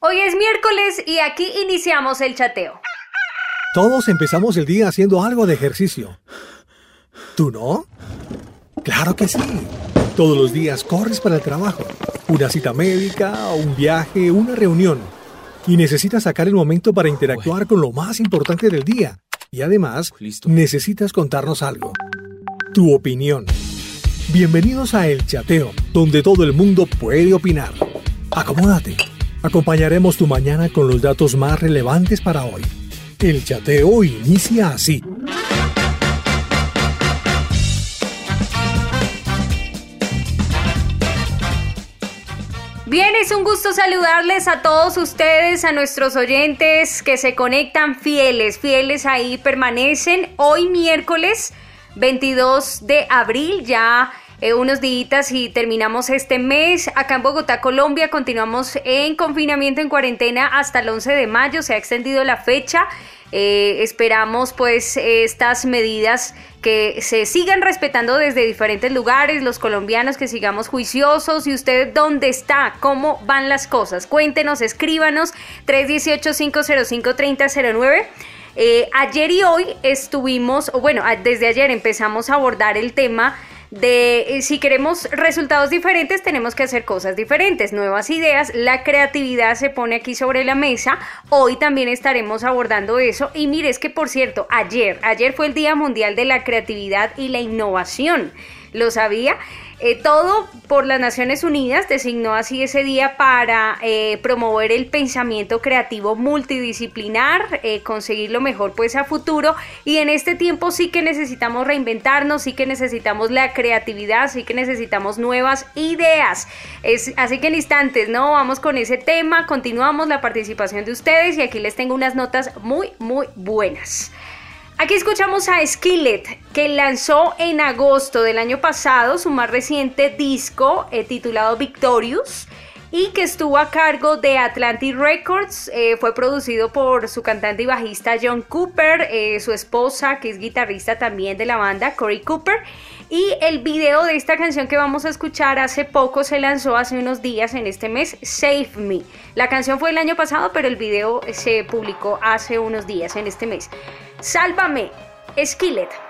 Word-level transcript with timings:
Hoy 0.00 0.20
es 0.20 0.36
miércoles 0.36 1.02
y 1.08 1.18
aquí 1.18 1.44
iniciamos 1.60 2.20
el 2.20 2.36
chateo. 2.36 2.80
Todos 3.74 4.06
empezamos 4.06 4.56
el 4.56 4.64
día 4.64 4.86
haciendo 4.86 5.24
algo 5.24 5.44
de 5.44 5.54
ejercicio. 5.54 6.20
¿Tú 7.34 7.50
no? 7.50 7.84
Claro 8.84 9.16
que 9.16 9.26
sí. 9.26 9.40
Todos 10.16 10.38
los 10.38 10.52
días 10.52 10.84
corres 10.84 11.20
para 11.20 11.34
el 11.34 11.42
trabajo, 11.42 11.82
una 12.28 12.48
cita 12.48 12.72
médica, 12.72 13.48
un 13.54 13.74
viaje, 13.74 14.30
una 14.30 14.54
reunión. 14.54 15.00
Y 15.66 15.76
necesitas 15.76 16.22
sacar 16.22 16.46
el 16.46 16.54
momento 16.54 16.92
para 16.92 17.08
interactuar 17.08 17.66
con 17.66 17.80
lo 17.80 17.90
más 17.90 18.20
importante 18.20 18.68
del 18.68 18.84
día. 18.84 19.18
Y 19.50 19.62
además, 19.62 20.12
necesitas 20.46 21.12
contarnos 21.12 21.60
algo. 21.60 21.92
Tu 22.72 22.94
opinión. 22.94 23.46
Bienvenidos 24.28 24.94
a 24.94 25.08
El 25.08 25.26
Chateo, 25.26 25.72
donde 25.92 26.22
todo 26.22 26.44
el 26.44 26.52
mundo 26.52 26.86
puede 26.86 27.34
opinar. 27.34 27.72
Acomódate. 28.30 28.96
Acompañaremos 29.42 30.16
tu 30.16 30.26
mañana 30.26 30.68
con 30.68 30.88
los 30.88 31.00
datos 31.00 31.36
más 31.36 31.60
relevantes 31.60 32.20
para 32.20 32.44
hoy. 32.44 32.62
El 33.20 33.44
chateo 33.44 34.02
inicia 34.02 34.70
así. 34.70 35.02
Bien, 42.86 43.14
es 43.20 43.30
un 43.30 43.44
gusto 43.44 43.72
saludarles 43.72 44.48
a 44.48 44.62
todos 44.62 44.96
ustedes, 44.96 45.64
a 45.64 45.72
nuestros 45.72 46.16
oyentes 46.16 47.02
que 47.02 47.16
se 47.16 47.34
conectan 47.34 47.96
fieles, 48.00 48.58
fieles 48.58 49.04
ahí 49.04 49.36
permanecen. 49.36 50.30
Hoy 50.36 50.68
miércoles 50.68 51.52
22 51.96 52.86
de 52.86 53.06
abril 53.10 53.64
ya 53.64 54.10
eh, 54.40 54.54
unos 54.54 54.80
días 54.80 55.32
y 55.32 55.48
terminamos 55.48 56.10
este 56.10 56.38
mes. 56.38 56.88
Acá 56.94 57.16
en 57.16 57.22
Bogotá, 57.22 57.60
Colombia, 57.60 58.08
continuamos 58.08 58.78
en 58.84 59.16
confinamiento, 59.16 59.80
en 59.80 59.88
cuarentena 59.88 60.46
hasta 60.46 60.78
el 60.78 60.88
11 60.88 61.12
de 61.12 61.26
mayo. 61.26 61.62
Se 61.62 61.74
ha 61.74 61.76
extendido 61.76 62.22
la 62.22 62.36
fecha. 62.36 62.86
Eh, 63.32 63.82
esperamos 63.82 64.52
pues 64.52 64.96
estas 64.96 65.66
medidas 65.66 66.36
que 66.62 67.02
se 67.02 67.26
sigan 67.26 67.62
respetando 67.62 68.16
desde 68.16 68.46
diferentes 68.46 68.92
lugares, 68.92 69.42
los 69.42 69.58
colombianos 69.58 70.16
que 70.16 70.28
sigamos 70.28 70.68
juiciosos 70.68 71.46
y 71.46 71.52
usted 71.52 71.92
dónde 71.92 72.28
está, 72.28 72.74
cómo 72.80 73.20
van 73.26 73.48
las 73.48 73.66
cosas. 73.66 74.06
Cuéntenos, 74.06 74.62
escríbanos 74.62 75.32
318-505-3009. 75.66 78.06
Eh, 78.56 78.88
ayer 78.92 79.30
y 79.30 79.42
hoy 79.42 79.66
estuvimos, 79.82 80.70
bueno, 80.72 81.02
desde 81.22 81.48
ayer 81.48 81.70
empezamos 81.70 82.30
a 82.30 82.34
abordar 82.34 82.76
el 82.76 82.92
tema 82.92 83.36
de 83.70 84.36
eh, 84.36 84.42
si 84.42 84.58
queremos 84.58 85.08
resultados 85.10 85.70
diferentes 85.70 86.22
tenemos 86.22 86.54
que 86.54 86.62
hacer 86.62 86.84
cosas 86.84 87.16
diferentes, 87.16 87.72
nuevas 87.72 88.08
ideas, 88.10 88.50
la 88.54 88.82
creatividad 88.82 89.54
se 89.56 89.70
pone 89.70 89.96
aquí 89.96 90.14
sobre 90.14 90.44
la 90.44 90.54
mesa, 90.54 90.98
hoy 91.28 91.56
también 91.56 91.88
estaremos 91.88 92.44
abordando 92.44 92.98
eso. 92.98 93.30
Y 93.34 93.46
mire, 93.46 93.68
es 93.68 93.78
que 93.78 93.90
por 93.90 94.08
cierto, 94.08 94.46
ayer, 94.50 94.98
ayer 95.02 95.32
fue 95.32 95.46
el 95.46 95.54
Día 95.54 95.74
Mundial 95.74 96.16
de 96.16 96.24
la 96.24 96.44
Creatividad 96.44 97.10
y 97.16 97.28
la 97.28 97.40
Innovación, 97.40 98.32
¿lo 98.72 98.90
sabía? 98.90 99.36
Eh, 99.80 99.94
todo 99.94 100.48
por 100.66 100.86
las 100.86 100.98
Naciones 100.98 101.44
Unidas 101.44 101.88
designó 101.88 102.34
así 102.34 102.64
ese 102.64 102.82
día 102.82 103.16
para 103.16 103.78
eh, 103.80 104.18
promover 104.22 104.72
el 104.72 104.86
pensamiento 104.86 105.62
creativo 105.62 106.16
multidisciplinar, 106.16 107.60
eh, 107.62 107.80
conseguir 107.84 108.32
lo 108.32 108.40
mejor 108.40 108.72
pues 108.74 108.96
a 108.96 109.04
futuro 109.04 109.54
y 109.84 109.98
en 109.98 110.08
este 110.08 110.34
tiempo 110.34 110.72
sí 110.72 110.88
que 110.88 111.00
necesitamos 111.02 111.64
reinventarnos, 111.64 112.42
sí 112.42 112.54
que 112.54 112.66
necesitamos 112.66 113.30
la 113.30 113.52
creatividad, 113.52 114.28
sí 114.28 114.42
que 114.42 114.52
necesitamos 114.52 115.16
nuevas 115.16 115.66
ideas. 115.76 116.48
Es, 116.82 117.12
así 117.16 117.38
que 117.38 117.46
en 117.46 117.54
instantes, 117.54 118.08
¿no? 118.08 118.32
Vamos 118.32 118.58
con 118.58 118.78
ese 118.78 118.96
tema, 118.96 119.46
continuamos 119.46 120.08
la 120.08 120.20
participación 120.20 120.84
de 120.86 120.92
ustedes 120.92 121.38
y 121.38 121.42
aquí 121.42 121.60
les 121.60 121.76
tengo 121.76 121.94
unas 121.94 122.16
notas 122.16 122.50
muy, 122.62 122.90
muy 122.98 123.28
buenas. 123.36 124.10
Aquí 124.80 124.94
escuchamos 124.94 125.48
a 125.48 125.66
Skillet, 125.66 126.38
que 126.52 126.68
lanzó 126.68 127.34
en 127.38 127.60
agosto 127.60 128.22
del 128.22 128.38
año 128.38 128.60
pasado 128.60 129.18
su 129.18 129.28
más 129.28 129.50
reciente 129.50 130.08
disco 130.08 130.86
eh, 130.92 131.02
titulado 131.02 131.56
Victorious 131.56 132.46
y 132.92 133.08
que 133.08 133.22
estuvo 133.24 133.58
a 133.58 133.70
cargo 133.70 134.18
de 134.18 134.38
Atlantic 134.38 134.96
Records. 134.96 135.68
Eh, 135.74 135.96
fue 135.96 136.14
producido 136.14 136.72
por 136.72 137.08
su 137.08 137.24
cantante 137.24 137.64
y 137.64 137.66
bajista 137.66 138.14
John 138.22 138.42
Cooper, 138.42 139.08
eh, 139.10 139.40
su 139.40 139.50
esposa, 139.52 140.20
que 140.20 140.30
es 140.30 140.38
guitarrista 140.38 140.96
también 140.96 141.36
de 141.36 141.46
la 141.46 141.56
banda, 141.56 141.96
Corey 141.96 142.20
Cooper. 142.20 142.58
Y 143.10 143.34
el 143.40 143.60
video 143.60 144.04
de 144.04 144.16
esta 144.16 144.36
canción 144.36 144.68
que 144.68 144.76
vamos 144.76 145.06
a 145.06 145.08
escuchar 145.08 145.58
hace 145.58 145.86
poco 145.86 146.24
se 146.24 146.40
lanzó 146.40 146.76
hace 146.76 146.98
unos 146.98 147.22
días 147.22 147.54
en 147.54 147.66
este 147.66 147.88
mes, 147.88 148.18
Save 148.20 148.70
Me. 148.76 149.00
La 149.34 149.48
canción 149.48 149.78
fue 149.78 149.90
el 149.90 149.98
año 149.98 150.14
pasado, 150.14 150.50
pero 150.52 150.68
el 150.68 150.76
video 150.76 151.22
se 151.32 151.64
publicó 151.64 152.18
hace 152.22 152.58
unos 152.58 152.86
días 152.86 153.16
en 153.16 153.26
este 153.26 153.46
mes. 153.46 153.70
Sálvame, 154.20 154.90
Skillet. 155.42 156.07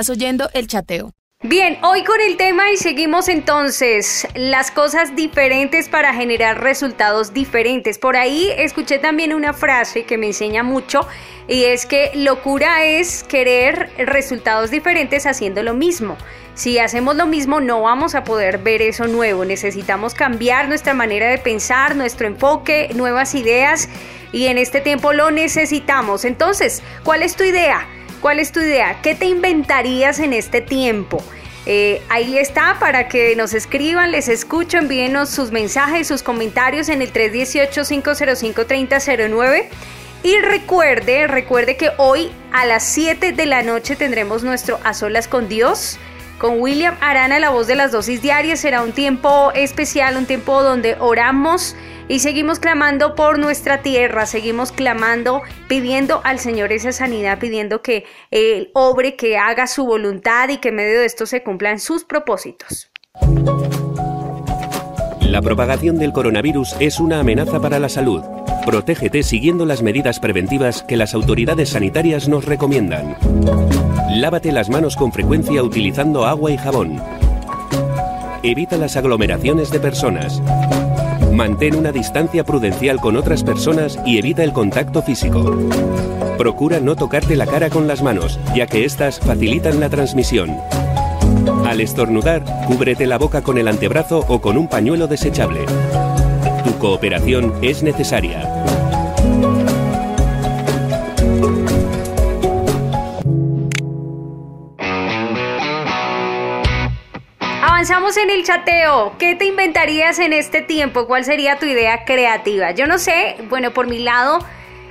Estás 0.00 0.16
oyendo 0.16 0.48
el 0.54 0.66
chateo. 0.66 1.12
Bien, 1.42 1.76
hoy 1.82 2.04
con 2.04 2.22
el 2.22 2.38
tema 2.38 2.70
y 2.70 2.78
seguimos 2.78 3.28
entonces 3.28 4.26
las 4.34 4.70
cosas 4.70 5.14
diferentes 5.14 5.90
para 5.90 6.14
generar 6.14 6.62
resultados 6.62 7.34
diferentes. 7.34 7.98
Por 7.98 8.16
ahí 8.16 8.48
escuché 8.56 8.98
también 8.98 9.34
una 9.34 9.52
frase 9.52 10.04
que 10.04 10.16
me 10.16 10.28
enseña 10.28 10.62
mucho 10.62 11.06
y 11.48 11.64
es 11.64 11.84
que 11.84 12.12
locura 12.14 12.82
es 12.84 13.24
querer 13.24 13.90
resultados 13.98 14.70
diferentes 14.70 15.26
haciendo 15.26 15.62
lo 15.62 15.74
mismo. 15.74 16.16
Si 16.54 16.78
hacemos 16.78 17.14
lo 17.14 17.26
mismo 17.26 17.60
no 17.60 17.82
vamos 17.82 18.14
a 18.14 18.24
poder 18.24 18.56
ver 18.56 18.80
eso 18.80 19.06
nuevo. 19.06 19.44
Necesitamos 19.44 20.14
cambiar 20.14 20.66
nuestra 20.66 20.94
manera 20.94 21.28
de 21.28 21.36
pensar, 21.36 21.94
nuestro 21.94 22.26
enfoque, 22.26 22.88
nuevas 22.94 23.34
ideas 23.34 23.90
y 24.32 24.46
en 24.46 24.56
este 24.56 24.80
tiempo 24.80 25.12
lo 25.12 25.30
necesitamos. 25.30 26.24
Entonces, 26.24 26.82
¿cuál 27.04 27.22
es 27.22 27.36
tu 27.36 27.44
idea? 27.44 27.86
¿Cuál 28.20 28.38
es 28.38 28.52
tu 28.52 28.60
idea? 28.60 29.00
¿Qué 29.02 29.14
te 29.14 29.24
inventarías 29.26 30.18
en 30.18 30.34
este 30.34 30.60
tiempo? 30.60 31.22
Eh, 31.66 32.00
ahí 32.08 32.38
está 32.38 32.78
para 32.78 33.08
que 33.08 33.34
nos 33.36 33.52
escriban, 33.54 34.12
les 34.12 34.28
escucho, 34.28 34.78
envíenos 34.78 35.30
sus 35.30 35.50
mensajes, 35.52 36.08
sus 36.08 36.22
comentarios 36.22 36.90
en 36.90 37.00
el 37.00 37.10
318-505-3009. 37.12 39.68
Y 40.22 40.36
recuerde, 40.36 41.26
recuerde 41.26 41.78
que 41.78 41.92
hoy 41.96 42.30
a 42.52 42.66
las 42.66 42.84
7 42.84 43.32
de 43.32 43.46
la 43.46 43.62
noche 43.62 43.96
tendremos 43.96 44.42
nuestro 44.42 44.78
A 44.84 44.92
Solas 44.92 45.28
con 45.28 45.48
Dios. 45.48 45.98
Con 46.38 46.60
William 46.60 46.94
Arana, 47.00 47.38
la 47.38 47.48
voz 47.50 47.66
de 47.66 47.74
las 47.74 47.92
dosis 47.92 48.20
diarias, 48.20 48.60
será 48.60 48.82
un 48.82 48.92
tiempo 48.92 49.50
especial, 49.54 50.16
un 50.16 50.26
tiempo 50.26 50.62
donde 50.62 50.96
oramos 50.98 51.74
y 52.10 52.18
seguimos 52.18 52.58
clamando 52.58 53.14
por 53.14 53.38
nuestra 53.38 53.82
tierra, 53.82 54.26
seguimos 54.26 54.72
clamando, 54.72 55.42
pidiendo 55.68 56.20
al 56.24 56.40
Señor 56.40 56.72
esa 56.72 56.90
sanidad, 56.90 57.38
pidiendo 57.38 57.82
que 57.82 58.04
Él 58.32 58.72
obre, 58.74 59.14
que 59.14 59.38
haga 59.38 59.68
su 59.68 59.86
voluntad 59.86 60.48
y 60.48 60.56
que 60.56 60.70
en 60.70 60.74
medio 60.74 60.98
de 60.98 61.06
esto 61.06 61.24
se 61.24 61.44
cumplan 61.44 61.78
sus 61.78 62.04
propósitos. 62.04 62.90
La 65.20 65.40
propagación 65.40 66.00
del 66.00 66.12
coronavirus 66.12 66.74
es 66.80 66.98
una 66.98 67.20
amenaza 67.20 67.60
para 67.60 67.78
la 67.78 67.88
salud. 67.88 68.24
Protégete 68.66 69.22
siguiendo 69.22 69.64
las 69.64 69.80
medidas 69.80 70.18
preventivas 70.18 70.82
que 70.82 70.96
las 70.96 71.14
autoridades 71.14 71.68
sanitarias 71.68 72.28
nos 72.28 72.44
recomiendan. 72.44 73.16
Lávate 74.16 74.50
las 74.50 74.68
manos 74.68 74.96
con 74.96 75.12
frecuencia 75.12 75.62
utilizando 75.62 76.26
agua 76.26 76.50
y 76.50 76.58
jabón. 76.58 77.00
Evita 78.42 78.76
las 78.78 78.96
aglomeraciones 78.96 79.70
de 79.70 79.78
personas. 79.78 80.42
Mantén 81.40 81.74
una 81.74 81.90
distancia 81.90 82.44
prudencial 82.44 83.00
con 83.00 83.16
otras 83.16 83.42
personas 83.42 83.98
y 84.04 84.18
evita 84.18 84.44
el 84.44 84.52
contacto 84.52 85.00
físico. 85.00 85.56
Procura 86.36 86.80
no 86.80 86.96
tocarte 86.96 87.34
la 87.34 87.46
cara 87.46 87.70
con 87.70 87.88
las 87.88 88.02
manos, 88.02 88.38
ya 88.54 88.66
que 88.66 88.84
éstas 88.84 89.18
facilitan 89.18 89.80
la 89.80 89.88
transmisión. 89.88 90.58
Al 91.64 91.80
estornudar, 91.80 92.44
cúbrete 92.66 93.06
la 93.06 93.16
boca 93.16 93.40
con 93.40 93.56
el 93.56 93.68
antebrazo 93.68 94.22
o 94.28 94.42
con 94.42 94.58
un 94.58 94.68
pañuelo 94.68 95.06
desechable. 95.06 95.60
Tu 96.62 96.76
cooperación 96.76 97.54
es 97.62 97.82
necesaria. 97.82 98.46
Avanzamos 107.80 108.18
en 108.18 108.28
el 108.28 108.44
chateo. 108.44 109.14
¿Qué 109.18 109.36
te 109.36 109.46
inventarías 109.46 110.18
en 110.18 110.34
este 110.34 110.60
tiempo? 110.60 111.06
¿Cuál 111.06 111.24
sería 111.24 111.58
tu 111.58 111.64
idea 111.64 112.04
creativa? 112.04 112.72
Yo 112.72 112.86
no 112.86 112.98
sé, 112.98 113.36
bueno, 113.48 113.70
por 113.70 113.86
mi 113.86 114.00
lado, 114.00 114.44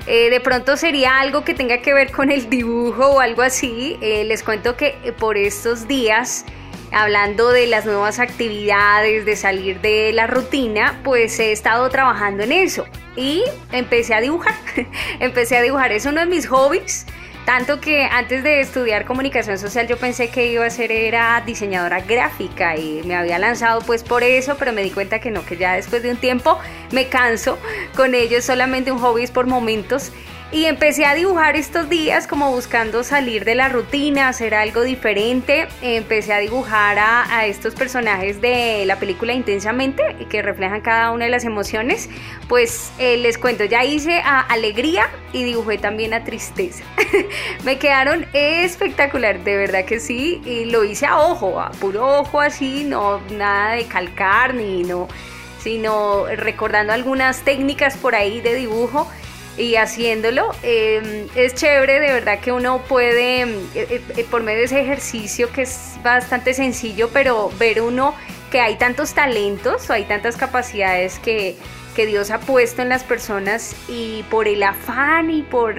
eh, 0.07 0.31
de 0.31 0.39
pronto 0.39 0.75
sería 0.75 1.19
algo 1.19 1.43
que 1.43 1.53
tenga 1.53 1.83
que 1.83 1.93
ver 1.93 2.11
con 2.11 2.31
el 2.31 2.49
dibujo 2.49 3.05
o 3.05 3.19
algo 3.19 3.43
así. 3.43 3.95
Eh, 4.01 4.23
les 4.23 4.41
cuento 4.41 4.75
que 4.75 4.97
eh, 5.03 5.11
por 5.11 5.37
estos 5.37 5.87
días, 5.87 6.45
hablando 6.91 7.51
de 7.51 7.67
las 7.67 7.85
nuevas 7.85 8.17
actividades, 8.17 9.23
de 9.23 9.35
salir 9.35 9.79
de 9.81 10.11
la 10.11 10.25
rutina, 10.25 10.99
pues 11.03 11.39
he 11.39 11.51
estado 11.51 11.87
trabajando 11.89 12.41
en 12.41 12.51
eso. 12.51 12.87
Y 13.15 13.43
empecé 13.71 14.15
a 14.15 14.19
dibujar. 14.19 14.55
empecé 15.19 15.57
a 15.57 15.61
dibujar. 15.61 15.91
Es 15.91 16.07
uno 16.07 16.21
de 16.21 16.25
mis 16.25 16.47
hobbies. 16.47 17.05
Tanto 17.49 17.81
que 17.81 18.03
antes 18.03 18.43
de 18.43 18.61
estudiar 18.61 19.05
comunicación 19.05 19.57
social 19.57 19.87
yo 19.87 19.97
pensé 19.97 20.29
que 20.29 20.51
iba 20.51 20.63
a 20.63 20.69
ser 20.69 20.91
era 20.91 21.41
diseñadora 21.43 21.99
gráfica 21.99 22.77
y 22.77 23.01
me 23.05 23.15
había 23.15 23.39
lanzado 23.39 23.81
pues 23.81 24.03
por 24.03 24.21
eso, 24.21 24.55
pero 24.59 24.71
me 24.71 24.83
di 24.83 24.91
cuenta 24.91 25.17
que 25.17 25.31
no, 25.31 25.43
que 25.43 25.57
ya 25.57 25.73
después 25.73 26.03
de 26.03 26.11
un 26.11 26.17
tiempo 26.17 26.59
me 26.91 27.07
canso 27.07 27.57
con 27.95 28.13
ello, 28.13 28.43
solamente 28.43 28.91
un 28.91 28.99
hobby 28.99 29.23
es 29.23 29.31
por 29.31 29.47
momentos 29.47 30.11
y 30.51 30.65
empecé 30.65 31.05
a 31.05 31.13
dibujar 31.13 31.55
estos 31.55 31.89
días 31.89 32.25
como 32.25 32.51
buscando 32.51 33.03
salir 33.03 33.45
de 33.45 33.53
la 33.53 33.69
rutina, 33.69 34.29
hacer 34.29 34.55
algo 34.55 34.81
diferente. 34.81 35.67
Empecé 35.83 36.33
a 36.33 36.39
dibujar 36.39 36.97
a, 36.97 37.45
estos 37.45 37.75
personajes 37.75 38.41
de 38.41 38.83
la 38.85 38.97
película 38.97 39.33
intensamente 39.33 40.03
que 40.29 40.41
reflejan 40.41 40.81
cada 40.81 41.11
una 41.11 41.25
de 41.25 41.31
las 41.31 41.45
emociones. 41.45 42.09
Pues 42.47 42.91
eh, 42.97 43.17
les 43.17 43.37
cuento, 43.37 43.63
ya 43.63 43.83
hice 43.83 44.21
a 44.21 44.39
alegría 44.39 45.09
y 45.33 45.43
dibujé 45.43 45.77
también 45.77 46.15
a 46.15 46.23
tristeza. 46.23 46.83
Me 47.63 47.77
quedaron 47.77 48.25
espectacular, 48.33 49.43
de 49.43 49.55
verdad 49.55 49.85
que 49.85 49.99
sí. 49.99 50.41
Y 50.45 50.65
lo 50.65 50.83
hice 50.83 51.05
a 51.05 51.19
ojo, 51.19 51.59
a 51.59 51.69
puro 51.71 52.21
ojo 52.21 52.41
así, 52.41 52.85
no 52.85 53.21
nada 53.31 53.73
de 53.73 53.85
calcar 53.85 54.55
ni 54.55 54.81
no, 54.81 55.07
sino 55.59 56.25
recordando 56.25 56.91
algunas 56.91 57.41
técnicas 57.41 57.97
por 57.97 58.15
ahí 58.15 58.41
de 58.41 58.55
dibujo 58.55 59.07
y 59.59 59.75
haciéndolo. 59.75 60.51
Em, 60.63 61.27
es 61.35 61.53
chévere, 61.53 61.99
de 61.99 62.13
verdad 62.13 62.39
que 62.39 62.51
uno 62.51 62.81
puede, 62.87 63.41
em, 63.41 63.55
eh, 63.75 64.01
eh, 64.17 64.25
por 64.29 64.41
medio 64.41 64.59
de 64.59 64.65
ese 64.65 64.81
ejercicio 64.81 65.51
que 65.51 65.63
es 65.63 65.97
bastante 66.03 66.53
sencillo, 66.53 67.09
pero 67.13 67.51
ver 67.59 67.81
uno 67.81 68.15
que 68.51 68.61
hay 68.61 68.77
tantos 68.77 69.13
talentos 69.13 69.89
o 69.89 69.93
hay 69.93 70.05
tantas 70.05 70.37
capacidades 70.37 71.19
que, 71.19 71.55
que 71.95 72.05
Dios 72.05 72.31
ha 72.31 72.39
puesto 72.39 72.81
en 72.81 72.89
las 72.89 73.03
personas 73.03 73.75
y 73.87 74.23
por 74.31 74.47
el 74.47 74.63
afán 74.63 75.29
y 75.29 75.43
por 75.43 75.75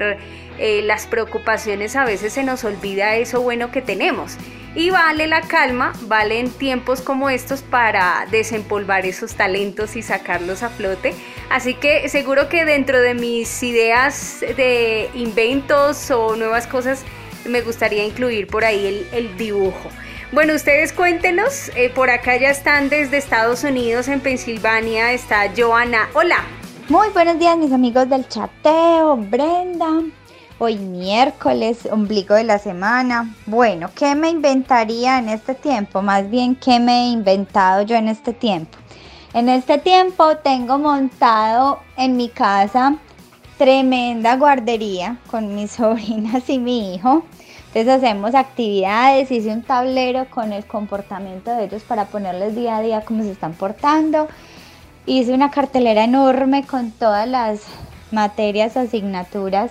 eh, 0.59 0.83
las 0.83 1.07
preocupaciones 1.07 1.97
a 1.97 2.05
veces 2.05 2.35
se 2.35 2.45
nos 2.45 2.65
olvida 2.65 3.17
eso 3.17 3.41
bueno 3.41 3.73
que 3.73 3.81
tenemos. 3.81 4.37
Y 4.75 4.91
vale 4.91 5.27
la 5.27 5.41
calma, 5.41 5.93
vale 6.03 6.39
en 6.39 6.51
tiempos 6.51 7.01
como 7.01 7.29
estos 7.29 7.63
para 7.63 8.27
desempolvar 8.31 9.05
esos 9.05 9.35
talentos 9.35 9.97
y 9.97 10.03
sacarlos 10.03 10.63
a 10.63 10.69
flote. 10.69 11.15
Así 11.51 11.75
que 11.75 12.09
seguro 12.09 12.49
que 12.49 12.65
dentro 12.65 13.01
de 13.01 13.15
mis 13.15 13.63
ideas 13.65 14.41
de 14.41 15.11
inventos 15.15 16.11
o 16.13 16.37
nuevas 16.37 16.69
cosas 16.69 17.05
me 17.45 17.63
gustaría 17.63 18.05
incluir 18.05 18.47
por 18.47 18.65
ahí 18.65 19.07
el, 19.13 19.37
dibujo. 19.37 19.89
Bueno, 20.31 20.55
ustedes 20.55 20.93
cuéntenos, 20.93 21.71
eh, 21.75 21.91
por 21.91 22.09
acá 22.09 22.37
ya 22.37 22.51
están 22.51 22.89
desde 22.89 23.17
Estados 23.17 23.65
Unidos, 23.65 24.07
en 24.07 24.21
Pensilvania, 24.21 25.13
está 25.13 25.51
Joana. 25.57 26.09
Hola. 26.15 26.45
Muy 26.89 27.09
buenos 27.11 27.39
días 27.39 27.57
mis 27.57 27.73
amigos 27.73 28.09
del 28.09 28.29
chateo, 28.29 29.17
Brenda. 29.17 30.03
Hoy 30.63 30.77
miércoles, 30.77 31.89
ombligo 31.91 32.35
de 32.35 32.45
la 32.45 32.59
semana. 32.59 33.35
Bueno, 33.47 33.89
¿qué 33.95 34.15
me 34.15 34.29
inventaría 34.29 35.19
en 35.19 35.31
este 35.31 35.55
tiempo? 35.55 36.03
Más 36.03 36.29
bien, 36.29 36.55
¿qué 36.55 36.79
me 36.79 37.05
he 37.05 37.07
inventado 37.13 37.81
yo 37.81 37.97
en 37.97 38.09
este 38.09 38.35
tiempo? 38.35 38.77
En 39.33 39.49
este 39.49 39.79
tiempo 39.79 40.37
tengo 40.37 40.79
montado 40.79 41.79
en 41.97 42.19
mi 42.19 42.29
casa 42.29 42.97
tremenda 43.57 44.37
guardería 44.37 45.17
con 45.31 45.55
mis 45.55 45.71
sobrinas 45.79 46.47
y 46.51 46.59
mi 46.59 46.95
hijo. 46.95 47.25
Entonces 47.69 47.89
hacemos 47.89 48.35
actividades, 48.35 49.31
hice 49.31 49.49
un 49.49 49.63
tablero 49.63 50.27
con 50.29 50.53
el 50.53 50.67
comportamiento 50.67 51.53
de 51.53 51.65
ellos 51.65 51.85
para 51.85 52.09
ponerles 52.09 52.55
día 52.55 52.77
a 52.77 52.83
día 52.83 53.01
cómo 53.01 53.23
se 53.23 53.31
están 53.31 53.55
portando. 53.55 54.29
Hice 55.07 55.33
una 55.33 55.51
cartelera 55.51 56.05
enorme 56.05 56.67
con 56.67 56.91
todas 56.91 57.27
las 57.27 57.63
materias, 58.11 58.77
asignaturas 58.77 59.71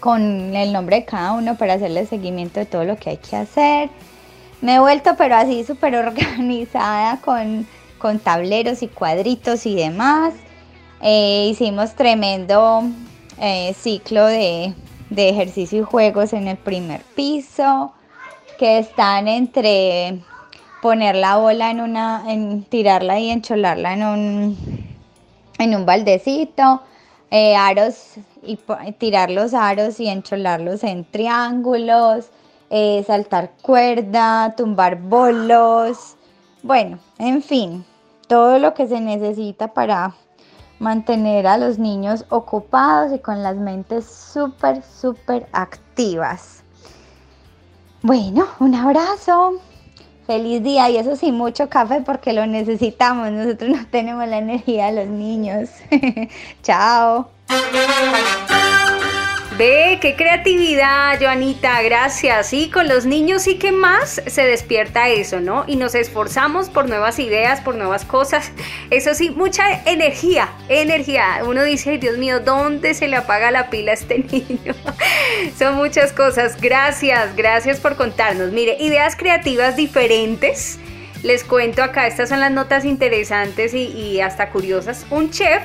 con 0.00 0.56
el 0.56 0.72
nombre 0.72 0.96
de 0.96 1.04
cada 1.04 1.32
uno 1.32 1.56
para 1.56 1.74
hacerle 1.74 2.06
seguimiento 2.06 2.58
de 2.58 2.66
todo 2.66 2.84
lo 2.84 2.96
que 2.96 3.10
hay 3.10 3.16
que 3.18 3.36
hacer. 3.36 3.90
Me 4.60 4.76
he 4.76 4.80
vuelto 4.80 5.14
pero 5.16 5.36
así 5.36 5.64
súper 5.64 5.94
organizada 5.96 7.20
con, 7.20 7.66
tableros 8.18 8.82
y 8.82 8.88
cuadritos 8.88 9.66
y 9.66 9.74
demás. 9.74 10.34
Eh, 11.02 11.48
hicimos 11.50 11.94
tremendo 11.94 12.82
eh, 13.38 13.74
ciclo 13.78 14.26
de, 14.26 14.74
de, 15.08 15.28
ejercicio 15.28 15.80
y 15.80 15.84
juegos 15.84 16.32
en 16.32 16.48
el 16.48 16.56
primer 16.58 17.02
piso 17.14 17.92
que 18.58 18.78
están 18.78 19.28
entre 19.28 20.20
poner 20.82 21.16
la 21.16 21.36
bola 21.36 21.70
en 21.70 21.80
una, 21.80 22.24
en 22.28 22.64
tirarla 22.64 23.18
y 23.18 23.30
encholarla 23.30 23.94
en 23.94 24.02
un, 24.02 24.58
en 25.58 25.74
un 25.74 25.86
baldecito, 25.86 26.82
eh, 27.30 27.54
aros 27.54 28.16
y 28.42 28.58
tirar 28.98 29.30
los 29.30 29.54
aros 29.54 30.00
y 30.00 30.08
encholarlos 30.08 30.84
en 30.84 31.04
triángulos, 31.04 32.30
eh, 32.70 33.04
saltar 33.06 33.52
cuerda, 33.62 34.54
tumbar 34.56 35.00
bolos, 35.00 36.16
bueno, 36.62 36.98
en 37.18 37.42
fin, 37.42 37.86
todo 38.28 38.58
lo 38.58 38.74
que 38.74 38.86
se 38.86 39.00
necesita 39.00 39.72
para 39.72 40.14
mantener 40.78 41.46
a 41.46 41.56
los 41.56 41.78
niños 41.78 42.26
ocupados 42.28 43.12
y 43.14 43.18
con 43.18 43.42
las 43.42 43.56
mentes 43.56 44.04
súper, 44.04 44.82
súper 44.82 45.46
activas. 45.52 46.62
Bueno, 48.02 48.46
un 48.58 48.74
abrazo. 48.74 49.54
Feliz 50.26 50.62
día 50.62 50.88
y 50.90 50.98
eso 50.98 51.16
sí, 51.16 51.32
mucho 51.32 51.68
café 51.68 52.02
porque 52.02 52.34
lo 52.34 52.46
necesitamos. 52.46 53.30
Nosotros 53.32 53.70
no 53.70 53.86
tenemos 53.90 54.28
la 54.28 54.38
energía 54.38 54.86
de 54.86 55.04
los 55.04 55.06
niños. 55.06 55.70
Chao. 56.62 57.39
Ve, 59.60 59.98
qué 60.00 60.16
creatividad, 60.16 61.20
Joanita, 61.20 61.82
gracias. 61.82 62.54
Y 62.54 62.70
con 62.70 62.88
los 62.88 63.04
niños 63.04 63.42
sí 63.42 63.58
que 63.58 63.72
más 63.72 64.22
se 64.26 64.42
despierta 64.42 65.10
eso, 65.10 65.40
¿no? 65.40 65.64
Y 65.66 65.76
nos 65.76 65.94
esforzamos 65.94 66.70
por 66.70 66.88
nuevas 66.88 67.18
ideas, 67.18 67.60
por 67.60 67.74
nuevas 67.74 68.06
cosas. 68.06 68.52
Eso 68.88 69.14
sí, 69.14 69.28
mucha 69.28 69.82
energía, 69.84 70.48
energía. 70.70 71.42
Uno 71.44 71.62
dice, 71.62 71.98
Dios 71.98 72.16
mío, 72.16 72.40
¿dónde 72.40 72.94
se 72.94 73.06
le 73.06 73.16
apaga 73.16 73.50
la 73.50 73.68
pila 73.68 73.90
a 73.90 73.94
este 73.94 74.18
niño? 74.32 74.74
Son 75.58 75.74
muchas 75.74 76.14
cosas. 76.14 76.58
Gracias, 76.58 77.36
gracias 77.36 77.80
por 77.80 77.96
contarnos. 77.96 78.52
Mire, 78.52 78.78
ideas 78.80 79.14
creativas 79.14 79.76
diferentes. 79.76 80.78
Les 81.22 81.44
cuento 81.44 81.82
acá, 81.82 82.06
estas 82.06 82.30
son 82.30 82.40
las 82.40 82.50
notas 82.50 82.86
interesantes 82.86 83.74
y, 83.74 83.88
y 83.88 84.22
hasta 84.22 84.48
curiosas. 84.48 85.04
Un 85.10 85.30
chef 85.30 85.60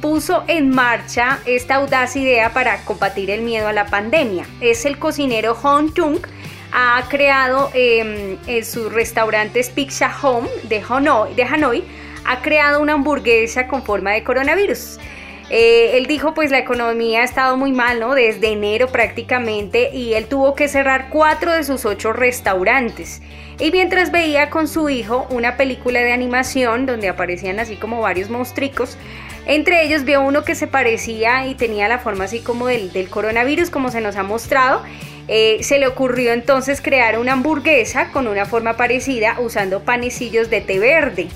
puso 0.00 0.44
en 0.46 0.70
marcha 0.70 1.40
esta 1.46 1.76
audaz 1.76 2.16
idea 2.16 2.52
para 2.52 2.84
combatir 2.84 3.30
el 3.30 3.42
miedo 3.42 3.68
a 3.68 3.72
la 3.72 3.86
pandemia. 3.86 4.46
Es 4.60 4.84
el 4.84 4.98
cocinero 4.98 5.54
Hong 5.54 5.92
Tung. 5.92 6.18
Ha 6.72 7.02
creado 7.08 7.70
em, 7.74 8.36
en 8.46 8.64
sus 8.64 8.92
restaurantes 8.92 9.70
Pizza 9.70 10.14
Home 10.22 10.48
de 10.64 10.82
Hanoi, 10.86 11.34
de 11.34 11.44
Hanoi, 11.44 11.84
ha 12.24 12.42
creado 12.42 12.80
una 12.80 12.94
hamburguesa 12.94 13.68
con 13.68 13.82
forma 13.82 14.12
de 14.12 14.24
coronavirus. 14.24 14.98
Eh, 15.48 15.96
él 15.96 16.06
dijo 16.06 16.34
pues 16.34 16.50
la 16.50 16.58
economía 16.58 17.20
ha 17.20 17.24
estado 17.24 17.56
muy 17.56 17.70
mal, 17.70 18.00
¿no? 18.00 18.14
Desde 18.14 18.48
enero 18.48 18.88
prácticamente 18.88 19.90
y 19.94 20.14
él 20.14 20.26
tuvo 20.26 20.56
que 20.56 20.66
cerrar 20.66 21.08
cuatro 21.08 21.52
de 21.52 21.62
sus 21.62 21.84
ocho 21.84 22.12
restaurantes. 22.12 23.22
Y 23.58 23.70
mientras 23.70 24.10
veía 24.10 24.50
con 24.50 24.66
su 24.66 24.90
hijo 24.90 25.26
una 25.30 25.56
película 25.56 26.00
de 26.00 26.12
animación 26.12 26.84
donde 26.84 27.08
aparecían 27.08 27.60
así 27.60 27.76
como 27.76 28.00
varios 28.00 28.28
monstruos, 28.28 28.98
entre 29.46 29.84
ellos 29.84 30.04
vio 30.04 30.20
uno 30.22 30.44
que 30.44 30.56
se 30.56 30.66
parecía 30.66 31.46
y 31.46 31.54
tenía 31.54 31.86
la 31.86 31.98
forma 31.98 32.24
así 32.24 32.40
como 32.40 32.66
del, 32.66 33.08
coronavirus, 33.08 33.70
como 33.70 33.90
se 33.90 34.00
nos 34.00 34.16
ha 34.16 34.24
mostrado. 34.24 34.82
Eh, 35.28 35.58
se 35.62 35.78
le 35.78 35.86
ocurrió 35.86 36.32
entonces 36.32 36.80
crear 36.80 37.18
una 37.18 37.32
hamburguesa 37.32 38.10
con 38.12 38.26
una 38.26 38.44
forma 38.44 38.76
parecida 38.76 39.36
usando 39.40 39.80
panecillos 39.80 40.50
de 40.50 40.60
té 40.60 40.78
verde. 40.78 41.28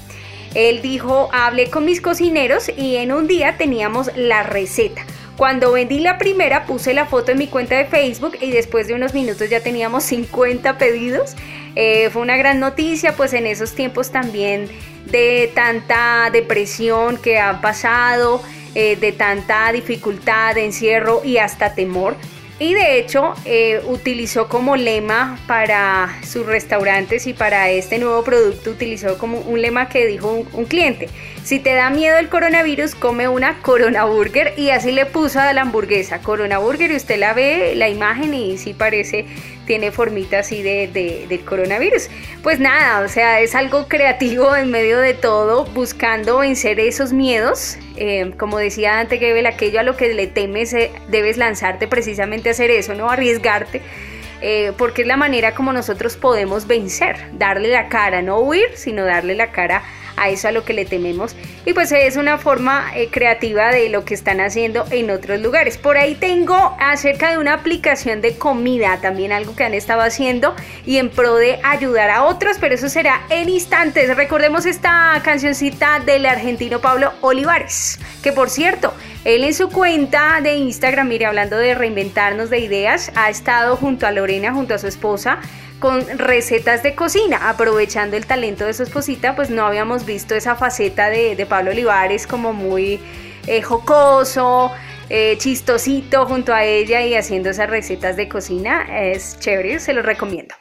Él 0.54 0.82
dijo, 0.82 1.28
hablé 1.32 1.70
con 1.70 1.84
mis 1.84 2.00
cocineros 2.00 2.70
y 2.76 2.96
en 2.96 3.12
un 3.12 3.28
día 3.28 3.56
teníamos 3.56 4.10
la 4.16 4.42
receta. 4.42 5.04
Cuando 5.36 5.72
vendí 5.72 6.00
la 6.00 6.18
primera 6.18 6.66
puse 6.66 6.92
la 6.92 7.06
foto 7.06 7.32
en 7.32 7.38
mi 7.38 7.46
cuenta 7.46 7.74
de 7.74 7.86
Facebook 7.86 8.36
y 8.40 8.50
después 8.50 8.88
de 8.88 8.94
unos 8.94 9.14
minutos 9.14 9.48
ya 9.48 9.60
teníamos 9.60 10.04
50 10.10 10.78
pedidos. 10.78 11.36
Eh, 11.76 12.10
fue 12.10 12.22
una 12.22 12.36
gran 12.36 12.58
noticia, 12.58 13.12
pues 13.12 13.32
en 13.32 13.46
esos 13.46 13.74
tiempos 13.74 14.10
también 14.10 14.68
de 15.06 15.50
tanta 15.54 16.30
depresión 16.32 17.16
que 17.16 17.38
han 17.38 17.60
pasado, 17.60 18.42
eh, 18.74 18.96
de 18.96 19.12
tanta 19.12 19.72
dificultad, 19.72 20.54
de 20.54 20.64
encierro 20.64 21.22
y 21.24 21.38
hasta 21.38 21.74
temor. 21.74 22.16
Y 22.60 22.74
de 22.74 22.98
hecho 22.98 23.32
eh, 23.46 23.80
utilizó 23.88 24.46
como 24.48 24.76
lema 24.76 25.38
para 25.46 26.14
sus 26.22 26.44
restaurantes 26.44 27.26
y 27.26 27.32
para 27.32 27.70
este 27.70 27.98
nuevo 27.98 28.22
producto, 28.22 28.72
utilizó 28.72 29.16
como 29.16 29.38
un 29.40 29.62
lema 29.62 29.88
que 29.88 30.06
dijo 30.06 30.44
un, 30.52 30.64
cliente, 30.66 31.08
si 31.42 31.58
te 31.58 31.72
da 31.72 31.88
miedo 31.88 32.18
el 32.18 32.28
coronavirus, 32.28 32.94
come 32.94 33.28
una 33.28 33.62
Corona 33.62 34.04
Burger 34.04 34.52
y 34.58 34.70
así 34.70 34.92
le 34.92 35.06
puso 35.06 35.40
a 35.40 35.54
la 35.54 35.62
hamburguesa 35.62 36.20
Corona 36.20 36.58
Burger 36.58 36.90
y 36.90 36.96
usted 36.96 37.18
la 37.18 37.32
ve, 37.32 37.72
la 37.76 37.88
imagen 37.88 38.34
y 38.34 38.58
sí 38.58 38.74
parece 38.74 39.24
tiene 39.70 39.92
formita 39.92 40.40
así 40.40 40.64
de, 40.64 40.88
del 41.28 41.44
coronavirus. 41.44 42.08
Pues 42.42 42.58
nada, 42.58 43.04
o 43.04 43.08
sea, 43.08 43.38
es 43.38 43.54
algo 43.54 43.86
creativo 43.86 44.56
en 44.56 44.68
medio 44.68 44.98
de 44.98 45.14
todo, 45.14 45.64
buscando 45.64 46.38
vencer 46.38 46.80
esos 46.80 47.12
miedos. 47.12 47.78
Eh, 47.94 48.32
como 48.36 48.58
decía 48.58 48.96
Dante 48.96 49.18
Gebel, 49.18 49.46
aquello 49.46 49.78
a 49.78 49.84
lo 49.84 49.96
que 49.96 50.12
le 50.12 50.26
temes, 50.26 50.72
eh, 50.72 50.90
debes 51.06 51.36
lanzarte 51.36 51.86
precisamente 51.86 52.48
a 52.48 52.52
hacer 52.52 52.72
eso, 52.72 52.94
no 52.94 53.10
arriesgarte. 53.10 53.80
Eh, 54.40 54.72
porque 54.76 55.02
es 55.02 55.06
la 55.06 55.16
manera 55.16 55.54
como 55.54 55.72
nosotros 55.72 56.16
podemos 56.16 56.66
vencer, 56.66 57.28
darle 57.34 57.68
la 57.68 57.88
cara, 57.88 58.22
no 58.22 58.40
huir, 58.40 58.70
sino 58.74 59.04
darle 59.04 59.36
la 59.36 59.52
cara 59.52 59.84
eso 60.28 60.48
a 60.48 60.52
lo 60.52 60.64
que 60.64 60.72
le 60.72 60.84
tememos. 60.84 61.34
Y 61.64 61.72
pues 61.72 61.92
es 61.92 62.16
una 62.16 62.38
forma 62.38 62.92
eh, 62.94 63.08
creativa 63.10 63.70
de 63.70 63.88
lo 63.88 64.04
que 64.04 64.14
están 64.14 64.40
haciendo 64.40 64.84
en 64.90 65.10
otros 65.10 65.40
lugares. 65.40 65.78
Por 65.78 65.96
ahí 65.96 66.14
tengo 66.14 66.76
acerca 66.78 67.30
de 67.30 67.38
una 67.38 67.54
aplicación 67.54 68.20
de 68.20 68.36
comida, 68.36 68.98
también 69.00 69.32
algo 69.32 69.56
que 69.56 69.64
han 69.64 69.74
estado 69.74 70.02
haciendo 70.02 70.54
y 70.86 70.98
en 70.98 71.10
pro 71.10 71.36
de 71.36 71.58
ayudar 71.62 72.10
a 72.10 72.24
otros, 72.24 72.58
pero 72.60 72.74
eso 72.74 72.88
será 72.88 73.22
en 73.30 73.48
instantes. 73.48 74.14
Recordemos 74.16 74.66
esta 74.66 75.20
cancioncita 75.24 76.00
del 76.00 76.26
argentino 76.26 76.80
Pablo 76.80 77.12
Olivares, 77.20 77.98
que 78.22 78.32
por 78.32 78.50
cierto, 78.50 78.94
él 79.24 79.44
en 79.44 79.52
su 79.52 79.68
cuenta 79.68 80.40
de 80.40 80.54
Instagram, 80.54 81.08
mire, 81.08 81.26
hablando 81.26 81.56
de 81.58 81.74
reinventarnos 81.74 82.48
de 82.48 82.60
ideas, 82.60 83.12
ha 83.16 83.28
estado 83.28 83.76
junto 83.76 84.06
a 84.06 84.12
Lorena, 84.12 84.54
junto 84.54 84.74
a 84.74 84.78
su 84.78 84.86
esposa, 84.86 85.40
con 85.78 86.06
recetas 86.18 86.82
de 86.82 86.94
cocina, 86.94 87.50
aprovechando 87.50 88.16
el 88.16 88.24
talento 88.26 88.64
de 88.64 88.72
su 88.72 88.82
esposita, 88.82 89.36
pues 89.36 89.50
no 89.50 89.66
habíamos 89.66 90.06
visto 90.06 90.34
esa 90.34 90.54
faceta 90.56 91.08
de, 91.10 91.46
Pablo 91.48 91.70
Olivares 91.70 92.26
como 92.26 92.52
muy 92.52 93.00
eh, 93.46 93.62
jocoso, 93.62 94.72
eh, 95.10 95.36
chistosito 95.38 96.24
junto 96.24 96.54
a 96.54 96.64
ella 96.64 97.02
y 97.02 97.14
haciendo 97.14 97.50
esas 97.50 97.68
recetas 97.68 98.16
de 98.16 98.28
cocina. 98.28 98.86
Es 98.90 99.38
chévere, 99.38 99.80
se 99.80 99.92
los 99.92 100.04
recomiendo. 100.04 100.54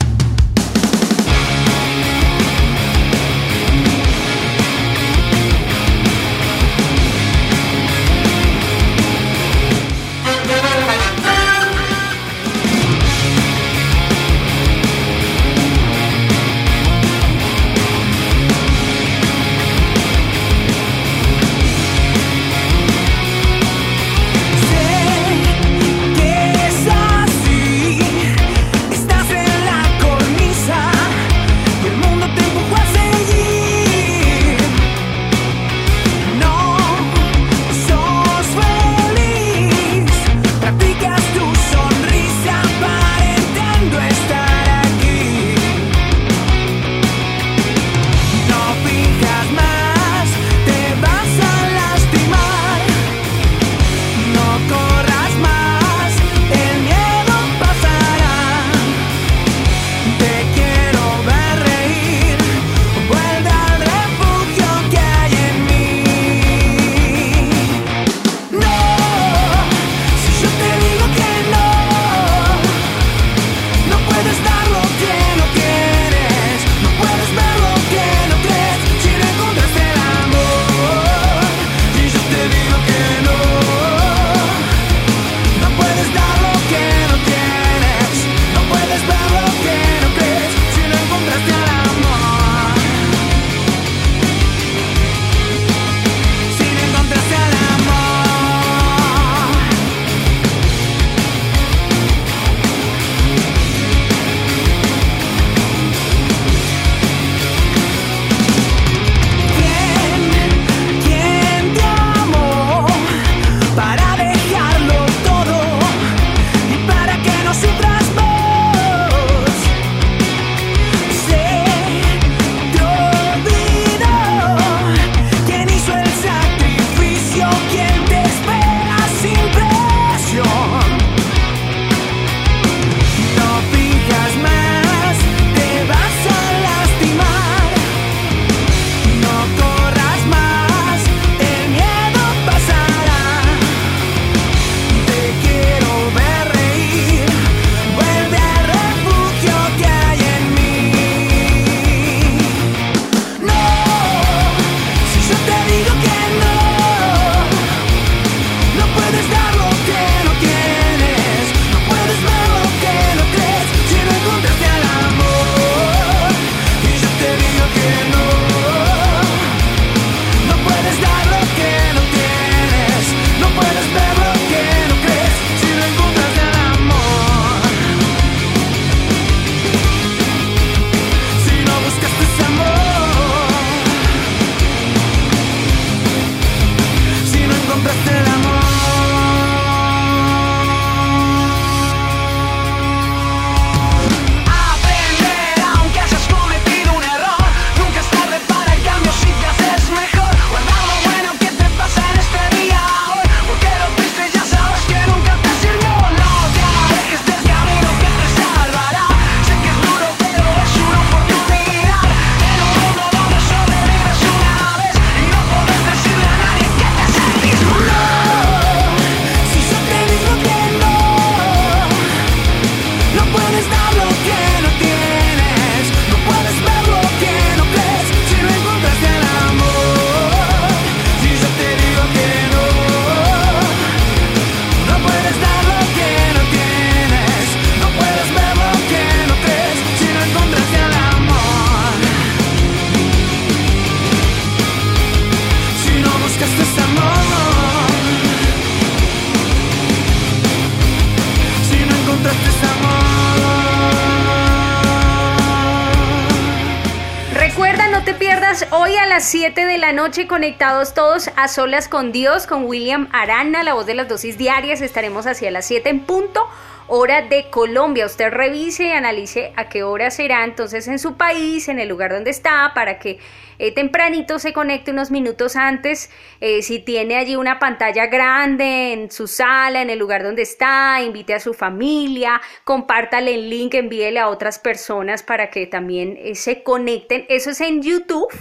Noche 260.10 260.26
conectados 260.26 260.96
todos 260.96 261.30
a 261.36 261.48
solas 261.48 261.88
con 261.88 262.12
Dios, 262.12 262.48
con 262.48 262.66
William 262.66 263.10
Arana, 263.12 263.62
la 263.62 263.76
voz 263.76 263.86
de 263.86 263.94
las 263.94 264.08
dosis 264.08 264.40
diarias. 264.40 264.82
Estaremos 264.82 265.28
hacia 265.28 265.52
las 265.52 265.68
7 265.68 265.88
en 265.88 266.00
punto 266.00 266.48
hora 266.88 267.22
de 267.22 267.52
Colombia. 267.52 268.08
Usted 268.08 268.32
revise 268.32 268.86
y 268.86 268.92
analice 268.92 269.54
a 269.56 269.70
qué 269.70 269.84
hora 269.84 270.10
será 270.10 270.46
entonces 270.46 270.88
en 270.88 270.98
su 270.98 271.16
país, 271.16 271.68
en 271.68 271.78
el 271.78 271.90
lugar 271.90 272.12
donde 272.12 272.32
está, 272.32 272.72
para 272.74 272.98
que 272.98 273.20
eh, 273.60 273.72
tempranito 273.72 274.40
se 274.40 274.52
conecte 274.52 274.90
unos 274.90 275.12
minutos 275.12 275.56
antes. 275.56 276.10
Eh, 276.42 276.64
si 276.64 276.80
tiene 276.80 277.16
allí 277.16 277.36
una 277.36 277.60
pantalla 277.60 278.08
grande 278.08 278.94
en 278.94 279.12
su 279.12 279.28
sala, 279.28 279.84
en 279.84 279.92
el 279.92 280.00
lugar 280.00 280.24
donde 280.24 280.42
está, 280.42 281.04
invite 281.04 281.36
a 281.36 281.40
su 281.40 281.54
familia, 281.54 282.42
compártale 282.64 283.36
el 283.36 283.48
link, 283.48 283.76
envíele 283.76 284.18
a 284.18 284.30
otras 284.30 284.58
personas 284.58 285.22
para 285.22 285.52
que 285.52 285.68
también 285.68 286.18
eh, 286.20 286.34
se 286.34 286.64
conecten. 286.64 287.28
Eso 287.30 287.52
es 287.52 287.62
en 287.62 287.84
YouTube. 287.84 288.34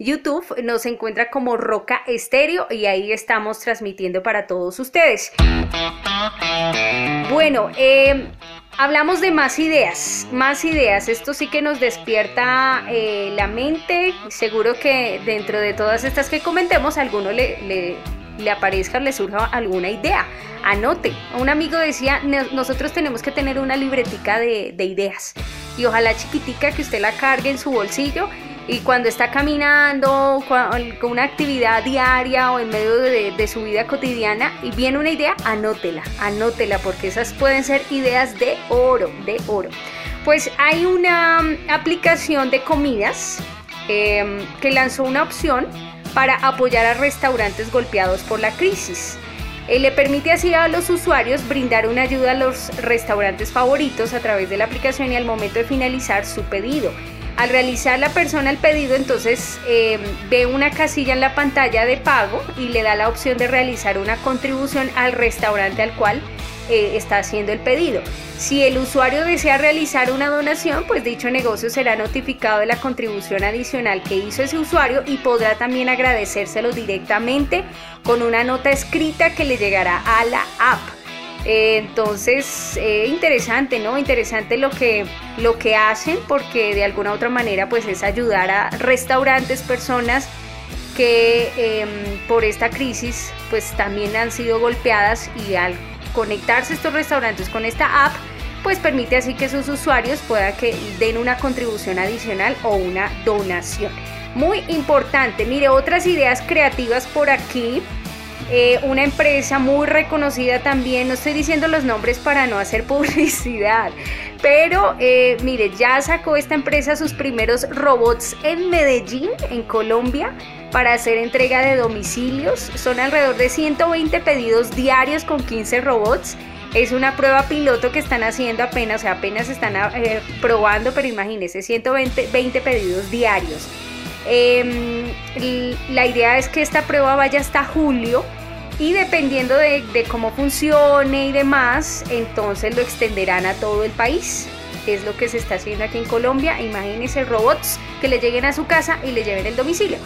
YouTube 0.00 0.62
nos 0.62 0.86
encuentra 0.86 1.28
como 1.28 1.58
Roca 1.58 2.00
Estéreo 2.06 2.66
y 2.70 2.86
ahí 2.86 3.12
estamos 3.12 3.60
transmitiendo 3.60 4.22
para 4.22 4.46
todos 4.46 4.80
ustedes. 4.80 5.30
Bueno, 7.30 7.70
eh, 7.76 8.28
hablamos 8.78 9.20
de 9.20 9.30
más 9.30 9.58
ideas, 9.58 10.26
más 10.32 10.64
ideas. 10.64 11.10
Esto 11.10 11.34
sí 11.34 11.48
que 11.48 11.60
nos 11.60 11.80
despierta 11.80 12.82
eh, 12.88 13.34
la 13.36 13.46
mente. 13.46 14.14
Seguro 14.28 14.72
que 14.72 15.20
dentro 15.26 15.60
de 15.60 15.74
todas 15.74 16.02
estas 16.04 16.30
que 16.30 16.40
comentemos, 16.40 16.96
a 16.96 17.02
alguno 17.02 17.30
le, 17.30 17.98
le, 18.38 18.50
aparezca, 18.50 19.00
le 19.00 19.12
surja 19.12 19.44
alguna 19.44 19.90
idea. 19.90 20.26
Anote. 20.64 21.12
Un 21.38 21.50
amigo 21.50 21.76
decía, 21.76 22.22
nosotros 22.52 22.92
tenemos 22.92 23.20
que 23.20 23.32
tener 23.32 23.58
una 23.58 23.76
libretica 23.76 24.38
de, 24.38 24.72
de 24.74 24.84
ideas. 24.84 25.34
Y 25.76 25.84
ojalá 25.84 26.16
chiquitica 26.16 26.72
que 26.72 26.80
usted 26.80 27.00
la 27.00 27.12
cargue 27.12 27.50
en 27.50 27.58
su 27.58 27.70
bolsillo 27.70 28.30
y 28.70 28.78
cuando 28.78 29.08
está 29.08 29.32
caminando 29.32 30.44
con 30.46 31.10
una 31.10 31.24
actividad 31.24 31.82
diaria 31.82 32.52
o 32.52 32.60
en 32.60 32.68
medio 32.68 32.98
de, 32.98 33.48
su 33.48 33.64
vida 33.64 33.88
cotidiana 33.88 34.52
y 34.62 34.70
viene 34.70 34.96
una 34.96 35.10
idea, 35.10 35.34
anótela, 35.44 36.04
anótela 36.20 36.78
porque 36.78 37.08
esas 37.08 37.32
pueden 37.32 37.64
ser 37.64 37.82
ideas 37.90 38.38
de 38.38 38.56
oro, 38.68 39.10
de 39.26 39.40
oro. 39.48 39.70
Pues 40.24 40.52
hay 40.56 40.86
una 40.86 41.40
aplicación 41.68 42.50
de 42.50 42.62
comidas 42.62 43.38
em, 43.88 44.38
que 44.60 44.70
lanzó 44.70 45.02
una 45.02 45.24
opción 45.24 45.66
para 46.14 46.36
apoyar 46.36 46.86
a 46.86 46.94
restaurantes 46.94 47.72
golpeados 47.72 48.22
por 48.22 48.38
la 48.38 48.52
crisis. 48.52 49.18
Eh, 49.66 49.80
le 49.80 49.90
permite 49.90 50.30
así 50.30 50.54
a 50.54 50.68
los 50.68 50.90
usuarios 50.90 51.46
brindar 51.48 51.88
una 51.88 52.02
ayuda 52.02 52.32
a 52.32 52.34
los 52.34 52.68
restaurantes 52.76 53.50
favoritos 53.50 54.14
a 54.14 54.20
través 54.20 54.48
de 54.48 54.58
la 54.58 54.66
aplicación 54.66 55.10
y 55.10 55.16
al 55.16 55.24
momento 55.24 55.58
de 55.58 55.64
finalizar 55.64 56.24
su 56.24 56.42
pedido. 56.42 56.92
Al 57.40 57.48
realizar 57.48 57.98
la 57.98 58.10
persona 58.10 58.50
el 58.50 58.58
pedido, 58.58 58.94
entonces 58.94 59.58
eh, 59.66 59.98
ve 60.28 60.44
una 60.44 60.70
casilla 60.70 61.14
en 61.14 61.20
la 61.20 61.34
pantalla 61.34 61.86
de 61.86 61.96
pago 61.96 62.42
y 62.58 62.68
le 62.68 62.82
da 62.82 62.96
la 62.96 63.08
opción 63.08 63.38
de 63.38 63.46
realizar 63.46 63.96
una 63.96 64.18
contribución 64.18 64.90
al 64.94 65.12
restaurante 65.12 65.80
al 65.80 65.96
cual 65.96 66.20
eh, 66.68 66.98
está 66.98 67.16
haciendo 67.16 67.50
el 67.50 67.58
pedido. 67.60 68.02
Si 68.36 68.62
el 68.62 68.76
usuario 68.76 69.24
desea 69.24 69.56
realizar 69.56 70.12
una 70.12 70.28
donación, 70.28 70.84
pues 70.86 71.02
dicho 71.02 71.30
negocio 71.30 71.70
será 71.70 71.96
notificado 71.96 72.60
de 72.60 72.66
la 72.66 72.76
contribución 72.76 73.42
adicional 73.42 74.02
que 74.02 74.16
hizo 74.16 74.42
ese 74.42 74.58
usuario 74.58 75.02
y 75.06 75.16
podrá 75.16 75.54
también 75.54 75.88
agradecérselo 75.88 76.72
directamente 76.72 77.64
con 78.04 78.20
una 78.20 78.44
nota 78.44 78.68
escrita 78.68 79.34
que 79.34 79.46
le 79.46 79.56
llegará 79.56 80.02
a 80.04 80.26
la 80.26 80.42
app. 80.58 80.99
Eh, 81.44 81.78
entonces, 81.78 82.76
eh, 82.76 83.06
interesante, 83.06 83.78
¿no? 83.78 83.96
Interesante 83.96 84.58
lo 84.58 84.70
que, 84.70 85.06
lo 85.38 85.58
que 85.58 85.74
hacen 85.74 86.18
porque 86.28 86.74
de 86.74 86.84
alguna 86.84 87.12
u 87.12 87.14
otra 87.14 87.30
manera 87.30 87.68
pues 87.68 87.86
es 87.86 88.02
ayudar 88.02 88.50
a 88.50 88.70
restaurantes, 88.70 89.62
personas 89.62 90.28
que 90.96 91.50
em, 91.56 91.88
por 92.28 92.44
esta 92.44 92.68
crisis 92.68 93.32
pues 93.48 93.72
también 93.76 94.14
han 94.16 94.30
sido 94.30 94.60
golpeadas 94.60 95.30
y 95.48 95.54
al 95.54 95.74
conectarse 96.12 96.74
estos 96.74 96.92
restaurantes 96.92 97.48
con 97.48 97.64
esta 97.64 98.06
app 98.06 98.12
pues 98.62 98.78
permite 98.78 99.16
así 99.16 99.32
que 99.32 99.48
sus 99.48 99.68
usuarios 99.68 100.20
puedan 100.28 100.54
que 100.56 100.74
den 100.98 101.16
una 101.16 101.38
contribución 101.38 101.98
adicional 101.98 102.54
o 102.62 102.76
una 102.76 103.10
donación. 103.24 103.92
Muy 104.34 104.58
importante, 104.68 105.46
mire 105.46 105.70
otras 105.70 106.06
ideas 106.06 106.42
creativas 106.42 107.06
por 107.06 107.30
aquí 107.30 107.82
eh, 108.50 108.80
una 108.82 109.04
empresa 109.04 109.58
muy 109.58 109.86
reconocida 109.86 110.60
también, 110.60 111.08
no 111.08 111.14
estoy 111.14 111.32
diciendo 111.32 111.68
los 111.68 111.84
nombres 111.84 112.18
para 112.18 112.46
no 112.46 112.58
hacer 112.58 112.84
publicidad, 112.86 113.90
pero 114.42 114.96
eh, 114.98 115.36
mire, 115.42 115.70
ya 115.76 116.00
sacó 116.00 116.36
esta 116.36 116.54
empresa 116.54 116.96
sus 116.96 117.12
primeros 117.12 117.68
robots 117.70 118.36
en 118.42 118.70
Medellín, 118.70 119.30
en 119.50 119.62
Colombia, 119.62 120.32
para 120.72 120.94
hacer 120.94 121.18
entrega 121.18 121.60
de 121.60 121.76
domicilios. 121.76 122.70
Son 122.74 123.00
alrededor 123.00 123.36
de 123.36 123.48
120 123.48 124.20
pedidos 124.20 124.74
diarios 124.74 125.24
con 125.24 125.42
15 125.44 125.80
robots. 125.80 126.36
Es 126.74 126.92
una 126.92 127.16
prueba 127.16 127.42
piloto 127.48 127.90
que 127.90 127.98
están 127.98 128.22
haciendo 128.22 128.62
apenas, 128.62 129.00
o 129.00 129.02
sea, 129.02 129.12
apenas 129.12 129.48
están 129.48 129.74
eh, 129.76 130.20
probando, 130.40 130.92
pero 130.92 131.08
imagínense, 131.08 131.62
120 131.62 132.28
20 132.32 132.60
pedidos 132.60 133.10
diarios. 133.10 133.68
Em, 134.26 135.06
la 135.90 136.06
idea 136.06 136.38
es 136.38 136.48
que 136.48 136.62
esta 136.62 136.82
prueba 136.82 137.16
vaya 137.16 137.40
hasta 137.40 137.64
julio 137.64 138.24
y 138.78 138.92
dependiendo 138.92 139.56
de, 139.56 140.04
cómo 140.08 140.30
funcione 140.30 141.28
y 141.28 141.32
demás, 141.32 142.04
entonces 142.10 142.74
lo 142.74 142.82
extenderán 142.82 143.46
a 143.46 143.54
todo 143.54 143.84
el 143.84 143.90
país. 143.90 144.48
Es 144.86 145.04
lo 145.04 145.14
que 145.16 145.28
se 145.28 145.36
está 145.36 145.56
haciendo 145.56 145.84
aquí 145.84 145.98
en 145.98 146.06
Colombia. 146.06 146.60
Imagínense 146.60 147.24
robots 147.24 147.78
que 148.00 148.08
le 148.08 148.18
lleguen 148.18 148.46
a 148.46 148.54
su 148.54 148.66
casa 148.66 148.98
y 149.04 149.12
le 149.12 149.22
lleven 149.22 149.46
el 149.46 149.56
domicilio. 149.56 149.98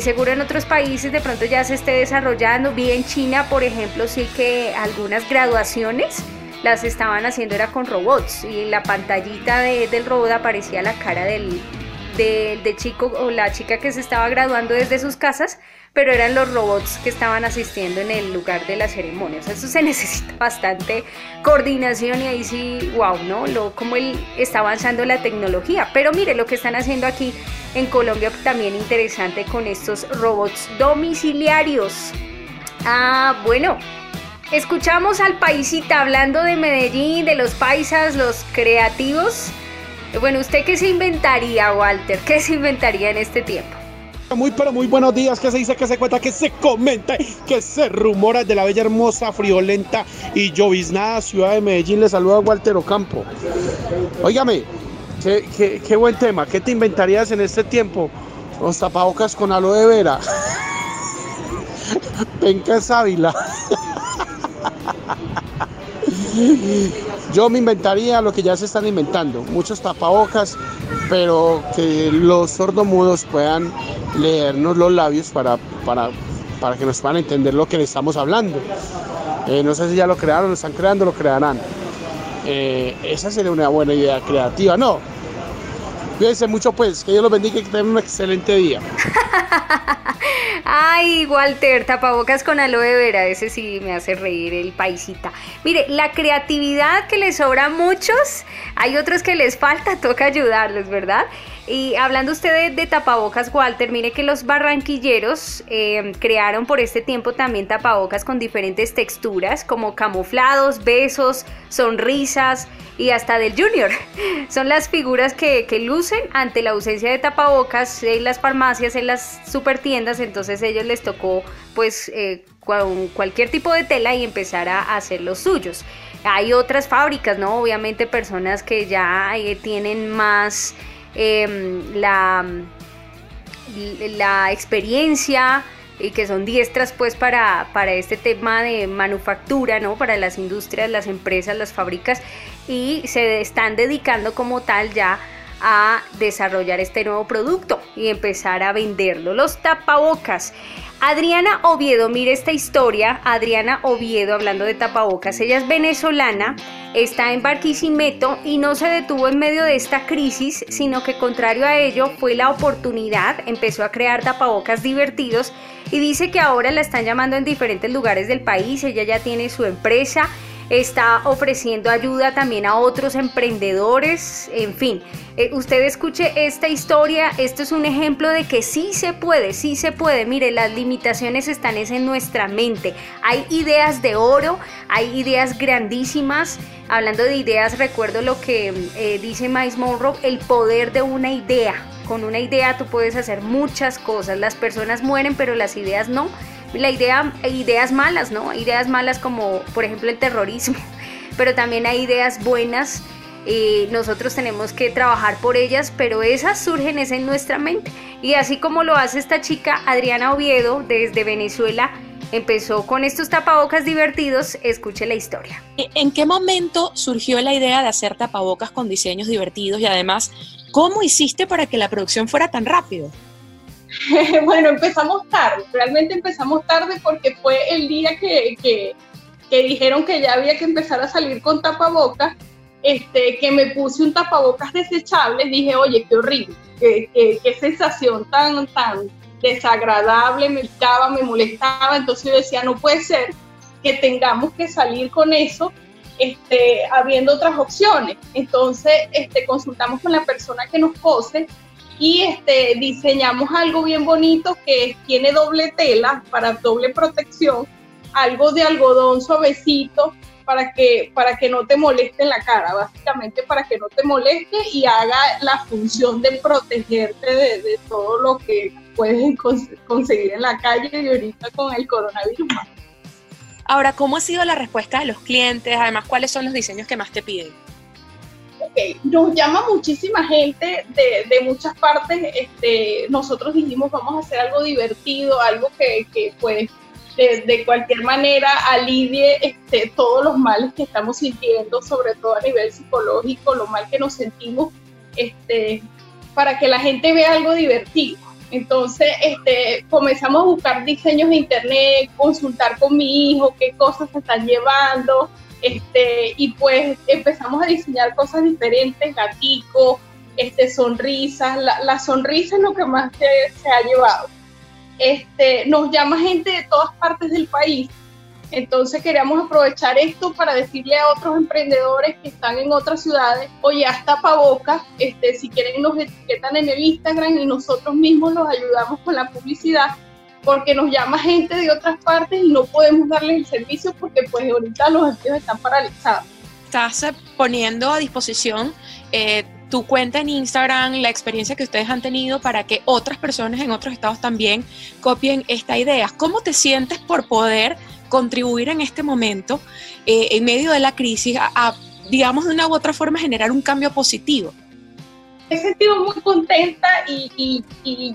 Seguro 0.00 0.32
en 0.32 0.40
otros 0.40 0.64
países 0.64 1.12
de 1.12 1.20
pronto 1.20 1.44
ya 1.44 1.62
se 1.62 1.74
esté 1.74 1.92
desarrollando. 1.92 2.72
Vi 2.72 2.90
en 2.90 3.04
China, 3.04 3.46
por 3.48 3.62
ejemplo, 3.62 4.08
sí 4.08 4.28
que 4.36 4.74
algunas 4.74 5.28
graduaciones 5.30 6.24
las 6.64 6.82
estaban 6.82 7.24
haciendo 7.24 7.54
era 7.54 7.68
con 7.68 7.86
robots 7.86 8.42
y 8.42 8.62
en 8.62 8.72
la 8.72 8.82
pantallita 8.82 9.60
del 9.60 10.04
robot 10.04 10.32
aparecía 10.32 10.82
la 10.82 10.94
cara 10.94 11.24
del, 11.24 11.62
del 12.16 12.76
chico 12.76 13.12
o 13.18 13.30
la 13.30 13.52
chica 13.52 13.78
que 13.78 13.92
se 13.92 14.00
estaba 14.00 14.28
graduando 14.28 14.74
desde 14.74 14.98
sus 14.98 15.16
casas 15.16 15.58
pero 15.96 16.12
eran 16.12 16.34
los 16.34 16.52
robots 16.52 16.98
que 17.02 17.08
estaban 17.08 17.46
asistiendo 17.46 18.02
en 18.02 18.10
el 18.10 18.34
lugar 18.34 18.66
de 18.66 18.76
la 18.76 18.86
ceremonia. 18.86 19.40
O 19.40 19.42
sea, 19.42 19.54
eso 19.54 19.66
se 19.66 19.82
necesita 19.82 20.36
bastante 20.36 21.04
coordinación 21.42 22.20
y 22.20 22.26
ahí 22.26 22.44
sí, 22.44 22.92
wow, 22.94 23.16
¿no? 23.22 23.46
Lo, 23.46 23.74
cómo 23.74 23.96
él 23.96 24.14
está 24.36 24.58
avanzando 24.58 25.06
la 25.06 25.22
tecnología. 25.22 25.88
Pero 25.94 26.12
mire 26.12 26.34
lo 26.34 26.44
que 26.44 26.56
están 26.56 26.76
haciendo 26.76 27.06
aquí 27.06 27.32
en 27.74 27.86
Colombia 27.86 28.30
también 28.44 28.76
interesante 28.76 29.46
con 29.46 29.66
estos 29.66 30.06
robots 30.10 30.68
domiciliarios. 30.78 32.12
Ah, 32.84 33.40
bueno, 33.46 33.78
escuchamos 34.52 35.20
al 35.20 35.38
paisita 35.38 36.02
hablando 36.02 36.42
de 36.42 36.56
Medellín, 36.56 37.24
de 37.24 37.36
los 37.36 37.54
paisas, 37.54 38.16
los 38.16 38.44
creativos. 38.52 39.50
Bueno, 40.20 40.40
¿usted 40.40 40.64
qué 40.64 40.76
se 40.76 40.88
inventaría, 40.88 41.74
Walter? 41.74 42.18
¿Qué 42.20 42.40
se 42.40 42.54
inventaría 42.54 43.10
en 43.10 43.18
este 43.18 43.42
tiempo? 43.42 43.76
Muy 44.34 44.50
pero 44.50 44.72
muy 44.72 44.86
buenos 44.86 45.14
días, 45.14 45.38
que 45.38 45.50
se 45.50 45.58
dice, 45.58 45.76
que 45.76 45.86
se 45.86 45.98
cuenta, 45.98 46.18
que 46.18 46.32
se 46.32 46.50
comenta, 46.50 47.16
que 47.46 47.62
se 47.62 47.88
rumora 47.88 48.42
de 48.42 48.54
la 48.54 48.64
bella, 48.64 48.82
hermosa, 48.82 49.32
friolenta 49.32 50.04
y 50.34 50.50
lloviznada 50.52 51.20
ciudad 51.20 51.52
de 51.52 51.60
Medellín. 51.60 52.00
Le 52.00 52.08
saluda 52.08 52.40
Walter 52.40 52.76
Ocampo. 52.76 53.24
Óigame, 54.22 54.64
qué, 55.22 55.96
buen 55.96 56.16
tema, 56.16 56.46
¿qué 56.46 56.60
te 56.60 56.72
inventarías 56.72 57.30
en 57.30 57.40
este 57.40 57.62
tiempo? 57.62 58.10
Los 58.60 58.78
tapabocas 58.78 59.36
con 59.36 59.52
aloe 59.52 59.86
vera. 59.86 60.18
Penca 62.40 62.80
Ávila. 62.88 63.34
Yo 67.32 67.48
me 67.50 67.58
inventaría 67.58 68.20
lo 68.20 68.32
que 68.32 68.42
ya 68.42 68.56
se 68.56 68.66
están 68.66 68.86
inventando, 68.86 69.42
muchos 69.42 69.80
tapabocas, 69.80 70.56
pero 71.08 71.62
que 71.74 72.10
los 72.12 72.50
sordomudos 72.50 73.24
puedan 73.24 73.72
leernos 74.18 74.76
los 74.76 74.92
labios 74.92 75.30
para, 75.30 75.56
para, 75.84 76.10
para 76.60 76.76
que 76.76 76.86
nos 76.86 77.00
puedan 77.00 77.18
entender 77.18 77.54
lo 77.54 77.66
que 77.66 77.78
le 77.78 77.84
estamos 77.84 78.16
hablando. 78.16 78.58
Eh, 79.46 79.62
no 79.62 79.74
sé 79.74 79.88
si 79.90 79.96
ya 79.96 80.06
lo 80.06 80.16
crearon, 80.16 80.48
lo 80.48 80.54
están 80.54 80.72
creando, 80.72 81.04
lo 81.04 81.12
crearán. 81.12 81.58
Eh, 82.46 82.96
esa 83.02 83.30
sería 83.30 83.50
una 83.50 83.68
buena 83.68 83.94
idea 83.94 84.20
creativa. 84.20 84.76
No, 84.76 84.98
cuídense 86.18 86.46
mucho 86.46 86.72
pues, 86.72 87.04
que 87.04 87.12
Dios 87.12 87.22
los 87.22 87.32
bendiga 87.32 87.58
y 87.58 87.62
que 87.62 87.70
tengan 87.70 87.88
un 87.88 87.98
excelente 87.98 88.54
día. 88.56 88.80
Ay, 90.64 91.26
Walter, 91.26 91.84
tapabocas 91.84 92.42
con 92.42 92.58
aloe 92.58 92.96
vera, 92.96 93.26
ese 93.26 93.50
sí 93.50 93.80
me 93.82 93.94
hace 93.94 94.14
reír 94.14 94.52
el 94.52 94.72
paisita. 94.72 95.32
Mire, 95.62 95.86
la 95.88 96.10
creatividad 96.10 97.06
que 97.06 97.18
les 97.18 97.36
sobra 97.36 97.66
a 97.66 97.68
muchos, 97.68 98.44
hay 98.74 98.96
otros 98.96 99.22
que 99.22 99.36
les 99.36 99.56
falta, 99.56 99.96
toca 100.00 100.24
ayudarlos, 100.24 100.88
¿verdad? 100.88 101.26
Y 101.66 101.96
hablando 101.96 102.30
usted 102.30 102.72
de, 102.72 102.86
tapabocas, 102.86 103.52
Walter, 103.52 103.90
mire 103.90 104.12
que 104.12 104.22
los 104.22 104.46
barranquilleros 104.46 105.64
eh, 105.66 106.12
crearon 106.20 106.64
por 106.64 106.78
este 106.78 107.00
tiempo 107.00 107.32
también 107.32 107.66
tapabocas 107.66 108.24
con 108.24 108.38
diferentes 108.38 108.94
texturas, 108.94 109.64
como 109.64 109.96
camuflados, 109.96 110.84
besos, 110.84 111.44
sonrisas 111.68 112.68
y 112.98 113.10
hasta 113.10 113.38
del 113.38 113.52
Junior. 113.60 113.90
Son 114.48 114.68
las 114.68 114.88
figuras 114.88 115.34
que, 115.34 115.66
lucen 115.80 116.20
ante 116.32 116.62
la 116.62 116.70
ausencia 116.70 117.10
de 117.10 117.18
tapabocas 117.18 118.00
en 118.04 118.22
las 118.22 118.38
farmacias, 118.38 118.94
en 118.94 119.08
las 119.08 119.40
supertiendas, 119.50 120.20
entonces 120.20 120.62
ellos 120.62 120.84
les 120.84 121.02
tocó 121.02 121.42
pues 121.74 122.10
eh, 122.14 122.44
con 122.60 123.08
cualquier 123.08 123.50
tipo 123.50 123.72
de 123.72 123.84
tela 123.84 124.14
y 124.14 124.22
empezar 124.24 124.68
a 124.68 124.96
hacer 124.96 125.20
los 125.20 125.40
suyos. 125.40 125.84
Hay 126.24 126.52
otras 126.52 126.88
fábricas, 126.88 127.38
¿no? 127.38 127.56
Obviamente 127.60 128.06
personas 128.06 128.62
que 128.62 128.86
ya 128.86 129.36
eh, 129.36 129.56
tienen 129.56 130.10
más 130.10 130.74
Em, 131.18 131.94
la, 131.94 132.44
la 134.18 134.52
experiencia 134.52 135.64
y 135.98 136.10
que 136.10 136.26
son 136.26 136.44
diestras 136.44 136.92
pues 136.92 137.16
para, 137.16 137.68
para 137.72 137.92
este 137.94 138.18
tema 138.18 138.62
de 138.62 138.86
manufactura, 138.86 139.80
¿no? 139.80 139.96
Para 139.96 140.18
las 140.18 140.36
industrias, 140.36 140.90
las 140.90 141.06
empresas, 141.06 141.56
las 141.56 141.72
fábricas 141.72 142.20
y 142.68 143.02
se 143.06 143.40
están 143.40 143.76
dedicando 143.76 144.34
como 144.34 144.60
tal 144.60 144.92
ya 144.92 145.18
a 145.60 146.02
desarrollar 146.18 146.80
este 146.80 147.04
nuevo 147.04 147.26
producto 147.26 147.80
y 147.94 148.08
empezar 148.08 148.62
a 148.62 148.72
venderlo. 148.72 149.34
Los 149.34 149.56
tapabocas. 149.58 150.52
Adriana 151.00 151.60
Oviedo, 151.62 152.08
mire 152.08 152.32
esta 152.32 152.52
historia. 152.52 153.20
Adriana 153.24 153.80
Oviedo, 153.82 154.34
hablando 154.34 154.64
de 154.64 154.74
tapabocas, 154.74 155.38
ella 155.40 155.58
es 155.58 155.68
venezolana, 155.68 156.56
está 156.94 157.34
en 157.34 157.42
Barquisimeto 157.42 158.38
y 158.44 158.56
no 158.56 158.74
se 158.74 158.88
detuvo 158.88 159.28
en 159.28 159.38
medio 159.38 159.62
de 159.64 159.76
esta 159.76 160.06
crisis, 160.06 160.64
sino 160.68 161.02
que 161.02 161.18
contrario 161.18 161.66
a 161.66 161.76
ello 161.76 162.12
fue 162.18 162.34
la 162.34 162.50
oportunidad, 162.50 163.46
empezó 163.46 163.84
a 163.84 163.92
crear 163.92 164.24
tapabocas 164.24 164.82
divertidos 164.82 165.52
y 165.90 165.98
dice 165.98 166.30
que 166.30 166.40
ahora 166.40 166.70
la 166.70 166.80
están 166.80 167.04
llamando 167.04 167.36
en 167.36 167.44
diferentes 167.44 167.92
lugares 167.92 168.26
del 168.26 168.40
país, 168.40 168.82
ella 168.82 169.02
ya 169.02 169.18
tiene 169.20 169.50
su 169.50 169.64
empresa 169.64 170.30
está 170.70 171.20
ofreciendo 171.24 171.90
ayuda 171.90 172.34
también 172.34 172.66
a 172.66 172.76
otros 172.76 173.14
emprendedores, 173.14 174.50
en 174.52 174.74
fin. 174.74 175.02
Eh, 175.36 175.50
usted 175.52 175.82
escuche 175.82 176.32
esta 176.46 176.68
historia, 176.68 177.30
esto 177.38 177.62
es 177.62 177.70
un 177.70 177.84
ejemplo 177.84 178.30
de 178.30 178.44
que 178.44 178.62
sí 178.62 178.92
se 178.92 179.12
puede, 179.12 179.52
sí 179.52 179.76
se 179.76 179.92
puede. 179.92 180.24
Mire, 180.24 180.50
las 180.50 180.72
limitaciones 180.72 181.46
están 181.48 181.76
en 181.76 182.06
nuestra 182.06 182.48
mente. 182.48 182.94
Hay 183.22 183.44
ideas 183.50 184.02
de 184.02 184.16
oro, 184.16 184.58
hay 184.88 185.18
ideas 185.18 185.58
grandísimas. 185.58 186.58
Hablando 186.88 187.24
de 187.24 187.36
ideas, 187.36 187.78
recuerdo 187.78 188.22
lo 188.22 188.40
que 188.40 188.68
eh, 188.96 189.18
dice 189.20 189.48
Miles 189.48 189.76
Monroe, 189.76 190.16
el 190.22 190.38
poder 190.38 190.92
de 190.92 191.02
una 191.02 191.32
idea. 191.32 191.74
Con 192.06 192.24
una 192.24 192.38
idea 192.38 192.78
tú 192.78 192.86
puedes 192.86 193.16
hacer 193.16 193.40
muchas 193.42 193.98
cosas. 193.98 194.38
Las 194.38 194.54
personas 194.54 195.02
mueren, 195.02 195.34
pero 195.34 195.54
las 195.54 195.76
ideas 195.76 196.08
no 196.08 196.30
la 196.74 196.90
idea, 196.90 197.32
ideas 197.50 197.92
malas, 197.92 198.30
¿no? 198.30 198.52
Ideas 198.52 198.88
malas 198.88 199.18
como, 199.18 199.60
por 199.74 199.84
ejemplo, 199.84 200.10
el 200.10 200.18
terrorismo, 200.18 200.76
pero 201.36 201.54
también 201.54 201.86
hay 201.86 202.02
ideas 202.02 202.42
buenas. 202.42 203.02
y 203.46 203.86
nosotros 203.92 204.34
tenemos 204.34 204.72
que 204.72 204.90
trabajar 204.90 205.36
por 205.38 205.56
ellas, 205.56 205.92
pero 205.96 206.22
esas 206.22 206.58
surgen 206.58 206.98
en 206.98 207.26
nuestra 207.26 207.58
mente. 207.58 207.92
Y 208.20 208.34
así 208.34 208.58
como 208.58 208.82
lo 208.82 208.96
hace 208.96 209.20
esta 209.20 209.40
chica 209.40 209.82
Adriana 209.86 210.32
Oviedo 210.34 210.82
desde 210.82 211.22
Venezuela, 211.22 211.92
empezó 212.32 212.86
con 212.86 213.04
estos 213.04 213.28
tapabocas 213.28 213.84
divertidos, 213.84 214.58
escuche 214.62 215.06
la 215.06 215.14
historia. 215.14 215.62
¿En 215.94 216.10
qué 216.10 216.26
momento 216.26 216.90
surgió 216.94 217.40
la 217.40 217.54
idea 217.54 217.82
de 217.82 217.88
hacer 217.88 218.16
tapabocas 218.16 218.70
con 218.70 218.88
diseños 218.88 219.28
divertidos 219.28 219.80
y 219.80 219.86
además, 219.86 220.32
cómo 220.72 221.02
hiciste 221.02 221.46
para 221.46 221.66
que 221.66 221.78
la 221.78 221.88
producción 221.88 222.28
fuera 222.28 222.50
tan 222.50 222.66
rápido? 222.66 223.10
bueno, 224.44 224.70
empezamos 224.70 225.28
tarde, 225.28 225.64
realmente 225.72 226.14
empezamos 226.14 226.66
tarde 226.66 227.00
porque 227.02 227.36
fue 227.36 227.58
el 227.70 227.88
día 227.88 228.18
que, 228.18 228.56
que, 228.60 228.94
dijeron 229.62 230.04
que 230.04 230.20
ya 230.20 230.34
había 230.34 230.58
que 230.58 230.64
empezar 230.64 231.00
a 231.00 231.08
salir 231.08 231.40
con 231.40 231.62
tapabocas, 231.62 232.36
este, 232.82 233.38
que 233.38 233.50
me 233.50 233.66
puse 233.66 234.02
un 234.02 234.12
tapabocas 234.12 234.72
desechable, 234.72 235.44
dije, 235.44 235.76
oye, 235.76 236.06
qué 236.08 236.16
horrible, 236.16 236.54
qué, 236.78 237.10
qué, 237.42 237.56
sensación 237.58 238.28
tan, 238.30 238.66
tan 238.68 239.08
desagradable, 239.40 240.48
me 240.48 240.62
picaba, 240.62 241.08
me 241.10 241.22
molestaba, 241.22 241.96
entonces 241.96 242.24
yo 242.30 242.36
decía, 242.36 242.62
no 242.62 242.76
puede 242.76 243.02
ser 243.02 243.34
que 243.82 243.94
tengamos 243.94 244.52
que 244.54 244.68
salir 244.68 245.10
con 245.10 245.32
eso 245.32 245.72
este, 246.18 246.86
habiendo 246.92 247.34
otras 247.34 247.58
opciones. 247.58 248.16
Entonces, 248.34 248.92
este, 249.12 249.44
consultamos 249.46 250.00
con 250.00 250.12
la 250.12 250.24
persona 250.24 250.66
que 250.66 250.78
nos 250.78 250.98
cose 250.98 251.46
y 251.98 252.22
este, 252.22 252.74
diseñamos 252.78 253.50
algo 253.54 253.82
bien 253.82 254.04
bonito 254.04 254.56
que 254.66 254.96
tiene 255.06 255.32
doble 255.32 255.72
tela 255.76 256.22
para 256.30 256.52
doble 256.54 256.90
protección, 256.90 257.66
algo 258.12 258.52
de 258.52 258.62
algodón 258.62 259.20
suavecito 259.20 260.12
para 260.44 260.72
que, 260.72 261.10
para 261.12 261.36
que 261.36 261.48
no 261.48 261.66
te 261.66 261.76
moleste 261.76 262.22
en 262.22 262.28
la 262.28 262.38
cara, 262.40 262.72
básicamente 262.74 263.42
para 263.42 263.64
que 263.64 263.78
no 263.78 263.88
te 263.88 264.04
moleste 264.04 264.56
y 264.72 264.86
haga 264.86 265.18
la 265.42 265.64
función 265.66 266.22
de 266.22 266.32
protegerte 266.42 267.34
de, 267.34 267.78
todo 267.88 268.20
lo 268.22 268.38
que 268.38 268.72
puedes 268.94 269.36
conseguir 269.86 270.32
en 270.32 270.42
la 270.42 270.56
calle 270.58 270.90
y 271.02 271.08
ahorita 271.08 271.50
con 271.54 271.74
el 271.74 271.86
coronavirus. 271.86 272.48
Ahora, 273.64 273.94
¿cómo 273.94 274.16
ha 274.16 274.20
sido 274.20 274.44
la 274.44 274.54
respuesta 274.54 275.00
de 275.00 275.06
los 275.06 275.18
clientes? 275.18 275.76
Además, 275.76 276.04
¿cuáles 276.06 276.30
son 276.30 276.44
los 276.44 276.54
diseños 276.54 276.86
que 276.86 276.96
más 276.96 277.10
te 277.10 277.22
piden? 277.22 277.65
Nos 279.04 279.34
llama 279.34 279.64
muchísima 279.68 280.26
gente 280.26 280.86
de, 280.94 281.40
muchas 281.42 281.76
partes. 281.78 282.32
Este, 282.34 283.06
nosotros 283.08 283.54
dijimos, 283.54 283.90
vamos 283.90 284.16
a 284.16 284.26
hacer 284.26 284.38
algo 284.38 284.62
divertido, 284.62 285.40
algo 285.40 285.70
que, 285.78 286.06
que 286.12 286.34
pues 286.40 286.70
de, 287.16 287.64
cualquier 287.64 288.02
manera 288.02 288.48
alivie 288.70 289.38
este, 289.40 289.92
todos 289.96 290.24
los 290.24 290.36
males 290.36 290.74
que 290.74 290.82
estamos 290.82 291.18
sintiendo, 291.18 291.80
sobre 291.82 292.14
todo 292.14 292.36
a 292.36 292.40
nivel 292.40 292.72
psicológico, 292.72 293.54
lo 293.54 293.66
mal 293.66 293.88
que 293.90 293.98
nos 293.98 294.14
sentimos, 294.14 294.72
este, 295.16 295.82
para 296.34 296.58
que 296.58 296.68
la 296.68 296.78
gente 296.78 297.12
vea 297.12 297.32
algo 297.32 297.54
divertido. 297.54 298.18
Entonces, 298.50 299.08
este, 299.22 299.84
comenzamos 299.90 300.42
a 300.42 300.44
buscar 300.44 300.84
diseños 300.84 301.30
de 301.30 301.36
internet, 301.36 302.10
consultar 302.16 302.78
con 302.78 302.96
mi 302.96 303.32
hijo 303.32 303.54
qué 303.58 303.72
cosas 303.76 304.08
se 304.12 304.18
están 304.18 304.46
llevando, 304.46 305.30
este, 305.62 306.34
y 306.36 306.52
pues 306.52 306.98
empezamos 307.06 307.62
a 307.62 307.66
diseñar 307.66 308.14
cosas 308.14 308.44
diferentes, 308.44 309.14
gatico, 309.14 310.00
este, 310.36 310.68
sonrisas, 310.68 311.58
la, 311.58 311.98
sonrisa 311.98 312.56
es 312.56 312.62
lo 312.62 312.74
que 312.74 312.84
más 312.84 313.10
se, 313.16 313.68
ha 313.68 313.82
llevado. 313.86 314.28
este, 314.98 315.66
nos 315.66 315.90
llama 315.90 316.18
gente 316.18 316.50
de 316.50 316.62
todas 316.64 316.94
partes 316.96 317.30
del 317.30 317.46
país. 317.46 317.88
Entonces 318.52 319.02
queríamos 319.02 319.44
aprovechar 319.44 319.98
esto 319.98 320.32
para 320.32 320.54
decirle 320.54 320.96
a 320.96 321.08
otros 321.08 321.36
emprendedores 321.36 322.16
que 322.22 322.28
están 322.28 322.58
en 322.58 322.72
otras 322.72 323.02
ciudades, 323.02 323.50
oye, 323.60 323.84
hasta 323.84 324.16
tapabocas, 324.16 324.82
este, 324.98 325.34
si 325.34 325.48
quieren 325.48 325.82
nos 325.82 325.98
etiquetan 325.98 326.56
en 326.56 326.68
el 326.68 326.78
Instagram 326.78 327.38
y 327.38 327.46
nosotros 327.46 327.94
mismos 327.94 328.34
los 328.34 328.48
ayudamos 328.48 329.00
con 329.00 329.16
la 329.16 329.28
publicidad, 329.30 329.96
porque 330.46 330.74
nos 330.74 330.90
llama 330.90 331.18
gente 331.18 331.56
de 331.56 331.70
otras 331.70 331.98
partes 332.02 332.40
y 332.42 332.48
no 332.48 332.64
podemos 332.64 333.08
darles 333.08 333.38
el 333.38 333.46
servicio 333.46 333.92
porque 333.98 334.22
pues 334.30 334.50
ahorita 334.50 334.88
los 334.90 335.16
envíos 335.16 335.38
están 335.38 335.58
paralizados. 335.58 336.24
Estás 336.64 337.12
poniendo 337.36 337.92
a 337.92 337.98
disposición 337.98 338.72
eh, 339.10 339.44
tu 339.70 339.84
cuenta 339.84 340.20
en 340.20 340.28
Instagram, 340.28 340.94
la 340.94 341.10
experiencia 341.10 341.56
que 341.56 341.64
ustedes 341.64 341.90
han 341.90 342.00
tenido 342.00 342.40
para 342.40 342.64
que 342.64 342.80
otras 342.84 343.18
personas 343.18 343.60
en 343.60 343.72
otros 343.72 343.92
estados 343.92 344.20
también 344.20 344.64
copien 345.00 345.44
esta 345.48 345.76
idea. 345.76 346.08
¿Cómo 346.16 346.40
te 346.40 346.52
sientes 346.52 346.98
por 347.00 347.26
poder 347.26 347.76
contribuir 348.08 348.68
en 348.68 348.80
este 348.80 349.02
momento, 349.02 349.60
eh, 350.06 350.28
en 350.30 350.44
medio 350.44 350.70
de 350.70 350.78
la 350.78 350.94
crisis, 350.94 351.36
a, 351.40 351.74
digamos, 352.08 352.44
de 352.44 352.54
una 352.54 352.68
u 352.68 352.74
otra 352.74 352.92
forma 352.92 353.18
generar 353.18 353.50
un 353.50 353.62
cambio 353.62 353.92
positivo? 353.92 354.54
He 355.50 355.56
sentido 355.56 356.04
muy 356.04 356.20
contenta 356.22 356.88
y, 357.06 357.62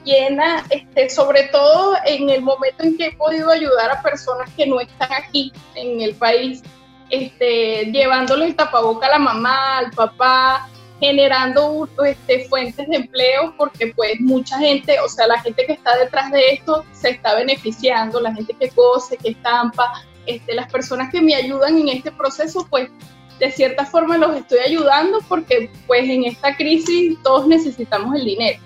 llena, 0.04 0.66
este, 0.70 1.10
sobre 1.10 1.44
todo 1.44 1.96
en 2.06 2.30
el 2.30 2.42
momento 2.42 2.84
en 2.84 2.98
que 2.98 3.08
he 3.08 3.12
podido 3.14 3.50
ayudar 3.50 3.92
a 3.92 4.02
personas 4.02 4.50
que 4.56 4.68
no 4.68 4.80
están 4.80 5.12
aquí 5.14 5.54
en 5.76 6.02
el 6.02 6.16
país, 6.16 6.62
este, 7.10 7.86
llevándole 7.92 8.46
el 8.46 8.56
tapaboca 8.56 9.08
a 9.08 9.12
la 9.12 9.20
mamá, 9.20 9.78
al 9.78 9.92
papá, 9.92 10.70
generando 11.00 11.90
este, 12.06 12.48
fuentes 12.48 12.88
de 12.88 12.96
empleo 12.96 13.56
porque 13.58 13.92
pues 13.96 14.20
mucha 14.20 14.60
gente, 14.60 15.00
o 15.00 15.10
sea, 15.10 15.28
la 15.28 15.42
gente 15.42 15.66
que 15.66 15.74
está 15.74 15.98
detrás 15.98 16.32
de 16.32 16.54
esto 16.54 16.86
se 16.94 17.10
está 17.10 17.34
beneficiando, 17.36 18.20
la 18.22 18.34
gente 18.34 18.54
que 18.54 18.70
cose, 18.70 19.18
que 19.18 19.30
estampa, 19.30 19.92
este, 20.28 20.54
las 20.54 20.72
personas 20.72 21.12
que 21.12 21.22
me 21.22 21.34
ayudan 21.34 21.80
en 21.80 21.90
este 21.90 22.12
proceso 22.12 22.68
pues 22.70 22.90
de 23.42 23.52
cierta 23.52 23.86
forma 23.86 24.20
los 24.20 24.38
estoy 24.38 24.60
ayudando 24.60 25.20
porque 25.28 25.68
pues 25.88 26.08
en 26.08 26.26
esta 26.26 26.56
crisis 26.56 27.18
todos 27.24 27.48
necesitamos 27.48 28.16
el 28.16 28.26
dinero. 28.26 28.60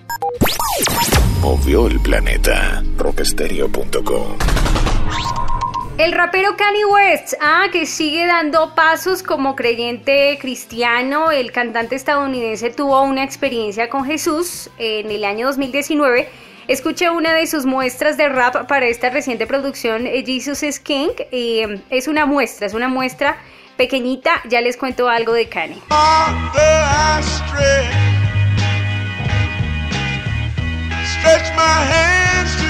Movió 1.40 1.88
el 1.88 1.98
planeta, 2.02 2.84
rockstereo.com. 2.98 4.38
El 5.98 6.12
rapero 6.12 6.58
Kanye 6.58 6.86
West, 6.86 7.36
ah, 7.40 7.68
que 7.72 7.86
sigue 7.86 8.26
dando 8.26 8.76
pasos 8.76 9.24
como 9.24 9.56
creyente 9.56 10.38
cristiano, 10.42 11.32
el 11.32 11.54
cantante 11.54 11.96
estadounidense 11.96 12.70
tuvo 12.70 13.02
una 13.04 13.24
experiencia 13.24 13.88
con 13.88 14.04
Jesús 14.04 14.70
en 14.78 15.10
el 15.10 15.24
año 15.24 15.48
2019. 15.48 16.28
Escuché 16.68 17.10
una 17.10 17.34
de 17.34 17.48
sus 17.48 17.66
muestras 17.66 18.18
de 18.18 18.28
rap 18.28 18.68
para 18.68 18.88
esta 18.88 19.10
reciente 19.10 19.48
producción 19.48 20.06
eh, 20.06 20.22
Jesus 20.26 20.64
is 20.64 20.80
King. 20.82 21.12
Eh, 21.32 21.82
es 21.90 22.10
una 22.10 22.26
muestra, 22.26 22.68
es 22.68 22.74
una 22.74 22.90
muestra 22.90 23.38
pequeñita. 23.76 24.42
Ya 24.50 24.62
les 24.62 24.78
cuento 24.78 25.10
algo 25.10 25.34
de 25.34 25.48
Kanye. 25.50 25.82
Stretch 31.26 31.56
my 31.56 31.64
hands 31.64 32.65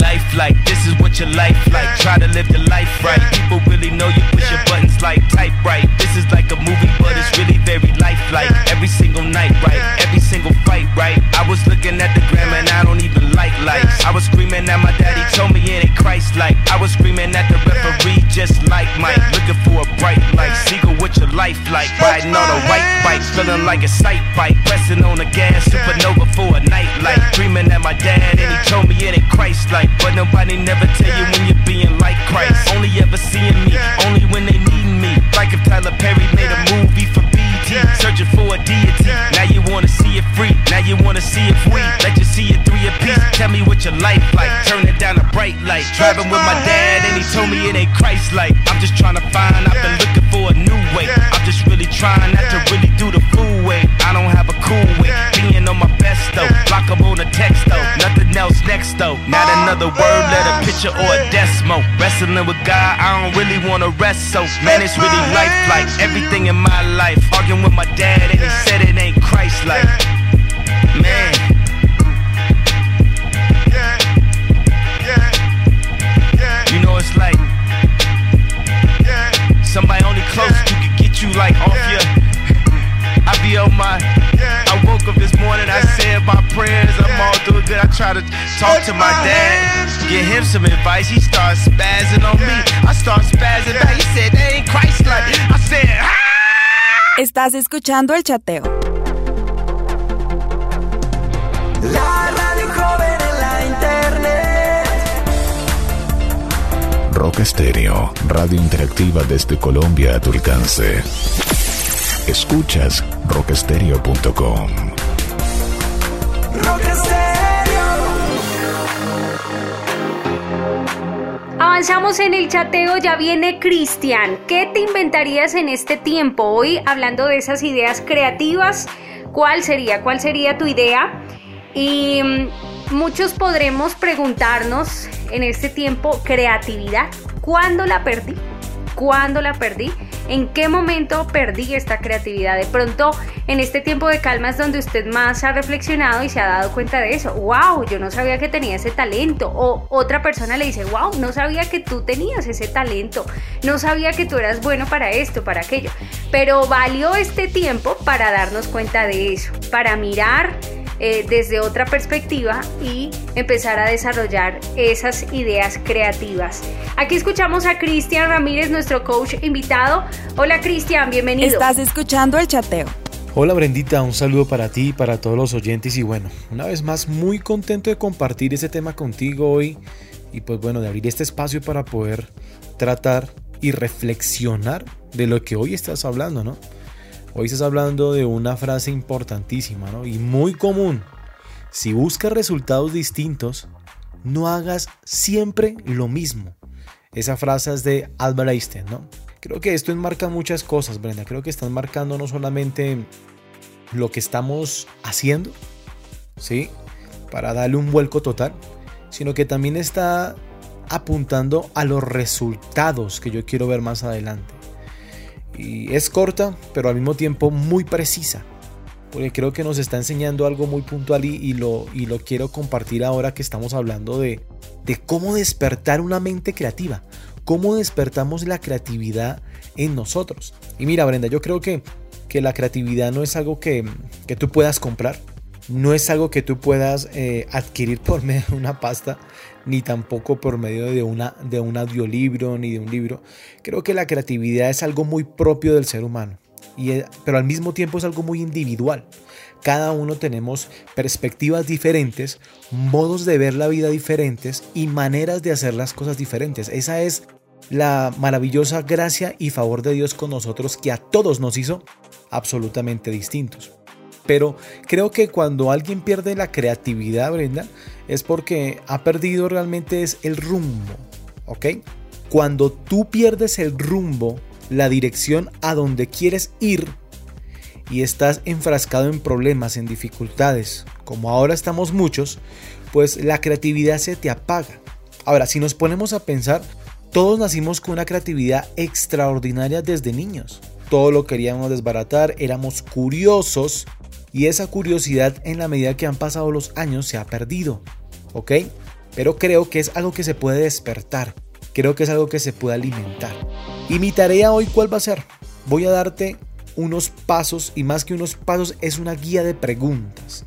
Life 0.00 0.34
like 0.34 0.56
this 0.64 0.86
is 0.86 0.96
what 0.98 1.20
your 1.20 1.28
life 1.36 1.60
like. 1.72 1.88
Try 2.00 2.16
to 2.18 2.28
live 2.28 2.48
the 2.48 2.58
life 2.72 2.88
right. 3.04 3.20
People 3.36 3.60
really 3.68 3.90
know 3.90 4.08
you 4.08 4.24
push 4.32 4.48
your 4.50 4.62
buttons 4.64 5.00
like 5.02 5.20
type 5.28 5.52
right. 5.64 5.84
This 5.98 6.16
is 6.16 6.24
like 6.32 6.50
a 6.50 6.56
movie, 6.56 6.90
but 6.98 7.12
it's 7.16 7.30
really 7.36 7.58
very 7.68 7.92
lifelike. 8.00 8.48
Every 8.72 8.88
single 8.88 9.22
night, 9.22 9.52
right? 9.62 9.82
Every 10.00 10.20
single 10.20 10.52
fight, 10.64 10.88
right? 10.96 11.20
I 11.36 11.44
was 11.48 11.60
looking 11.68 12.00
at 12.00 12.14
the 12.16 12.24
gram 12.32 12.48
and 12.56 12.68
I 12.70 12.82
don't 12.84 13.04
even 13.04 13.32
like 13.36 13.52
lights. 13.60 14.00
I 14.04 14.10
was 14.10 14.24
screaming 14.24 14.68
at 14.68 14.80
my 14.80 14.96
daddy, 14.96 15.20
told 15.36 15.52
me 15.52 15.60
it 15.60 15.84
ain't 15.84 15.96
Christ 15.96 16.34
like. 16.36 16.56
I 16.72 16.80
was 16.80 16.92
screaming 16.92 17.36
at 17.36 17.46
the 17.52 17.60
referee, 17.68 18.24
just 18.32 18.56
like 18.72 18.88
Mike. 18.98 19.20
Looking 19.36 19.60
for 19.68 19.84
a 19.84 19.86
bright 20.00 20.22
light. 20.32 20.56
Seagull, 20.64 20.96
what 20.96 21.16
your 21.20 21.28
life 21.36 21.60
like? 21.70 21.92
Riding 22.00 22.32
on 22.32 22.48
a 22.48 22.60
white 22.72 22.88
bike, 23.04 23.22
feeling 23.36 23.64
like 23.68 23.84
a 23.84 23.88
sight 23.88 24.24
bike. 24.34 24.56
Pressing 24.64 25.04
on 25.04 25.18
the 25.18 25.28
gas, 25.28 25.68
supernova 25.68 26.24
for 26.32 26.56
a 26.56 26.60
night 26.72 26.88
light. 27.04 27.20
Dreaming 27.36 27.70
at 27.70 27.80
my 27.80 27.92
dad 27.92 28.40
and 28.40 28.48
he 28.48 28.58
told 28.64 28.88
me 28.88 28.96
it 28.96 29.18
ain't 29.18 29.28
Christ 29.28 29.70
like. 29.70 29.89
But 29.98 30.14
nobody 30.14 30.56
never 30.56 30.86
tell 30.98 31.12
you 31.18 31.24
when 31.32 31.46
you're 31.46 31.66
being 31.66 31.98
like 31.98 32.16
Christ. 32.26 32.74
Only 32.74 32.90
ever 33.00 33.16
seeing 33.16 33.54
me, 33.64 33.76
only 34.06 34.24
when 34.32 34.46
they 34.46 34.58
need 34.58 34.86
me. 34.86 35.16
Like 35.36 35.52
if 35.52 35.62
Tyler 35.64 35.94
Perry 35.98 36.26
made 36.34 36.50
a 36.50 36.60
movie 36.74 37.06
for 37.06 37.22
BT, 37.70 37.86
searching 38.02 38.26
for 38.34 38.54
a 38.54 38.58
deity. 38.64 39.04
Now 39.32 39.44
you 39.44 39.62
wanna 39.70 39.88
see 39.88 40.18
it 40.18 40.24
free, 40.34 40.50
now 40.70 40.78
you 40.78 40.96
wanna 40.96 41.20
see 41.20 41.46
it 41.48 41.56
free. 41.70 41.82
Let 42.02 42.18
you 42.18 42.24
see 42.24 42.50
it 42.50 42.64
three 42.66 42.90
piece. 42.98 43.18
Tell 43.32 43.48
me 43.48 43.62
what 43.62 43.84
your 43.84 43.94
life 43.98 44.22
like. 44.34 44.50
Turn 44.66 44.86
it 44.88 44.98
down 44.98 45.18
a 45.18 45.24
bright 45.32 45.56
light. 45.62 45.84
Driving 45.96 46.30
with 46.30 46.42
my 46.42 46.54
dad 46.66 47.04
and 47.06 47.16
he 47.16 47.24
told 47.32 47.50
me 47.50 47.68
it 47.68 47.76
ain't 47.76 47.94
Christ 47.94 48.32
like. 48.32 48.54
I'm 48.66 48.80
just 48.80 48.96
trying 48.96 49.14
to 49.14 49.24
find, 49.30 49.54
I've 49.66 49.82
been 49.82 49.98
looking 50.02 50.26
for 50.30 50.50
a 50.50 50.54
new 50.54 50.80
way. 50.96 51.06
I'm 51.10 51.44
just 51.44 51.66
really 51.66 51.86
trying 51.86 52.34
not 52.34 52.50
to 52.50 52.58
really 52.72 52.90
do 52.98 53.10
the 53.10 53.20
fool 53.32 53.64
way. 53.64 53.86
I 54.04 54.12
don't 54.12 54.30
have 54.34 54.48
a 54.48 54.56
cool 54.66 54.90
way. 55.00 55.12
Being 55.38 55.68
on 55.68 55.78
my 55.78 55.90
best 55.98 56.34
though. 56.34 56.48
Block 56.66 56.90
up 56.90 57.00
on 57.00 57.20
a 57.20 57.28
text 57.30 57.64
though. 57.68 57.82
Nothing 58.02 58.36
else 58.36 58.58
next 58.66 58.98
though. 58.98 59.16
Not 59.28 59.46
another 59.62 59.88
word, 59.88 60.22
let 60.34 60.44
a 60.50 60.54
picture 60.64 60.90
or 60.90 61.10
a 61.16 61.20
desmo. 61.30 61.82
Wrestling 62.00 62.34
with 62.46 62.60
God, 62.66 62.92
I 62.98 63.22
don't 63.22 63.34
really 63.36 63.58
wanna 63.68 63.90
rest 64.00 64.32
so. 64.32 64.42
Man, 64.64 64.82
it's 64.82 64.96
really 64.98 65.22
life 65.34 65.54
like 65.68 65.88
everything 66.00 66.46
in 66.46 66.56
my 66.56 66.82
life. 66.96 67.20
Arguing 67.32 67.59
with 67.62 67.72
my 67.72 67.84
dad 67.96 68.30
and 68.30 68.40
he 68.40 68.48
said 68.64 68.80
it 68.82 68.96
ain't 68.96 69.20
Christ 69.22 69.64
like. 69.66 69.84
Man. 71.00 71.34
You 76.72 76.78
know 76.86 76.96
it's 76.96 77.16
like 77.16 77.34
somebody 79.64 80.04
only 80.04 80.22
close 80.30 80.54
to 80.62 80.74
could 80.78 80.94
get 80.96 81.22
you 81.22 81.32
like 81.34 81.58
off 81.60 81.74
your. 81.90 82.00
I 83.26 83.34
be 83.42 83.56
on 83.56 83.74
my. 83.76 83.98
I 84.40 84.80
woke 84.86 85.06
up 85.08 85.16
this 85.16 85.36
morning, 85.38 85.68
I 85.68 85.82
said 85.98 86.24
my 86.24 86.40
prayers, 86.54 86.94
I'm 86.98 87.20
all 87.20 87.36
doing 87.44 87.66
good. 87.66 87.78
I 87.78 87.86
try 87.90 88.14
to 88.14 88.22
talk 88.58 88.82
to 88.86 88.94
my 88.94 89.10
dad, 89.26 90.08
get 90.08 90.24
him 90.24 90.44
some 90.44 90.64
advice. 90.64 91.08
He 91.08 91.20
starts 91.20 91.66
spazzing 91.66 92.22
on 92.22 92.38
me. 92.38 92.56
I 92.86 92.94
start 92.94 93.22
spazzing 93.22 93.74
back. 93.74 93.94
He 93.94 94.02
said, 94.14 94.32
they 94.32 94.62
ain't 94.62 94.68
Christ 94.68 95.04
like. 95.06 95.26
I 95.50 95.58
said! 95.58 95.89
Estás 97.20 97.52
escuchando 97.52 98.14
el 98.14 98.22
chateo. 98.22 98.62
La 101.82 102.30
radio 102.30 102.66
joven 102.74 103.18
en 103.20 103.40
la 103.42 103.66
internet. 103.66 104.86
Rock 107.12 107.40
Estéreo, 107.40 108.14
radio 108.26 108.58
interactiva 108.58 109.22
desde 109.24 109.58
Colombia 109.58 110.16
a 110.16 110.20
tu 110.22 110.32
alcance. 110.32 111.02
Escuchas 112.26 113.04
rockstereo.com. 113.28 114.70
Rock 116.64 116.89
Avanzamos 121.80 122.20
en 122.20 122.34
el 122.34 122.48
chateo, 122.48 122.98
ya 122.98 123.16
viene 123.16 123.58
Cristian. 123.58 124.36
¿Qué 124.46 124.68
te 124.74 124.80
inventarías 124.80 125.54
en 125.54 125.70
este 125.70 125.96
tiempo? 125.96 126.42
Hoy 126.42 126.78
hablando 126.84 127.24
de 127.24 127.38
esas 127.38 127.62
ideas 127.62 128.02
creativas, 128.06 128.86
¿cuál 129.32 129.62
sería? 129.62 130.02
¿Cuál 130.02 130.20
sería 130.20 130.58
tu 130.58 130.66
idea? 130.66 131.10
Y 131.72 132.22
mm, 132.22 132.94
muchos 132.94 133.32
podremos 133.32 133.94
preguntarnos 133.94 135.08
en 135.30 135.42
este 135.42 135.70
tiempo, 135.70 136.20
creatividad, 136.22 137.08
¿cuándo 137.40 137.86
la 137.86 138.04
perdí? 138.04 138.34
¿Cuándo 139.00 139.40
la 139.40 139.54
perdí? 139.54 139.90
¿En 140.28 140.48
qué 140.48 140.68
momento 140.68 141.26
perdí 141.26 141.74
esta 141.74 142.00
creatividad? 142.00 142.58
De 142.58 142.66
pronto, 142.66 143.12
en 143.46 143.58
este 143.58 143.80
tiempo 143.80 144.06
de 144.08 144.20
calma 144.20 144.50
es 144.50 144.58
donde 144.58 144.78
usted 144.78 145.06
más 145.06 145.42
ha 145.42 145.52
reflexionado 145.52 146.22
y 146.22 146.28
se 146.28 146.38
ha 146.38 146.46
dado 146.46 146.72
cuenta 146.72 147.00
de 147.00 147.14
eso. 147.14 147.32
¡Wow! 147.32 147.86
Yo 147.86 147.98
no 147.98 148.10
sabía 148.10 148.36
que 148.36 148.50
tenía 148.50 148.76
ese 148.76 148.90
talento. 148.90 149.50
O 149.56 149.86
otra 149.88 150.20
persona 150.20 150.58
le 150.58 150.66
dice, 150.66 150.84
¡Wow! 150.84 151.18
No 151.18 151.32
sabía 151.32 151.62
que 151.70 151.80
tú 151.80 152.02
tenías 152.02 152.46
ese 152.46 152.68
talento. 152.68 153.24
No 153.62 153.78
sabía 153.78 154.12
que 154.12 154.26
tú 154.26 154.36
eras 154.36 154.60
bueno 154.60 154.84
para 154.84 155.10
esto, 155.12 155.44
para 155.44 155.62
aquello. 155.62 155.90
Pero 156.30 156.66
valió 156.66 157.14
este 157.14 157.48
tiempo 157.48 157.96
para 158.04 158.30
darnos 158.32 158.68
cuenta 158.68 159.06
de 159.06 159.32
eso, 159.32 159.50
para 159.70 159.96
mirar 159.96 160.58
eh, 161.00 161.24
desde 161.28 161.60
otra 161.60 161.86
perspectiva 161.86 162.60
y 162.82 163.10
empezar 163.34 163.78
a 163.78 163.88
desarrollar 163.90 164.60
esas 164.76 165.32
ideas 165.32 165.80
creativas. 165.82 166.62
Aquí 166.96 167.14
escuchamos 167.14 167.64
a 167.66 167.78
Cristian 167.78 168.28
Ramírez, 168.28 168.70
nuestro 168.70 169.02
coach 169.02 169.34
invitado. 169.42 170.04
Hola 170.36 170.60
Cristian, 170.60 171.10
bienvenido. 171.10 171.48
Estás 171.48 171.78
escuchando 171.78 172.38
el 172.38 172.46
chateo. 172.46 172.86
Hola 173.34 173.54
Brendita, 173.54 174.02
un 174.02 174.12
saludo 174.12 174.44
para 174.44 174.70
ti 174.70 174.88
y 174.88 174.92
para 174.92 175.20
todos 175.20 175.36
los 175.36 175.54
oyentes 175.54 175.96
y 175.96 176.02
bueno, 176.02 176.28
una 176.50 176.66
vez 176.66 176.82
más 176.82 177.08
muy 177.08 177.38
contento 177.38 177.88
de 177.88 177.96
compartir 177.96 178.52
ese 178.52 178.68
tema 178.68 178.94
contigo 178.94 179.50
hoy 179.52 179.78
y 180.32 180.40
pues 180.40 180.60
bueno, 180.60 180.80
de 180.80 180.88
abrir 180.88 181.06
este 181.06 181.22
espacio 181.22 181.60
para 181.60 181.84
poder 181.84 182.28
tratar 182.76 183.28
y 183.60 183.70
reflexionar 183.70 184.84
de 185.14 185.26
lo 185.26 185.42
que 185.42 185.56
hoy 185.56 185.74
estás 185.74 186.04
hablando, 186.04 186.44
¿no? 186.44 186.56
Hoy 187.32 187.46
estás 187.46 187.62
hablando 187.62 188.12
de 188.12 188.24
una 188.24 188.56
frase 188.56 188.90
importantísima 188.90 189.90
¿no? 189.92 190.04
y 190.04 190.18
muy 190.18 190.52
común. 190.52 191.02
Si 191.70 191.92
buscas 191.92 192.32
resultados 192.32 192.92
distintos, 192.92 193.68
no 194.24 194.48
hagas 194.48 194.88
siempre 195.04 195.76
lo 195.84 196.08
mismo. 196.08 196.56
Esa 197.14 197.36
frase 197.36 197.72
es 197.72 197.84
de 197.84 198.10
Albert 198.18 198.50
Einstein, 198.50 198.84
¿no? 198.86 199.08
Creo 199.40 199.60
que 199.60 199.74
esto 199.74 199.92
enmarca 199.92 200.28
muchas 200.28 200.64
cosas, 200.64 201.00
Brenda. 201.00 201.24
Creo 201.24 201.42
que 201.42 201.50
están 201.50 201.72
marcando 201.72 202.18
no 202.18 202.26
solamente 202.26 202.98
lo 203.92 204.10
que 204.10 204.18
estamos 204.18 204.88
haciendo, 205.04 205.50
¿sí? 206.36 206.68
Para 207.30 207.54
darle 207.54 207.76
un 207.76 207.92
vuelco 207.92 208.22
total, 208.22 208.52
sino 209.10 209.34
que 209.34 209.44
también 209.44 209.76
está 209.76 210.34
apuntando 210.88 211.70
a 211.74 211.84
los 211.84 212.02
resultados 212.02 213.20
que 213.20 213.30
yo 213.30 213.46
quiero 213.46 213.68
ver 213.68 213.80
más 213.80 214.02
adelante. 214.02 214.59
Es 215.90 216.10
corta, 216.10 216.56
pero 216.74 216.88
al 216.88 216.94
mismo 216.94 217.14
tiempo 217.14 217.50
muy 217.50 217.84
precisa. 217.84 218.44
Porque 219.10 219.32
creo 219.32 219.52
que 219.52 219.64
nos 219.64 219.78
está 219.78 219.96
enseñando 219.96 220.46
algo 220.46 220.66
muy 220.66 220.82
puntual 220.82 221.24
y, 221.24 221.52
lo, 221.54 221.86
y 221.92 222.06
lo 222.06 222.20
quiero 222.20 222.48
compartir 222.48 223.04
ahora 223.04 223.34
que 223.34 223.42
estamos 223.42 223.74
hablando 223.74 224.20
de, 224.20 224.40
de 224.84 224.96
cómo 224.96 225.34
despertar 225.34 226.00
una 226.00 226.20
mente 226.20 226.54
creativa. 226.54 227.02
Cómo 227.44 227.74
despertamos 227.74 228.46
la 228.46 228.60
creatividad 228.60 229.42
en 229.76 229.96
nosotros. 229.96 230.54
Y 230.78 230.86
mira, 230.86 231.04
Brenda, 231.06 231.26
yo 231.26 231.40
creo 231.40 231.60
que, 231.60 231.82
que 232.28 232.40
la 232.40 232.52
creatividad 232.52 233.10
no 233.10 233.24
es 233.24 233.34
algo 233.34 233.58
que, 233.58 233.84
que 234.28 234.36
tú 234.36 234.48
puedas 234.48 234.78
comprar 234.78 235.18
no 235.70 235.94
es 235.94 236.10
algo 236.10 236.30
que 236.30 236.42
tú 236.42 236.58
puedas 236.58 237.08
eh, 237.14 237.46
adquirir 237.52 238.00
por 238.00 238.22
medio 238.22 238.42
de 238.48 238.56
una 238.56 238.80
pasta, 238.80 239.18
ni 239.70 239.82
tampoco 239.82 240.40
por 240.40 240.58
medio 240.58 240.86
de, 240.86 241.02
una, 241.02 241.34
de 241.42 241.60
un 241.60 241.76
audiolibro, 241.76 242.58
ni 242.58 242.72
de 242.72 242.80
un 242.80 242.90
libro. 242.90 243.22
Creo 243.62 243.82
que 243.82 243.94
la 243.94 244.06
creatividad 244.06 244.68
es 244.68 244.82
algo 244.82 245.04
muy 245.04 245.24
propio 245.24 245.74
del 245.74 245.84
ser 245.84 246.04
humano, 246.04 246.38
y, 246.76 246.90
eh, 246.90 247.04
pero 247.24 247.38
al 247.38 247.44
mismo 247.44 247.72
tiempo 247.72 247.98
es 247.98 248.04
algo 248.04 248.22
muy 248.22 248.42
individual. 248.42 249.06
Cada 249.62 249.92
uno 249.92 250.16
tenemos 250.16 250.68
perspectivas 250.94 251.66
diferentes, 251.66 252.40
modos 252.70 253.24
de 253.26 253.38
ver 253.38 253.54
la 253.54 253.68
vida 253.68 253.88
diferentes 253.90 254.64
y 254.74 254.86
maneras 254.86 255.42
de 255.42 255.52
hacer 255.52 255.74
las 255.74 255.92
cosas 255.92 256.16
diferentes. 256.16 256.68
Esa 256.68 257.02
es 257.02 257.24
la 257.68 258.12
maravillosa 258.18 258.82
gracia 258.82 259.36
y 259.38 259.50
favor 259.50 259.82
de 259.82 259.92
Dios 259.92 260.14
con 260.14 260.30
nosotros 260.30 260.76
que 260.76 260.90
a 260.90 260.96
todos 260.96 261.40
nos 261.40 261.56
hizo 261.58 261.84
absolutamente 262.30 263.10
distintos. 263.10 263.72
Pero 264.26 264.56
creo 264.86 265.10
que 265.10 265.28
cuando 265.28 265.70
alguien 265.70 266.00
pierde 266.00 266.34
la 266.34 266.50
creatividad, 266.50 267.32
Brenda, 267.32 267.66
es 268.10 268.24
porque 268.24 268.80
ha 268.88 269.04
perdido 269.04 269.48
realmente 269.48 270.02
es 270.02 270.18
el 270.24 270.36
rumbo, 270.36 270.96
¿ok? 271.46 271.66
Cuando 272.28 272.72
tú 272.72 273.08
pierdes 273.08 273.60
el 273.60 273.78
rumbo, 273.78 274.40
la 274.68 274.88
dirección 274.88 275.48
a 275.62 275.76
donde 275.76 276.08
quieres 276.08 276.50
ir 276.58 276.88
y 277.88 278.02
estás 278.02 278.40
enfrascado 278.46 279.08
en 279.08 279.20
problemas, 279.20 279.76
en 279.76 279.86
dificultades, 279.86 280.86
como 281.04 281.30
ahora 281.30 281.54
estamos 281.54 281.92
muchos, 281.92 282.40
pues 282.92 283.16
la 283.22 283.40
creatividad 283.40 283.98
se 283.98 284.16
te 284.16 284.28
apaga. 284.28 284.80
Ahora, 285.24 285.46
si 285.46 285.60
nos 285.60 285.74
ponemos 285.74 286.12
a 286.12 286.24
pensar, 286.24 286.62
todos 287.12 287.38
nacimos 287.38 287.80
con 287.80 287.92
una 287.92 288.06
creatividad 288.06 288.68
extraordinaria 288.74 289.82
desde 289.82 290.12
niños. 290.12 290.60
Todo 290.88 291.12
lo 291.12 291.26
queríamos 291.26 291.70
desbaratar, 291.70 292.34
éramos 292.38 292.82
curiosos 292.82 293.86
y 294.32 294.46
esa 294.46 294.66
curiosidad 294.66 295.40
en 295.44 295.58
la 295.58 295.68
medida 295.68 295.96
que 295.96 296.06
han 296.06 296.16
pasado 296.16 296.50
los 296.50 296.72
años 296.74 297.06
se 297.06 297.16
ha 297.16 297.24
perdido, 297.24 297.82
¿ok? 298.32 298.52
Pero 299.14 299.36
creo 299.36 299.68
que 299.68 299.80
es 299.80 299.92
algo 299.94 300.12
que 300.12 300.24
se 300.24 300.34
puede 300.34 300.60
despertar, 300.60 301.34
creo 301.72 301.94
que 301.94 302.04
es 302.04 302.10
algo 302.10 302.28
que 302.28 302.38
se 302.38 302.52
puede 302.52 302.76
alimentar. 302.76 303.34
Y 303.88 303.98
mi 303.98 304.12
tarea 304.12 304.52
hoy, 304.52 304.66
¿cuál 304.66 304.92
va 304.92 304.98
a 304.98 305.00
ser? 305.00 305.24
Voy 305.66 305.84
a 305.84 305.90
darte 305.90 306.36
unos 306.76 307.10
pasos 307.10 307.72
y 307.74 307.84
más 307.84 308.04
que 308.04 308.14
unos 308.14 308.34
pasos 308.34 308.76
es 308.80 308.98
una 308.98 309.14
guía 309.14 309.42
de 309.42 309.54
preguntas 309.54 310.44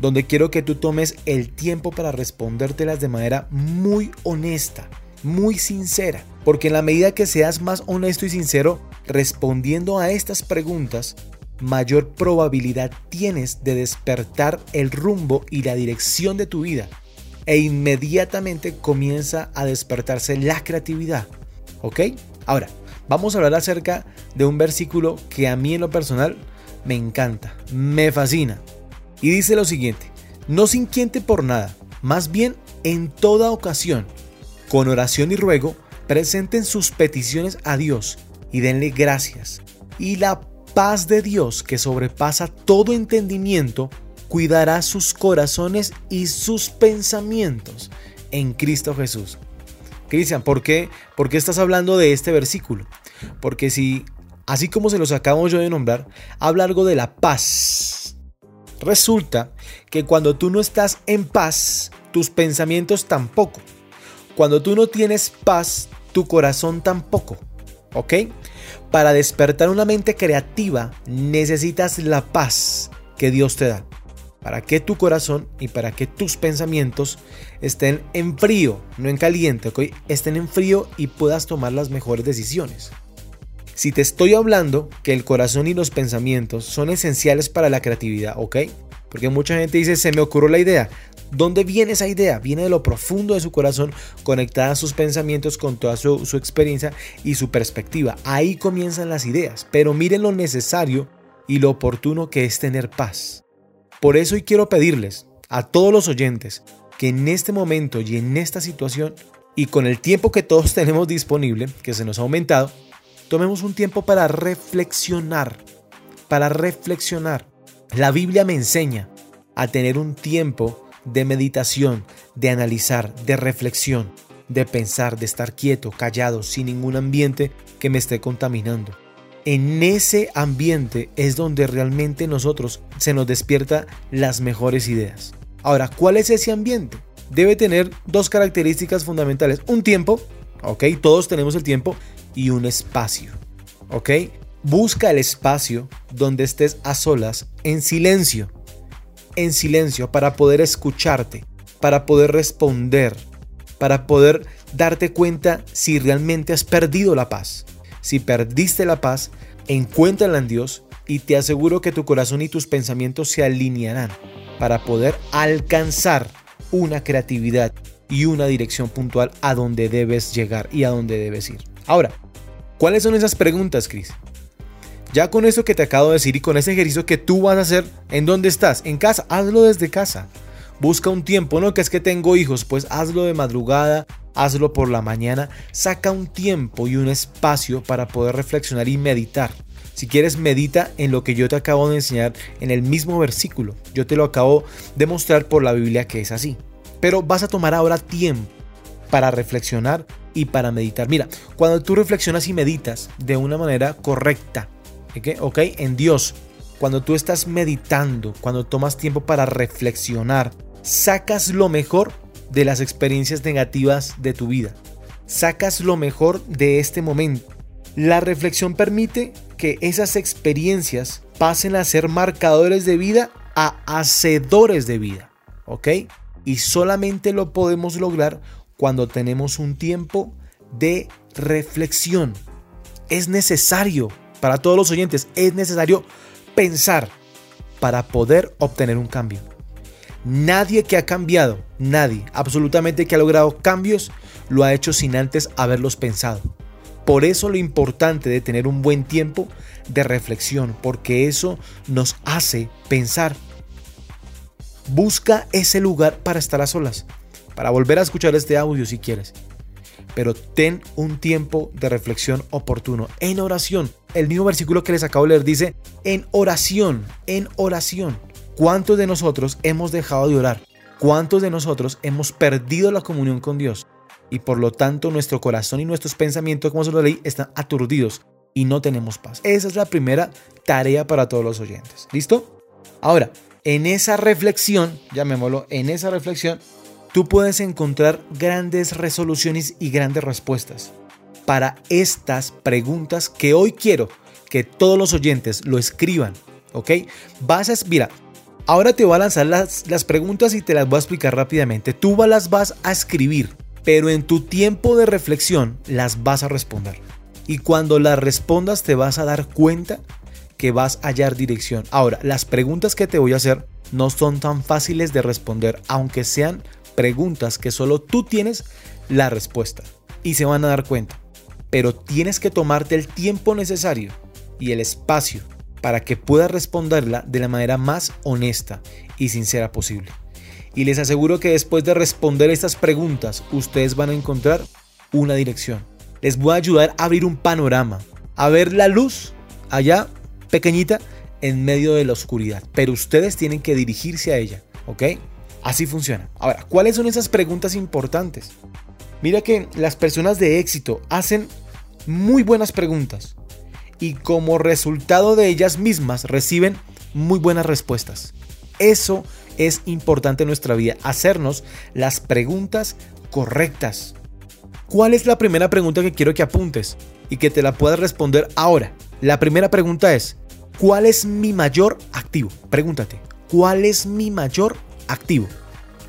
donde 0.00 0.26
quiero 0.26 0.50
que 0.50 0.62
tú 0.62 0.76
tomes 0.76 1.16
el 1.26 1.50
tiempo 1.50 1.90
para 1.90 2.12
respondértelas 2.12 3.00
de 3.00 3.08
manera 3.08 3.46
muy 3.50 4.10
honesta, 4.22 4.88
muy 5.22 5.58
sincera. 5.58 6.24
Porque 6.44 6.68
en 6.68 6.72
la 6.72 6.82
medida 6.82 7.12
que 7.12 7.26
seas 7.26 7.60
más 7.60 7.82
honesto 7.86 8.24
y 8.24 8.30
sincero 8.30 8.80
respondiendo 9.06 9.98
a 9.98 10.10
estas 10.10 10.42
preguntas, 10.42 11.16
mayor 11.60 12.08
probabilidad 12.08 12.90
tienes 13.10 13.62
de 13.62 13.74
despertar 13.74 14.58
el 14.72 14.90
rumbo 14.90 15.44
y 15.50 15.62
la 15.62 15.74
dirección 15.74 16.38
de 16.38 16.46
tu 16.46 16.62
vida. 16.62 16.88
E 17.50 17.56
inmediatamente 17.56 18.76
comienza 18.76 19.50
a 19.56 19.64
despertarse 19.64 20.36
la 20.36 20.62
creatividad. 20.62 21.26
¿Ok? 21.82 21.98
Ahora, 22.46 22.68
vamos 23.08 23.34
a 23.34 23.38
hablar 23.38 23.54
acerca 23.54 24.06
de 24.36 24.44
un 24.44 24.56
versículo 24.56 25.16
que 25.30 25.48
a 25.48 25.56
mí 25.56 25.74
en 25.74 25.80
lo 25.80 25.90
personal 25.90 26.36
me 26.84 26.94
encanta, 26.94 27.56
me 27.72 28.12
fascina. 28.12 28.60
Y 29.20 29.30
dice 29.30 29.56
lo 29.56 29.64
siguiente, 29.64 30.12
no 30.46 30.68
se 30.68 30.76
inquiete 30.76 31.20
por 31.20 31.42
nada, 31.42 31.74
más 32.02 32.30
bien 32.30 32.54
en 32.84 33.08
toda 33.08 33.50
ocasión, 33.50 34.06
con 34.68 34.86
oración 34.86 35.32
y 35.32 35.34
ruego, 35.34 35.74
presenten 36.06 36.64
sus 36.64 36.92
peticiones 36.92 37.58
a 37.64 37.76
Dios 37.76 38.20
y 38.52 38.60
denle 38.60 38.90
gracias. 38.90 39.60
Y 39.98 40.18
la 40.18 40.40
paz 40.72 41.08
de 41.08 41.20
Dios 41.20 41.64
que 41.64 41.78
sobrepasa 41.78 42.46
todo 42.46 42.92
entendimiento, 42.92 43.90
cuidará 44.30 44.80
sus 44.80 45.12
corazones 45.12 45.92
y 46.08 46.28
sus 46.28 46.70
pensamientos 46.70 47.90
en 48.30 48.54
Cristo 48.54 48.94
Jesús. 48.94 49.38
Cristian, 50.08 50.42
¿por 50.42 50.62
qué? 50.62 50.88
¿por 51.16 51.28
qué 51.28 51.36
estás 51.36 51.58
hablando 51.58 51.98
de 51.98 52.12
este 52.12 52.32
versículo? 52.32 52.86
Porque 53.40 53.70
si, 53.70 54.04
así 54.46 54.68
como 54.68 54.88
se 54.88 54.98
los 54.98 55.12
acabo 55.12 55.48
yo 55.48 55.58
de 55.58 55.68
nombrar, 55.68 56.06
habla 56.38 56.64
algo 56.64 56.84
de 56.84 56.94
la 56.94 57.14
paz. 57.14 58.16
Resulta 58.80 59.52
que 59.90 60.04
cuando 60.04 60.36
tú 60.36 60.48
no 60.48 60.60
estás 60.60 60.98
en 61.06 61.24
paz, 61.24 61.90
tus 62.12 62.30
pensamientos 62.30 63.06
tampoco. 63.06 63.60
Cuando 64.36 64.62
tú 64.62 64.76
no 64.76 64.86
tienes 64.86 65.30
paz, 65.44 65.88
tu 66.12 66.26
corazón 66.26 66.82
tampoco. 66.82 67.36
¿Ok? 67.94 68.14
Para 68.92 69.12
despertar 69.12 69.68
una 69.68 69.84
mente 69.84 70.14
creativa 70.14 70.92
necesitas 71.06 71.98
la 71.98 72.24
paz 72.24 72.90
que 73.18 73.32
Dios 73.32 73.56
te 73.56 73.66
da. 73.66 73.84
Para 74.42 74.62
que 74.62 74.80
tu 74.80 74.96
corazón 74.96 75.48
y 75.58 75.68
para 75.68 75.92
que 75.92 76.06
tus 76.06 76.36
pensamientos 76.36 77.18
estén 77.60 78.02
en 78.14 78.38
frío, 78.38 78.80
no 78.96 79.08
en 79.08 79.16
caliente, 79.16 79.68
¿ok? 79.68 79.80
Estén 80.08 80.36
en 80.36 80.48
frío 80.48 80.88
y 80.96 81.08
puedas 81.08 81.46
tomar 81.46 81.72
las 81.72 81.90
mejores 81.90 82.24
decisiones. 82.24 82.90
Si 83.74 83.92
te 83.92 84.02
estoy 84.02 84.34
hablando 84.34 84.90
que 85.02 85.12
el 85.12 85.24
corazón 85.24 85.66
y 85.66 85.74
los 85.74 85.90
pensamientos 85.90 86.64
son 86.64 86.90
esenciales 86.90 87.48
para 87.48 87.70
la 87.70 87.80
creatividad, 87.80 88.34
¿ok? 88.36 88.56
Porque 89.10 89.28
mucha 89.28 89.58
gente 89.58 89.78
dice, 89.78 89.96
se 89.96 90.12
me 90.12 90.20
ocurrió 90.20 90.48
la 90.48 90.58
idea. 90.58 90.88
¿Dónde 91.32 91.64
viene 91.64 91.92
esa 91.92 92.06
idea? 92.06 92.38
Viene 92.38 92.62
de 92.62 92.68
lo 92.68 92.82
profundo 92.82 93.34
de 93.34 93.40
su 93.40 93.50
corazón, 93.50 93.92
conectada 94.22 94.72
a 94.72 94.76
sus 94.76 94.92
pensamientos 94.92 95.58
con 95.58 95.76
toda 95.76 95.96
su, 95.96 96.26
su, 96.26 96.36
experiencia 96.36 96.92
y 97.24 97.34
su 97.36 97.50
perspectiva. 97.50 98.16
Ahí 98.24 98.56
comienzan 98.56 99.08
las 99.08 99.26
ideas. 99.26 99.66
Pero 99.70 99.94
miren 99.94 100.22
lo 100.22 100.32
necesario 100.32 101.08
y 101.48 101.58
lo 101.58 101.70
oportuno 101.70 102.30
que 102.30 102.44
es 102.44 102.58
tener 102.58 102.90
paz. 102.90 103.44
Por 104.00 104.16
eso 104.16 104.34
hoy 104.34 104.42
quiero 104.42 104.68
pedirles 104.68 105.26
a 105.48 105.64
todos 105.64 105.92
los 105.92 106.08
oyentes 106.08 106.62
que 106.98 107.08
en 107.08 107.28
este 107.28 107.52
momento 107.52 108.00
y 108.00 108.16
en 108.16 108.36
esta 108.36 108.60
situación 108.60 109.14
y 109.56 109.66
con 109.66 109.86
el 109.86 110.00
tiempo 110.00 110.32
que 110.32 110.42
todos 110.42 110.74
tenemos 110.74 111.08
disponible, 111.08 111.68
que 111.82 111.94
se 111.94 112.04
nos 112.04 112.18
ha 112.18 112.22
aumentado, 112.22 112.70
tomemos 113.28 113.62
un 113.62 113.74
tiempo 113.74 114.02
para 114.02 114.28
reflexionar, 114.28 115.56
para 116.28 116.48
reflexionar 116.48 117.50
la 117.96 118.12
Biblia 118.12 118.44
me 118.44 118.54
enseña 118.54 119.08
a 119.56 119.66
tener 119.66 119.98
un 119.98 120.14
tiempo 120.14 120.88
de 121.04 121.24
meditación, 121.24 122.04
de 122.36 122.50
analizar, 122.50 123.12
de 123.26 123.36
reflexión, 123.36 124.12
de 124.48 124.64
pensar, 124.64 125.18
de 125.18 125.26
estar 125.26 125.56
quieto, 125.56 125.90
callado, 125.90 126.44
sin 126.44 126.66
ningún 126.66 126.94
ambiente 126.94 127.50
que 127.80 127.90
me 127.90 127.98
esté 127.98 128.20
contaminando. 128.20 128.96
En 129.46 129.82
ese 129.82 130.30
ambiente 130.34 131.08
es 131.16 131.34
donde 131.34 131.66
realmente 131.66 132.26
nosotros 132.26 132.82
se 132.98 133.14
nos 133.14 133.26
despierta 133.26 133.86
las 134.10 134.40
mejores 134.42 134.86
ideas. 134.88 135.32
Ahora, 135.62 135.88
¿cuál 135.88 136.18
es 136.18 136.28
ese 136.28 136.52
ambiente? 136.52 136.98
Debe 137.30 137.56
tener 137.56 137.90
dos 138.06 138.28
características 138.28 139.04
fundamentales. 139.04 139.60
Un 139.66 139.82
tiempo, 139.82 140.20
ok, 140.62 140.84
todos 141.00 141.28
tenemos 141.28 141.54
el 141.54 141.62
tiempo, 141.62 141.96
y 142.34 142.50
un 142.50 142.66
espacio, 142.66 143.32
ok. 143.90 144.10
Busca 144.62 145.10
el 145.10 145.16
espacio 145.16 145.88
donde 146.12 146.44
estés 146.44 146.76
a 146.84 146.94
solas, 146.94 147.48
en 147.64 147.80
silencio, 147.80 148.50
en 149.36 149.54
silencio, 149.54 150.12
para 150.12 150.36
poder 150.36 150.60
escucharte, 150.60 151.46
para 151.80 152.04
poder 152.04 152.32
responder, 152.32 153.16
para 153.78 154.06
poder 154.06 154.46
darte 154.74 155.14
cuenta 155.14 155.64
si 155.72 155.98
realmente 155.98 156.52
has 156.52 156.64
perdido 156.64 157.14
la 157.14 157.30
paz. 157.30 157.64
Si 158.00 158.18
perdiste 158.18 158.84
la 158.84 159.00
paz, 159.00 159.30
encuéntrala 159.68 160.38
en 160.38 160.48
Dios 160.48 160.84
y 161.06 161.20
te 161.20 161.36
aseguro 161.36 161.80
que 161.80 161.92
tu 161.92 162.04
corazón 162.04 162.42
y 162.42 162.48
tus 162.48 162.66
pensamientos 162.66 163.30
se 163.30 163.44
alinearán 163.44 164.10
para 164.58 164.84
poder 164.84 165.14
alcanzar 165.32 166.28
una 166.70 167.02
creatividad 167.02 167.72
y 168.08 168.26
una 168.26 168.46
dirección 168.46 168.88
puntual 168.88 169.30
a 169.40 169.54
donde 169.54 169.88
debes 169.88 170.34
llegar 170.34 170.68
y 170.72 170.84
a 170.84 170.90
donde 170.90 171.18
debes 171.18 171.48
ir. 171.50 171.62
Ahora, 171.86 172.10
¿cuáles 172.78 173.02
son 173.02 173.14
esas 173.14 173.34
preguntas, 173.34 173.88
Cris? 173.88 174.12
Ya 175.12 175.30
con 175.30 175.44
eso 175.44 175.64
que 175.64 175.74
te 175.74 175.82
acabo 175.82 176.08
de 176.08 176.14
decir 176.14 176.36
y 176.36 176.40
con 176.40 176.56
ese 176.56 176.72
ejercicio 176.72 177.06
que 177.06 177.18
tú 177.18 177.42
vas 177.42 177.56
a 177.56 177.62
hacer, 177.62 177.84
¿en 178.10 178.26
dónde 178.26 178.48
estás? 178.48 178.82
En 178.84 178.96
casa, 178.96 179.26
hazlo 179.28 179.62
desde 179.62 179.90
casa. 179.90 180.28
Busca 180.78 181.10
un 181.10 181.24
tiempo, 181.24 181.60
no 181.60 181.74
que 181.74 181.80
es 181.80 181.90
que 181.90 182.00
tengo 182.00 182.36
hijos, 182.36 182.64
pues 182.64 182.86
hazlo 182.90 183.24
de 183.24 183.34
madrugada, 183.34 184.06
hazlo 184.34 184.72
por 184.72 184.88
la 184.88 185.02
mañana, 185.02 185.48
saca 185.72 186.10
un 186.10 186.26
tiempo 186.26 186.88
y 186.88 186.96
un 186.96 187.08
espacio 187.08 187.82
para 187.82 188.08
poder 188.08 188.36
reflexionar 188.36 188.88
y 188.88 188.98
meditar. 188.98 189.50
Si 189.94 190.06
quieres, 190.06 190.38
medita 190.38 190.90
en 190.96 191.10
lo 191.10 191.24
que 191.24 191.34
yo 191.34 191.48
te 191.48 191.56
acabo 191.56 191.88
de 191.88 191.96
enseñar 191.96 192.32
en 192.60 192.70
el 192.70 192.82
mismo 192.82 193.18
versículo. 193.18 193.74
Yo 193.92 194.06
te 194.06 194.16
lo 194.16 194.24
acabo 194.24 194.64
de 194.96 195.06
mostrar 195.06 195.46
por 195.46 195.62
la 195.62 195.72
Biblia 195.72 196.06
que 196.06 196.20
es 196.20 196.32
así. 196.32 196.56
Pero 197.00 197.22
vas 197.22 197.42
a 197.42 197.48
tomar 197.48 197.74
ahora 197.74 197.98
tiempo 197.98 198.48
para 199.10 199.30
reflexionar 199.30 200.06
y 200.32 200.46
para 200.46 200.70
meditar. 200.70 201.08
Mira, 201.08 201.28
cuando 201.56 201.82
tú 201.82 201.94
reflexionas 201.94 202.48
y 202.48 202.52
meditas 202.52 203.10
de 203.18 203.36
una 203.36 203.58
manera 203.58 203.94
correcta, 203.94 204.68
¿ok? 205.40 205.58
En 205.76 205.96
Dios, 205.96 206.34
cuando 206.78 207.02
tú 207.02 207.14
estás 207.14 207.46
meditando, 207.46 208.32
cuando 208.40 208.64
tomas 208.64 208.96
tiempo 208.96 209.20
para 209.20 209.44
reflexionar, 209.44 210.52
sacas 210.82 211.48
lo 211.48 211.68
mejor 211.68 212.12
de 212.50 212.64
las 212.64 212.80
experiencias 212.80 213.44
negativas 213.44 214.16
de 214.18 214.32
tu 214.32 214.48
vida. 214.48 214.74
Sacas 215.26 215.80
lo 215.80 215.96
mejor 215.96 216.44
de 216.46 216.80
este 216.80 217.02
momento. 217.02 217.46
La 217.96 218.20
reflexión 218.20 218.74
permite 218.74 219.32
que 219.56 219.78
esas 219.80 220.16
experiencias 220.16 221.22
pasen 221.38 221.76
a 221.76 221.84
ser 221.84 222.08
marcadores 222.08 222.84
de 222.84 222.96
vida 222.96 223.30
a 223.54 223.76
hacedores 223.86 224.86
de 224.86 224.98
vida. 224.98 225.30
¿Ok? 225.66 225.88
Y 226.44 226.56
solamente 226.56 227.32
lo 227.32 227.52
podemos 227.52 227.96
lograr 227.96 228.40
cuando 228.76 229.08
tenemos 229.08 229.58
un 229.58 229.76
tiempo 229.76 230.32
de 230.78 231.08
reflexión. 231.34 232.32
Es 233.08 233.28
necesario, 233.28 234.08
para 234.40 234.58
todos 234.58 234.76
los 234.76 234.90
oyentes, 234.90 235.28
es 235.34 235.54
necesario 235.54 236.04
pensar 236.54 237.08
para 237.80 238.06
poder 238.06 238.54
obtener 238.58 238.96
un 238.96 239.06
cambio. 239.06 239.40
Nadie 240.24 240.82
que 240.82 240.96
ha 240.98 241.06
cambiado, 241.06 241.58
nadie, 241.78 242.24
absolutamente 242.34 243.06
que 243.06 243.14
ha 243.14 243.18
logrado 243.18 243.56
cambios, 243.58 244.10
lo 244.50 244.64
ha 244.64 244.74
hecho 244.74 244.92
sin 244.92 245.16
antes 245.16 245.48
haberlos 245.56 245.96
pensado. 245.96 246.40
Por 247.06 247.24
eso 247.24 247.48
lo 247.48 247.56
importante 247.56 248.28
de 248.28 248.42
tener 248.42 248.66
un 248.66 248.82
buen 248.82 249.04
tiempo 249.04 249.48
de 249.88 250.02
reflexión, 250.02 250.76
porque 250.82 251.26
eso 251.26 251.58
nos 251.86 252.16
hace 252.24 252.68
pensar. 252.88 253.34
Busca 254.88 255.48
ese 255.52 255.80
lugar 255.80 256.18
para 256.18 256.38
estar 256.38 256.60
a 256.60 256.66
solas, 256.66 257.06
para 257.54 257.70
volver 257.70 257.98
a 257.98 258.02
escuchar 258.02 258.34
este 258.34 258.58
audio 258.58 258.84
si 258.84 258.98
quieres. 258.98 259.32
Pero 260.14 260.34
ten 260.34 260.82
un 260.96 261.18
tiempo 261.18 261.70
de 261.74 261.88
reflexión 261.88 262.42
oportuno, 262.50 263.08
en 263.20 263.40
oración. 263.40 263.90
El 264.12 264.28
mismo 264.28 264.44
versículo 264.44 264.84
que 264.84 264.92
les 264.92 265.02
acabo 265.02 265.24
de 265.24 265.30
leer 265.30 265.44
dice, 265.44 265.74
en 266.04 266.26
oración, 266.32 267.06
en 267.26 267.48
oración. 267.56 268.18
¿Cuántos 268.60 268.98
de 268.98 269.06
nosotros 269.06 269.56
hemos 269.62 269.90
dejado 269.90 270.28
de 270.28 270.36
orar? 270.36 270.60
¿Cuántos 270.98 271.40
de 271.40 271.48
nosotros 271.48 271.98
hemos 272.02 272.30
perdido 272.30 272.92
la 272.92 273.00
comunión 273.00 273.40
con 273.40 273.56
Dios? 273.56 273.86
Y 274.28 274.40
por 274.40 274.58
lo 274.58 274.70
tanto 274.70 275.10
nuestro 275.10 275.40
corazón 275.40 275.80
y 275.80 275.86
nuestros 275.86 276.14
pensamientos, 276.14 276.70
como 276.70 276.84
se 276.84 276.92
lo 276.92 277.00
leí, 277.00 277.22
están 277.24 277.52
aturdidos 277.54 278.20
y 278.52 278.66
no 278.66 278.82
tenemos 278.82 279.16
paz. 279.16 279.40
Esa 279.44 279.66
es 279.66 279.76
la 279.76 279.86
primera 279.86 280.30
tarea 280.66 281.06
para 281.06 281.26
todos 281.26 281.42
los 281.42 281.58
oyentes. 281.58 282.06
¿Listo? 282.12 282.62
Ahora, 283.00 283.30
en 283.64 283.86
esa 283.86 284.18
reflexión, 284.18 285.00
llamémoslo, 285.14 285.66
en 285.70 285.88
esa 285.88 286.10
reflexión, 286.10 286.58
tú 287.14 287.26
puedes 287.26 287.60
encontrar 287.60 288.20
grandes 288.38 288.94
resoluciones 288.94 289.76
y 289.78 289.88
grandes 289.88 290.22
respuestas 290.22 290.92
para 291.46 291.76
estas 291.88 292.50
preguntas 292.50 293.30
que 293.30 293.54
hoy 293.54 293.72
quiero 293.72 294.10
que 294.50 294.64
todos 294.64 294.98
los 294.98 295.14
oyentes 295.14 295.64
lo 295.64 295.78
escriban. 295.78 296.34
¿Ok? 296.72 296.90
Vas 297.40 297.68
a, 297.68 297.86
mira, 297.88 298.10
Ahora 298.66 298.92
te 298.92 299.04
voy 299.04 299.16
a 299.16 299.18
lanzar 299.18 299.46
las, 299.46 299.88
las 299.88 300.04
preguntas 300.04 300.54
y 300.54 300.62
te 300.62 300.74
las 300.74 300.88
voy 300.88 300.96
a 300.96 301.00
explicar 301.00 301.34
rápidamente. 301.34 301.92
Tú 301.92 302.16
las 302.26 302.50
vas 302.50 302.74
a 302.82 302.92
escribir, 302.92 303.56
pero 303.84 304.10
en 304.10 304.22
tu 304.22 304.40
tiempo 304.42 304.96
de 304.96 305.06
reflexión 305.06 305.78
las 305.86 306.22
vas 306.22 306.42
a 306.42 306.48
responder. 306.48 307.00
Y 307.46 307.58
cuando 307.58 307.98
las 307.98 308.18
respondas 308.18 308.82
te 308.82 308.94
vas 308.94 309.18
a 309.18 309.24
dar 309.24 309.48
cuenta 309.48 310.00
que 310.56 310.70
vas 310.70 310.98
a 311.02 311.08
hallar 311.08 311.36
dirección. 311.36 311.84
Ahora, 311.90 312.18
las 312.22 312.44
preguntas 312.44 312.94
que 312.94 313.06
te 313.06 313.18
voy 313.18 313.32
a 313.32 313.36
hacer 313.36 313.66
no 313.92 314.10
son 314.10 314.40
tan 314.40 314.62
fáciles 314.62 315.12
de 315.12 315.22
responder, 315.22 315.80
aunque 315.88 316.22
sean 316.22 316.62
preguntas 316.94 317.58
que 317.58 317.70
solo 317.70 318.00
tú 318.00 318.24
tienes 318.24 318.64
la 319.08 319.30
respuesta. 319.30 319.82
Y 320.22 320.34
se 320.34 320.44
van 320.44 320.64
a 320.64 320.68
dar 320.68 320.84
cuenta. 320.84 321.18
Pero 321.70 321.94
tienes 321.94 322.40
que 322.40 322.50
tomarte 322.50 322.94
el 322.94 323.08
tiempo 323.08 323.54
necesario 323.54 324.12
y 324.58 324.72
el 324.72 324.80
espacio 324.80 325.42
para 325.80 326.00
que 326.00 326.16
pueda 326.16 326.48
responderla 326.48 327.24
de 327.26 327.40
la 327.40 327.48
manera 327.48 327.78
más 327.78 328.12
honesta 328.24 328.82
y 329.18 329.30
sincera 329.30 329.72
posible. 329.72 330.10
Y 330.74 330.84
les 330.84 330.98
aseguro 330.98 331.40
que 331.40 331.50
después 331.50 331.84
de 331.84 331.94
responder 331.94 332.50
estas 332.50 332.76
preguntas, 332.76 333.42
ustedes 333.50 333.96
van 333.96 334.10
a 334.10 334.14
encontrar 334.14 334.62
una 335.12 335.34
dirección. 335.34 335.84
Les 336.20 336.36
voy 336.36 336.52
a 336.52 336.56
ayudar 336.56 336.94
a 336.96 337.04
abrir 337.04 337.24
un 337.24 337.36
panorama, 337.36 337.98
a 338.36 338.48
ver 338.48 338.72
la 338.72 338.88
luz 338.88 339.32
allá 339.70 340.06
pequeñita 340.50 341.00
en 341.40 341.64
medio 341.64 341.94
de 341.94 342.04
la 342.04 342.12
oscuridad. 342.12 342.62
Pero 342.72 342.92
ustedes 342.92 343.36
tienen 343.36 343.60
que 343.60 343.74
dirigirse 343.74 344.32
a 344.32 344.38
ella, 344.38 344.62
¿ok? 344.86 345.02
Así 345.62 345.86
funciona. 345.86 346.30
Ahora, 346.38 346.64
¿cuáles 346.68 346.96
son 346.96 347.06
esas 347.06 347.28
preguntas 347.28 347.74
importantes? 347.74 348.52
Mira 349.22 349.40
que 349.42 349.68
las 349.76 349.96
personas 349.96 350.38
de 350.38 350.58
éxito 350.58 351.02
hacen 351.08 351.48
muy 352.06 352.42
buenas 352.42 352.72
preguntas, 352.72 353.36
y 354.00 354.14
como 354.14 354.58
resultado 354.58 355.36
de 355.36 355.46
ellas 355.46 355.78
mismas 355.78 356.24
reciben 356.24 356.76
muy 357.14 357.38
buenas 357.38 357.66
respuestas. 357.66 358.34
Eso 358.78 359.24
es 359.58 359.82
importante 359.84 360.42
en 360.42 360.48
nuestra 360.48 360.74
vida, 360.74 360.96
hacernos 361.02 361.64
las 361.94 362.20
preguntas 362.20 362.96
correctas. 363.30 364.14
¿Cuál 364.86 365.14
es 365.14 365.26
la 365.26 365.38
primera 365.38 365.70
pregunta 365.70 366.02
que 366.02 366.12
quiero 366.12 366.34
que 366.34 366.42
apuntes 366.42 366.96
y 367.28 367.36
que 367.36 367.50
te 367.50 367.62
la 367.62 367.74
puedas 367.74 368.00
responder 368.00 368.48
ahora? 368.56 368.92
La 369.20 369.38
primera 369.38 369.70
pregunta 369.70 370.14
es, 370.14 370.36
¿cuál 370.78 371.06
es 371.06 371.26
mi 371.26 371.52
mayor 371.52 371.98
activo? 372.12 372.48
Pregúntate, 372.70 373.20
¿cuál 373.50 373.84
es 373.84 374.06
mi 374.06 374.30
mayor 374.30 374.76
activo? 375.08 375.46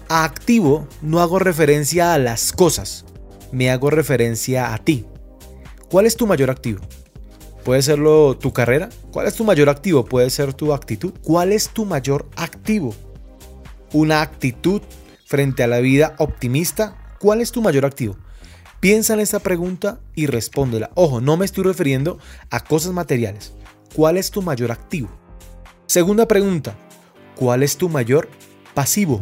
A 0.08 0.24
activo 0.24 0.88
no 1.02 1.20
hago 1.20 1.40
referencia 1.40 2.14
a 2.14 2.18
las 2.18 2.54
cosas, 2.54 3.06
me 3.52 3.70
hago 3.70 3.90
referencia 3.90 4.74
a 4.74 4.78
ti. 4.78 5.06
¿Cuál 5.90 6.06
es 6.06 6.16
tu 6.16 6.26
mayor 6.26 6.50
activo? 6.50 6.80
Puede 7.64 7.82
serlo 7.82 8.38
tu 8.38 8.54
carrera. 8.54 8.90
¿Cuál 9.12 9.28
es 9.28 9.36
tu 9.36 9.44
mayor 9.44 9.70
activo? 9.70 10.06
Puede 10.06 10.30
ser 10.30 10.54
tu 10.54 10.74
actitud. 10.74 11.14
¿Cuál 11.24 11.52
es 11.52 11.70
tu 11.70 11.86
mayor 11.86 12.28
activo? 12.36 12.96
Una 13.94 14.22
actitud 14.22 14.82
frente 15.26 15.64
a 15.64 15.68
la 15.68 15.80
vida 15.80 16.16
optimista. 16.18 16.98
¿Cuál 17.20 17.42
es 17.42 17.52
tu 17.52 17.62
mayor 17.62 17.86
activo? 17.86 18.18
Piensa 18.80 19.14
en 19.14 19.20
esta 19.20 19.40
pregunta 19.40 20.00
y 20.16 20.26
respóndela. 20.26 20.90
Ojo, 20.96 21.22
no 21.22 21.38
me 21.38 21.46
estoy 21.46 21.64
refiriendo 21.64 22.18
a 22.50 22.62
cosas 22.62 22.94
materiales. 22.94 23.54
¿Cuál 23.96 24.18
es 24.18 24.32
tu 24.32 24.42
mayor 24.42 24.72
activo? 24.72 25.10
Segunda 25.86 26.28
pregunta. 26.28 26.76
¿Cuál 27.36 27.62
es 27.62 27.78
tu 27.78 27.90
mayor 27.90 28.28
pasivo? 28.74 29.22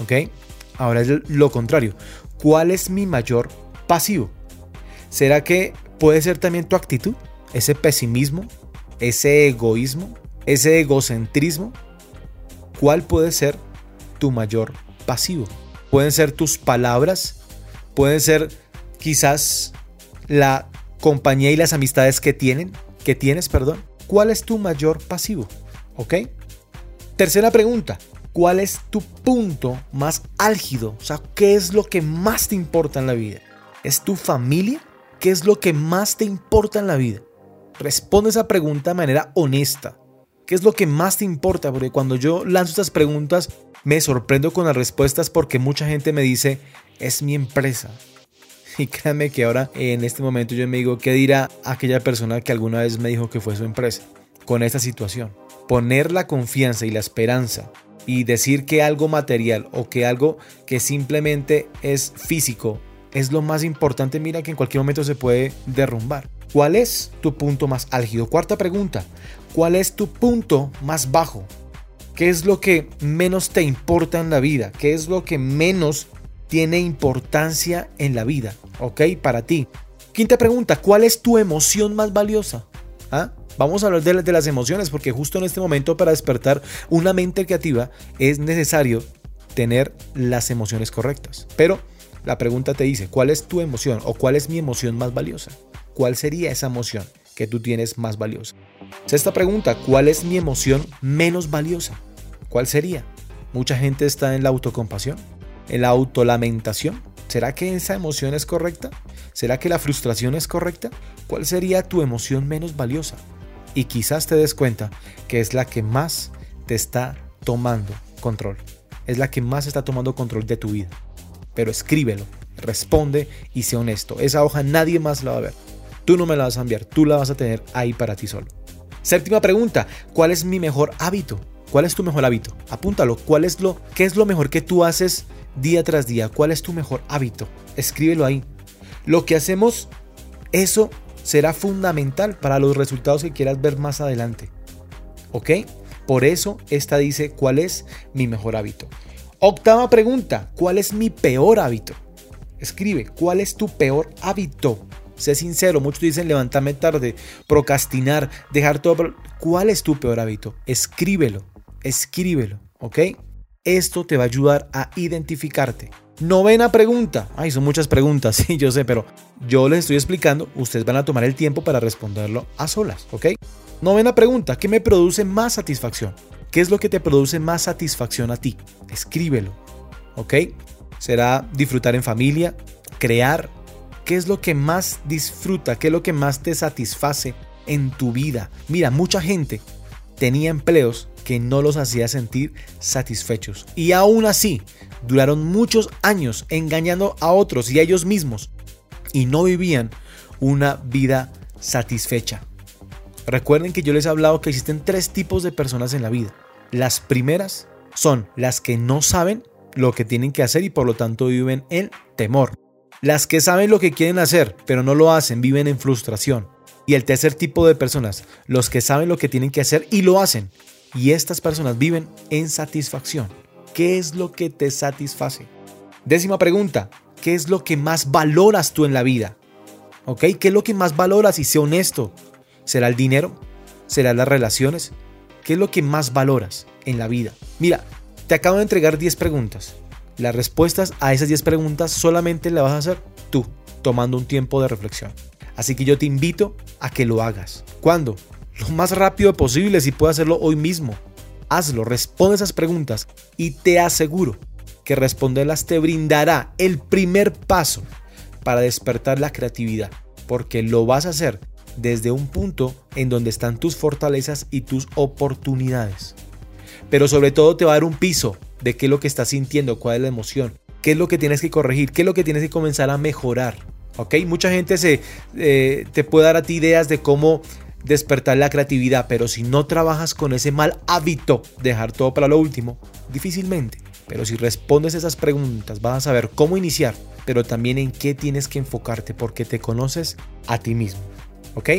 ¿Ok? 0.00 0.30
Ahora 0.76 1.02
es 1.02 1.08
lo 1.28 1.52
contrario. 1.52 1.94
¿Cuál 2.42 2.72
es 2.72 2.90
mi 2.90 3.06
mayor 3.06 3.48
pasivo? 3.86 4.30
¿Será 5.08 5.44
que 5.44 5.72
puede 6.00 6.20
ser 6.22 6.38
también 6.38 6.64
tu 6.64 6.74
actitud? 6.74 7.14
Ese 7.52 7.74
pesimismo, 7.74 8.46
ese 9.00 9.48
egoísmo, 9.48 10.14
ese 10.46 10.80
egocentrismo, 10.80 11.72
¿cuál 12.78 13.02
puede 13.02 13.32
ser 13.32 13.56
tu 14.18 14.30
mayor 14.30 14.72
pasivo? 15.06 15.46
Pueden 15.90 16.12
ser 16.12 16.32
tus 16.32 16.58
palabras, 16.58 17.40
pueden 17.94 18.20
ser 18.20 18.48
quizás 18.98 19.72
la 20.28 20.68
compañía 21.00 21.50
y 21.50 21.56
las 21.56 21.72
amistades 21.72 22.20
que 22.20 22.32
tienen, 22.32 22.72
que 23.04 23.14
tienes, 23.14 23.48
perdón. 23.48 23.82
¿Cuál 24.06 24.30
es 24.30 24.42
tu 24.42 24.58
mayor 24.58 25.02
pasivo? 25.02 25.48
¿Ok? 25.96 26.14
Tercera 27.16 27.50
pregunta. 27.50 27.98
¿Cuál 28.32 28.60
es 28.60 28.80
tu 28.90 29.00
punto 29.00 29.80
más 29.92 30.22
álgido? 30.38 30.96
O 31.00 31.04
sea, 31.04 31.20
¿qué 31.34 31.54
es 31.54 31.72
lo 31.72 31.84
que 31.84 32.00
más 32.00 32.48
te 32.48 32.54
importa 32.54 33.00
en 33.00 33.06
la 33.06 33.14
vida? 33.14 33.40
¿Es 33.82 34.02
tu 34.02 34.14
familia? 34.14 34.80
¿Qué 35.18 35.30
es 35.30 35.44
lo 35.44 35.58
que 35.58 35.72
más 35.72 36.16
te 36.16 36.24
importa 36.24 36.78
en 36.78 36.86
la 36.86 36.96
vida? 36.96 37.20
Responde 37.80 38.28
esa 38.28 38.46
pregunta 38.46 38.90
de 38.90 38.94
manera 38.94 39.32
honesta. 39.34 39.96
¿Qué 40.46 40.54
es 40.54 40.62
lo 40.62 40.72
que 40.72 40.86
más 40.86 41.16
te 41.16 41.24
importa? 41.24 41.72
Porque 41.72 41.90
cuando 41.90 42.14
yo 42.16 42.44
lanzo 42.44 42.72
estas 42.72 42.90
preguntas 42.90 43.48
me 43.84 44.02
sorprendo 44.02 44.52
con 44.52 44.66
las 44.66 44.76
respuestas 44.76 45.30
porque 45.30 45.58
mucha 45.58 45.88
gente 45.88 46.12
me 46.12 46.20
dice, 46.20 46.58
es 46.98 47.22
mi 47.22 47.34
empresa. 47.34 47.90
Y 48.76 48.86
créanme 48.86 49.30
que 49.30 49.44
ahora 49.44 49.70
en 49.74 50.04
este 50.04 50.22
momento 50.22 50.54
yo 50.54 50.68
me 50.68 50.76
digo, 50.76 50.98
¿qué 50.98 51.14
dirá 51.14 51.50
aquella 51.64 52.00
persona 52.00 52.42
que 52.42 52.52
alguna 52.52 52.80
vez 52.80 52.98
me 52.98 53.08
dijo 53.08 53.30
que 53.30 53.40
fue 53.40 53.56
su 53.56 53.64
empresa? 53.64 54.02
Con 54.44 54.62
esta 54.62 54.78
situación. 54.78 55.34
Poner 55.66 56.12
la 56.12 56.26
confianza 56.26 56.84
y 56.84 56.90
la 56.90 57.00
esperanza 57.00 57.72
y 58.04 58.24
decir 58.24 58.66
que 58.66 58.82
algo 58.82 59.08
material 59.08 59.70
o 59.72 59.88
que 59.88 60.04
algo 60.04 60.36
que 60.66 60.80
simplemente 60.80 61.70
es 61.80 62.12
físico 62.14 62.78
es 63.12 63.32
lo 63.32 63.40
más 63.40 63.64
importante, 63.64 64.20
mira 64.20 64.42
que 64.42 64.50
en 64.50 64.56
cualquier 64.58 64.82
momento 64.82 65.02
se 65.02 65.14
puede 65.14 65.54
derrumbar. 65.64 66.28
¿Cuál 66.52 66.74
es 66.74 67.12
tu 67.20 67.34
punto 67.36 67.68
más 67.68 67.86
álgido? 67.90 68.28
Cuarta 68.28 68.58
pregunta. 68.58 69.04
¿Cuál 69.54 69.76
es 69.76 69.94
tu 69.94 70.08
punto 70.08 70.70
más 70.82 71.12
bajo? 71.12 71.44
¿Qué 72.14 72.28
es 72.28 72.44
lo 72.44 72.60
que 72.60 72.88
menos 73.00 73.50
te 73.50 73.62
importa 73.62 74.20
en 74.20 74.30
la 74.30 74.40
vida? 74.40 74.72
¿Qué 74.72 74.92
es 74.92 75.08
lo 75.08 75.24
que 75.24 75.38
menos 75.38 76.08
tiene 76.48 76.80
importancia 76.80 77.88
en 77.98 78.14
la 78.14 78.24
vida? 78.24 78.54
¿Ok? 78.80 79.02
Para 79.22 79.42
ti. 79.42 79.68
Quinta 80.12 80.36
pregunta, 80.38 80.76
¿cuál 80.76 81.04
es 81.04 81.22
tu 81.22 81.38
emoción 81.38 81.94
más 81.94 82.12
valiosa? 82.12 82.66
¿Ah? 83.12 83.32
Vamos 83.56 83.82
a 83.82 83.86
hablar 83.86 84.02
de, 84.02 84.22
de 84.22 84.32
las 84.32 84.46
emociones 84.46 84.90
porque 84.90 85.12
justo 85.12 85.38
en 85.38 85.44
este 85.44 85.60
momento 85.60 85.96
para 85.96 86.10
despertar 86.10 86.62
una 86.88 87.12
mente 87.12 87.46
creativa 87.46 87.90
es 88.18 88.38
necesario 88.38 89.04
tener 89.54 89.94
las 90.14 90.50
emociones 90.50 90.90
correctas. 90.90 91.46
Pero 91.56 91.78
la 92.24 92.38
pregunta 92.38 92.74
te 92.74 92.84
dice, 92.84 93.08
¿cuál 93.08 93.30
es 93.30 93.44
tu 93.44 93.60
emoción 93.60 94.00
o 94.04 94.14
cuál 94.14 94.34
es 94.34 94.48
mi 94.48 94.58
emoción 94.58 94.96
más 94.98 95.14
valiosa? 95.14 95.52
¿Cuál 96.00 96.16
sería 96.16 96.50
esa 96.50 96.68
emoción 96.68 97.04
que 97.34 97.46
tú 97.46 97.60
tienes 97.60 97.98
más 97.98 98.16
valiosa? 98.16 98.56
Sexta 99.04 99.34
pregunta, 99.34 99.76
¿cuál 99.84 100.08
es 100.08 100.24
mi 100.24 100.38
emoción 100.38 100.86
menos 101.02 101.50
valiosa? 101.50 102.00
¿Cuál 102.48 102.66
sería? 102.66 103.04
Mucha 103.52 103.76
gente 103.76 104.06
está 104.06 104.34
en 104.34 104.42
la 104.42 104.48
autocompasión, 104.48 105.18
en 105.68 105.82
la 105.82 105.88
autolamentación. 105.88 107.02
¿Será 107.28 107.54
que 107.54 107.74
esa 107.74 107.92
emoción 107.92 108.32
es 108.32 108.46
correcta? 108.46 108.88
¿Será 109.34 109.58
que 109.58 109.68
la 109.68 109.78
frustración 109.78 110.34
es 110.34 110.48
correcta? 110.48 110.88
¿Cuál 111.26 111.44
sería 111.44 111.82
tu 111.82 112.00
emoción 112.00 112.48
menos 112.48 112.76
valiosa? 112.76 113.16
Y 113.74 113.84
quizás 113.84 114.26
te 114.26 114.36
des 114.36 114.54
cuenta 114.54 114.88
que 115.28 115.40
es 115.40 115.52
la 115.52 115.66
que 115.66 115.82
más 115.82 116.32
te 116.64 116.76
está 116.76 117.14
tomando 117.44 117.92
control. 118.22 118.56
Es 119.06 119.18
la 119.18 119.30
que 119.30 119.42
más 119.42 119.66
está 119.66 119.84
tomando 119.84 120.14
control 120.14 120.46
de 120.46 120.56
tu 120.56 120.70
vida 120.70 120.88
pero 121.54 121.70
escríbelo, 121.70 122.24
responde 122.56 123.28
y 123.52 123.64
sé 123.64 123.76
honesto. 123.76 124.18
Esa 124.20 124.44
hoja 124.44 124.62
nadie 124.62 124.98
más 124.98 125.22
la 125.22 125.32
va 125.32 125.36
a 125.36 125.40
ver. 125.40 125.54
Tú 126.04 126.16
no 126.16 126.26
me 126.26 126.36
la 126.36 126.44
vas 126.44 126.58
a 126.58 126.62
enviar, 126.62 126.84
tú 126.84 127.04
la 127.04 127.16
vas 127.16 127.30
a 127.30 127.34
tener 127.34 127.62
ahí 127.72 127.92
para 127.92 128.16
ti 128.16 128.26
solo. 128.26 128.46
Séptima 129.02 129.40
pregunta, 129.40 129.86
¿cuál 130.12 130.30
es 130.30 130.44
mi 130.44 130.60
mejor 130.60 130.92
hábito? 130.98 131.40
¿Cuál 131.70 131.84
es 131.84 131.94
tu 131.94 132.02
mejor 132.02 132.24
hábito? 132.24 132.54
Apúntalo, 132.68 133.16
¿cuál 133.16 133.44
es 133.44 133.60
lo 133.60 133.80
qué 133.94 134.04
es 134.04 134.16
lo 134.16 134.26
mejor 134.26 134.50
que 134.50 134.60
tú 134.60 134.84
haces 134.84 135.26
día 135.56 135.84
tras 135.84 136.06
día? 136.06 136.28
¿Cuál 136.28 136.50
es 136.50 136.62
tu 136.62 136.72
mejor 136.72 137.02
hábito? 137.08 137.48
Escríbelo 137.76 138.24
ahí. 138.24 138.42
Lo 139.06 139.24
que 139.24 139.36
hacemos 139.36 139.88
eso 140.52 140.90
será 141.22 141.52
fundamental 141.52 142.36
para 142.38 142.58
los 142.58 142.76
resultados 142.76 143.22
que 143.22 143.32
quieras 143.32 143.60
ver 143.60 143.78
más 143.78 144.00
adelante. 144.00 144.50
¿Ok? 145.32 145.50
Por 146.06 146.24
eso 146.24 146.58
esta 146.70 146.98
dice 146.98 147.30
cuál 147.30 147.58
es 147.58 147.86
mi 148.14 148.26
mejor 148.26 148.56
hábito. 148.56 148.88
Octava 149.38 149.88
pregunta, 149.88 150.50
¿cuál 150.56 150.76
es 150.76 150.92
mi 150.92 151.08
peor 151.08 151.60
hábito? 151.60 151.94
Escribe, 152.58 153.06
¿cuál 153.06 153.40
es 153.40 153.54
tu 153.54 153.68
peor 153.68 154.10
hábito? 154.20 154.86
Sé 155.20 155.34
sincero, 155.34 155.82
muchos 155.82 156.00
dicen 156.00 156.28
levantarme 156.28 156.72
tarde, 156.72 157.14
procrastinar, 157.46 158.30
dejar 158.52 158.80
todo. 158.80 159.14
¿Cuál 159.38 159.68
es 159.68 159.82
tu 159.82 160.00
peor 160.00 160.18
hábito? 160.18 160.54
Escríbelo, 160.64 161.44
escríbelo, 161.82 162.58
¿ok? 162.78 162.98
Esto 163.62 164.06
te 164.06 164.16
va 164.16 164.22
a 164.22 164.26
ayudar 164.26 164.70
a 164.72 164.90
identificarte. 164.96 165.90
Novena 166.20 166.72
pregunta. 166.72 167.28
Ay, 167.36 167.50
son 167.50 167.64
muchas 167.64 167.86
preguntas, 167.86 168.36
sí, 168.46 168.56
yo 168.56 168.72
sé, 168.72 168.86
pero 168.86 169.04
yo 169.46 169.68
les 169.68 169.80
estoy 169.80 169.96
explicando, 169.96 170.48
ustedes 170.54 170.86
van 170.86 170.96
a 170.96 171.04
tomar 171.04 171.24
el 171.24 171.34
tiempo 171.34 171.62
para 171.62 171.80
responderlo 171.80 172.46
a 172.56 172.66
solas, 172.66 173.06
¿ok? 173.10 173.26
Novena 173.82 174.14
pregunta, 174.14 174.56
¿qué 174.56 174.68
me 174.68 174.80
produce 174.80 175.26
más 175.26 175.52
satisfacción? 175.52 176.14
¿Qué 176.50 176.62
es 176.62 176.70
lo 176.70 176.78
que 176.78 176.88
te 176.88 177.00
produce 177.00 177.38
más 177.40 177.62
satisfacción 177.62 178.30
a 178.30 178.38
ti? 178.38 178.56
Escríbelo, 178.90 179.54
¿ok? 180.16 180.34
¿Será 180.98 181.46
disfrutar 181.52 181.94
en 181.94 182.02
familia? 182.02 182.56
¿Crear? 182.98 183.50
¿Qué 184.10 184.16
es 184.16 184.26
lo 184.26 184.40
que 184.40 184.56
más 184.56 184.98
disfruta? 185.04 185.78
¿Qué 185.78 185.86
es 185.86 185.92
lo 185.92 186.02
que 186.02 186.12
más 186.12 186.42
te 186.42 186.52
satisface 186.56 187.32
en 187.68 187.92
tu 187.92 188.10
vida? 188.10 188.50
Mira, 188.66 188.90
mucha 188.90 189.20
gente 189.20 189.60
tenía 190.18 190.50
empleos 190.50 191.08
que 191.22 191.38
no 191.38 191.62
los 191.62 191.76
hacía 191.76 192.08
sentir 192.08 192.52
satisfechos. 192.80 193.66
Y 193.76 193.92
aún 193.92 194.26
así, 194.26 194.62
duraron 195.06 195.46
muchos 195.46 195.90
años 196.02 196.44
engañando 196.48 197.14
a 197.20 197.30
otros 197.30 197.70
y 197.70 197.78
a 197.78 197.82
ellos 197.82 198.04
mismos. 198.04 198.50
Y 199.12 199.26
no 199.26 199.44
vivían 199.44 199.90
una 200.40 200.80
vida 200.82 201.32
satisfecha. 201.60 202.42
Recuerden 203.28 203.72
que 203.72 203.82
yo 203.82 203.92
les 203.92 204.06
he 204.06 204.08
hablado 204.08 204.40
que 204.40 204.50
existen 204.50 204.82
tres 204.84 205.10
tipos 205.10 205.44
de 205.44 205.52
personas 205.52 205.94
en 205.94 206.02
la 206.02 206.10
vida. 206.10 206.34
Las 206.72 206.98
primeras 206.98 207.68
son 207.94 208.26
las 208.34 208.60
que 208.60 208.76
no 208.76 209.02
saben 209.02 209.44
lo 209.76 209.92
que 209.92 210.04
tienen 210.04 210.32
que 210.32 210.42
hacer 210.42 210.64
y 210.64 210.70
por 210.70 210.84
lo 210.84 210.94
tanto 210.94 211.26
viven 211.26 211.62
en 211.70 211.92
temor. 212.16 212.58
Las 213.02 213.26
que 213.26 213.40
saben 213.40 213.70
lo 213.70 213.80
que 213.80 213.92
quieren 213.92 214.18
hacer, 214.18 214.54
pero 214.66 214.82
no 214.82 214.94
lo 214.94 215.10
hacen, 215.10 215.40
viven 215.40 215.66
en 215.66 215.78
frustración. 215.78 216.46
Y 216.86 216.94
el 216.94 217.06
tercer 217.06 217.34
tipo 217.34 217.66
de 217.66 217.74
personas, 217.74 218.24
los 218.46 218.68
que 218.68 218.82
saben 218.82 219.08
lo 219.08 219.16
que 219.16 219.30
tienen 219.30 219.50
que 219.50 219.62
hacer 219.62 219.88
y 219.90 220.02
lo 220.02 220.20
hacen. 220.20 220.50
Y 220.94 221.12
estas 221.12 221.40
personas 221.40 221.78
viven 221.78 222.08
en 222.28 222.50
satisfacción. 222.50 223.28
¿Qué 223.72 223.96
es 223.96 224.14
lo 224.14 224.32
que 224.32 224.50
te 224.50 224.70
satisface? 224.70 225.46
Décima 226.04 226.36
pregunta, 226.36 226.90
¿qué 227.22 227.34
es 227.34 227.48
lo 227.48 227.64
que 227.64 227.78
más 227.78 228.10
valoras 228.10 228.74
tú 228.74 228.84
en 228.84 228.92
la 228.92 229.02
vida? 229.02 229.36
¿Ok? 230.04 230.24
¿Qué 230.38 230.48
es 230.48 230.54
lo 230.54 230.62
que 230.62 230.74
más 230.74 230.94
valoras? 230.94 231.38
Y 231.38 231.44
sé 231.44 231.58
honesto. 231.58 232.12
¿Será 232.64 232.88
el 232.88 232.96
dinero? 232.96 233.40
¿Será 233.86 234.12
las 234.12 234.28
relaciones? 234.28 234.92
¿Qué 235.42 235.54
es 235.54 235.58
lo 235.58 235.70
que 235.70 235.80
más 235.80 236.12
valoras 236.12 236.66
en 236.84 236.98
la 236.98 237.08
vida? 237.08 237.32
Mira, 237.60 237.82
te 238.26 238.34
acabo 238.34 238.56
de 238.56 238.62
entregar 238.62 238.98
10 238.98 239.16
preguntas. 239.16 239.74
Las 240.20 240.34
respuestas 240.34 240.92
a 241.00 241.14
esas 241.14 241.28
10 241.28 241.42
preguntas 241.42 241.90
solamente 241.90 242.50
las 242.50 242.64
vas 242.64 242.72
a 242.74 242.78
hacer 242.78 242.98
tú, 243.30 243.46
tomando 243.80 244.18
un 244.18 244.26
tiempo 244.26 244.60
de 244.60 244.68
reflexión. 244.68 245.12
Así 245.56 245.74
que 245.74 245.86
yo 245.86 245.96
te 245.96 246.04
invito 246.04 246.58
a 246.78 246.90
que 246.90 247.06
lo 247.06 247.22
hagas. 247.22 247.64
¿Cuándo? 247.80 248.16
Lo 248.58 248.68
más 248.68 248.90
rápido 248.92 249.32
posible, 249.32 249.80
si 249.80 249.92
puedes 249.92 250.16
hacerlo 250.16 250.38
hoy 250.38 250.56
mismo. 250.56 250.94
Hazlo, 251.48 251.84
responde 251.84 252.34
esas 252.34 252.52
preguntas 252.52 253.08
y 253.38 253.52
te 253.52 253.80
aseguro 253.80 254.36
que 254.84 254.94
responderlas 254.94 255.64
te 255.64 255.78
brindará 255.78 256.52
el 256.58 256.78
primer 256.78 257.32
paso 257.32 257.82
para 258.44 258.60
despertar 258.60 259.20
la 259.20 259.32
creatividad, 259.32 259.90
porque 260.26 260.62
lo 260.62 260.84
vas 260.84 261.06
a 261.06 261.10
hacer 261.10 261.40
desde 261.78 262.10
un 262.10 262.26
punto 262.26 262.74
en 262.94 263.08
donde 263.08 263.30
están 263.30 263.56
tus 263.56 263.74
fortalezas 263.74 264.48
y 264.50 264.62
tus 264.62 264.86
oportunidades. 264.96 266.14
Pero 266.90 267.08
sobre 267.08 267.30
todo 267.30 267.56
te 267.56 267.64
va 267.64 267.72
a 267.72 267.76
dar 267.76 267.84
un 267.84 267.94
piso 267.94 268.36
de 268.60 268.76
qué 268.76 268.86
es 268.86 268.90
lo 268.90 269.00
que 269.00 269.06
estás 269.06 269.28
sintiendo, 269.28 269.78
cuál 269.78 269.96
es 269.96 270.02
la 270.02 270.08
emoción, 270.08 270.58
qué 270.82 270.92
es 270.92 270.96
lo 270.96 271.08
que 271.08 271.18
tienes 271.18 271.40
que 271.40 271.50
corregir, 271.50 271.92
qué 271.92 272.02
es 272.02 272.06
lo 272.06 272.14
que 272.14 272.24
tienes 272.24 272.42
que 272.42 272.50
comenzar 272.50 272.90
a 272.90 272.98
mejorar. 272.98 273.56
¿Ok? 273.96 274.14
Mucha 274.26 274.50
gente 274.50 274.78
se, 274.78 275.00
eh, 275.36 275.86
te 275.92 276.04
puede 276.04 276.26
dar 276.26 276.36
a 276.36 276.42
ti 276.42 276.54
ideas 276.54 276.88
de 276.88 276.98
cómo 277.00 277.42
despertar 277.84 278.36
la 278.36 278.50
creatividad, 278.50 279.06
pero 279.08 279.28
si 279.28 279.42
no 279.42 279.66
trabajas 279.66 280.14
con 280.14 280.32
ese 280.32 280.52
mal 280.52 280.78
hábito 280.86 281.42
de 281.62 281.70
dejar 281.70 281.92
todo 281.92 282.14
para 282.14 282.28
lo 282.28 282.38
último, 282.38 282.78
difícilmente. 283.12 283.78
Pero 284.06 284.24
si 284.24 284.36
respondes 284.36 284.94
esas 284.94 285.16
preguntas, 285.16 285.80
vas 285.80 285.98
a 285.98 286.00
saber 286.00 286.30
cómo 286.34 286.56
iniciar, 286.56 286.94
pero 287.24 287.44
también 287.44 287.78
en 287.78 287.90
qué 287.90 288.14
tienes 288.14 288.48
que 288.48 288.58
enfocarte, 288.58 289.14
porque 289.14 289.44
te 289.44 289.60
conoces 289.60 290.16
a 290.46 290.58
ti 290.58 290.74
mismo. 290.74 291.00
¿ok? 291.54 291.70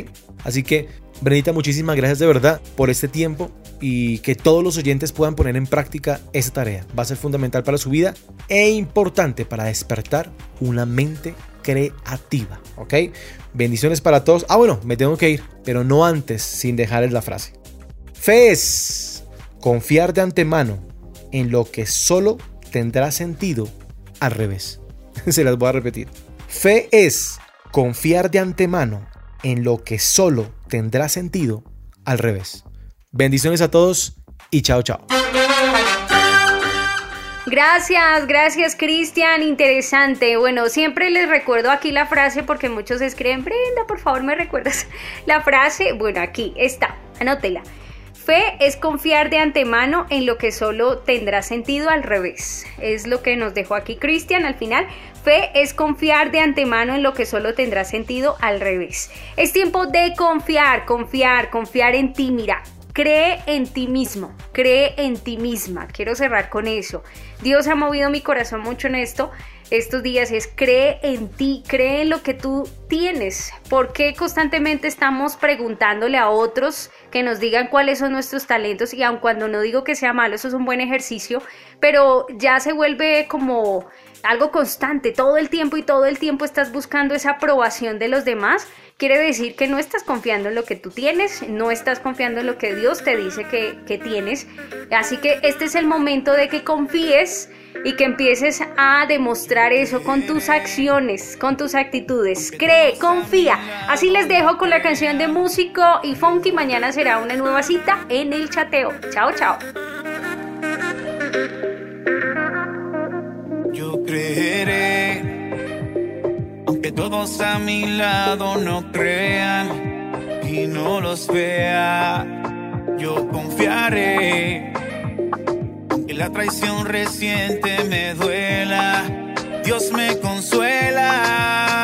Así 0.43 0.63
que, 0.63 0.87
Brenita, 1.21 1.53
muchísimas 1.53 1.95
gracias 1.95 2.19
de 2.19 2.27
verdad 2.27 2.61
por 2.75 2.89
este 2.89 3.07
tiempo 3.07 3.51
y 3.81 4.19
que 4.19 4.35
todos 4.35 4.63
los 4.63 4.77
oyentes 4.77 5.11
puedan 5.11 5.35
poner 5.35 5.57
en 5.57 5.65
práctica 5.65 6.21
esa 6.31 6.53
tarea. 6.53 6.85
Va 6.97 7.03
a 7.03 7.07
ser 7.07 7.17
fundamental 7.17 7.63
para 7.63 7.79
su 7.79 7.89
vida 7.89 8.13
e 8.47 8.69
importante 8.69 9.43
para 9.43 9.65
despertar 9.65 10.31
una 10.59 10.85
mente 10.85 11.33
creativa, 11.63 12.61
¿ok? 12.77 12.93
Bendiciones 13.53 13.99
para 13.99 14.23
todos. 14.23 14.45
Ah, 14.47 14.55
bueno, 14.55 14.79
me 14.83 14.97
tengo 14.97 15.17
que 15.17 15.31
ir, 15.31 15.43
pero 15.63 15.83
no 15.83 16.05
antes 16.05 16.43
sin 16.43 16.75
dejarles 16.75 17.11
la 17.11 17.21
frase. 17.21 17.53
Fe 18.13 18.51
es 18.51 19.23
confiar 19.59 20.13
de 20.13 20.21
antemano 20.21 20.79
en 21.31 21.51
lo 21.51 21.69
que 21.69 21.85
solo 21.85 22.37
tendrá 22.71 23.11
sentido 23.11 23.67
al 24.19 24.31
revés. 24.31 24.79
Se 25.27 25.43
las 25.43 25.57
voy 25.57 25.69
a 25.69 25.73
repetir. 25.73 26.07
Fe 26.47 26.87
es 26.91 27.39
confiar 27.71 28.29
de 28.29 28.39
antemano 28.39 29.07
en 29.43 29.63
lo 29.63 29.83
que 29.83 29.97
solo 29.97 30.51
tendrá 30.67 31.09
sentido 31.09 31.63
al 32.05 32.19
revés. 32.19 32.63
Bendiciones 33.13 33.61
a 33.61 33.69
todos 33.69 34.15
y 34.51 34.61
chao 34.61 34.81
chao. 34.83 35.05
Gracias, 37.45 38.25
gracias 38.25 38.77
Cristian, 38.77 39.43
interesante. 39.43 40.37
Bueno, 40.37 40.69
siempre 40.69 41.09
les 41.09 41.27
recuerdo 41.27 41.71
aquí 41.71 41.91
la 41.91 42.05
frase 42.05 42.43
porque 42.43 42.69
muchos 42.69 43.01
escriben, 43.01 43.43
Brenda, 43.43 43.85
por 43.85 43.99
favor 43.99 44.23
me 44.23 44.33
recuerdas 44.35 44.87
la 45.25 45.41
frase. 45.41 45.91
Bueno, 45.91 46.21
aquí 46.21 46.53
está, 46.55 46.95
anótela. 47.19 47.61
Fe 48.13 48.55
es 48.61 48.77
confiar 48.77 49.29
de 49.29 49.39
antemano 49.39 50.05
en 50.09 50.25
lo 50.25 50.37
que 50.37 50.53
solo 50.53 50.99
tendrá 50.99 51.41
sentido 51.41 51.89
al 51.89 52.03
revés. 52.03 52.65
Es 52.79 53.07
lo 53.07 53.21
que 53.21 53.35
nos 53.35 53.53
dejó 53.53 53.75
aquí 53.75 53.97
Cristian 53.97 54.45
al 54.45 54.55
final. 54.55 54.87
Fe 55.21 55.49
es 55.55 55.73
confiar 55.73 56.31
de 56.31 56.39
antemano 56.39 56.95
en 56.95 57.03
lo 57.03 57.13
que 57.13 57.25
solo 57.25 57.55
tendrá 57.55 57.83
sentido 57.83 58.37
al 58.39 58.61
revés. 58.61 59.11
Es 59.35 59.51
tiempo 59.51 59.87
de 59.87 60.13
confiar, 60.15 60.85
confiar, 60.85 61.49
confiar 61.49 61.95
en 61.95 62.13
ti. 62.13 62.31
Mira, 62.31 62.63
cree 62.93 63.41
en 63.45 63.67
ti 63.67 63.87
mismo, 63.87 64.35
cree 64.51 64.93
en 64.97 65.17
ti 65.17 65.37
misma. 65.37 65.87
Quiero 65.87 66.15
cerrar 66.15 66.49
con 66.49 66.67
eso. 66.67 67.03
Dios 67.41 67.67
ha 67.67 67.75
movido 67.75 68.09
mi 68.09 68.21
corazón 68.21 68.61
mucho 68.61 68.87
en 68.87 68.95
esto 68.95 69.31
estos 69.71 70.03
días 70.03 70.31
es 70.31 70.49
cree 70.53 70.99
en 71.01 71.29
ti, 71.29 71.63
cree 71.65 72.01
en 72.01 72.09
lo 72.09 72.21
que 72.23 72.33
tú 72.33 72.67
tienes. 72.89 73.53
¿Por 73.69 73.93
qué 73.93 74.13
constantemente 74.13 74.89
estamos 74.89 75.37
preguntándole 75.37 76.17
a 76.17 76.29
otros 76.29 76.91
que 77.09 77.23
nos 77.23 77.39
digan 77.39 77.69
cuáles 77.69 77.99
son 77.99 78.11
nuestros 78.11 78.45
talentos? 78.45 78.93
Y 78.93 79.01
aun 79.01 79.19
cuando 79.19 79.47
no 79.47 79.61
digo 79.61 79.85
que 79.85 79.95
sea 79.95 80.11
malo, 80.11 80.35
eso 80.35 80.49
es 80.49 80.53
un 80.53 80.65
buen 80.65 80.81
ejercicio, 80.81 81.41
pero 81.79 82.27
ya 82.35 82.59
se 82.59 82.73
vuelve 82.73 83.27
como 83.29 83.85
algo 84.23 84.51
constante, 84.51 85.13
todo 85.13 85.37
el 85.37 85.49
tiempo 85.49 85.77
y 85.77 85.83
todo 85.83 86.05
el 86.05 86.19
tiempo 86.19 86.43
estás 86.43 86.73
buscando 86.73 87.15
esa 87.15 87.31
aprobación 87.31 87.97
de 87.97 88.09
los 88.09 88.25
demás, 88.25 88.67
quiere 89.01 89.17
decir 89.17 89.55
que 89.55 89.67
no 89.67 89.79
estás 89.79 90.03
confiando 90.03 90.49
en 90.49 90.53
lo 90.53 90.63
que 90.63 90.75
tú 90.75 90.91
tienes, 90.91 91.41
no 91.49 91.71
estás 91.71 91.99
confiando 91.99 92.41
en 92.41 92.45
lo 92.45 92.59
que 92.59 92.75
Dios 92.75 93.03
te 93.03 93.17
dice 93.17 93.45
que, 93.45 93.97
tienes. 93.97 94.45
Así 94.91 95.17
que 95.17 95.39
este 95.41 95.65
es 95.65 95.73
el 95.73 95.87
momento 95.87 96.33
de 96.33 96.49
que 96.49 96.63
confíes 96.63 97.49
y 97.83 97.95
que 97.95 98.03
empieces 98.03 98.61
a 98.77 99.07
demostrar 99.07 99.73
eso 99.73 100.03
con 100.03 100.27
tus 100.27 100.49
acciones, 100.49 101.35
con 101.35 101.57
tus 101.57 101.73
actitudes. 101.73 102.51
Cree, 102.55 102.99
confía. 102.99 103.57
Así 103.89 104.11
les 104.11 104.27
dejo 104.27 104.59
con 104.59 104.69
la 104.69 104.83
canción 104.83 105.17
de 105.17 105.27
músico 105.27 105.81
y 106.03 106.13
funky. 106.13 106.51
Mañana 106.51 106.91
será 106.91 107.17
una 107.17 107.35
nueva 107.35 107.63
cita 107.63 108.05
en 108.07 108.33
el 108.33 108.51
chateo. 108.51 108.91
Chao, 109.11 109.31
chao. 109.31 109.57
Yo 113.73 114.03
creeré, 114.03 115.30
aunque 116.71 116.93
todos 116.93 117.41
a 117.41 117.59
mi 117.59 117.85
lado 117.85 118.55
no 118.55 118.93
crean 118.93 120.41
y 120.49 120.67
no 120.67 121.01
los 121.01 121.27
vea, 121.27 122.25
yo 122.97 123.27
confiaré. 123.27 124.71
Aunque 125.89 126.13
la 126.13 126.29
traición 126.29 126.85
reciente 126.85 127.83
me 127.89 128.13
duela, 128.13 129.03
Dios 129.65 129.91
me 129.91 130.17
consuela. 130.19 131.80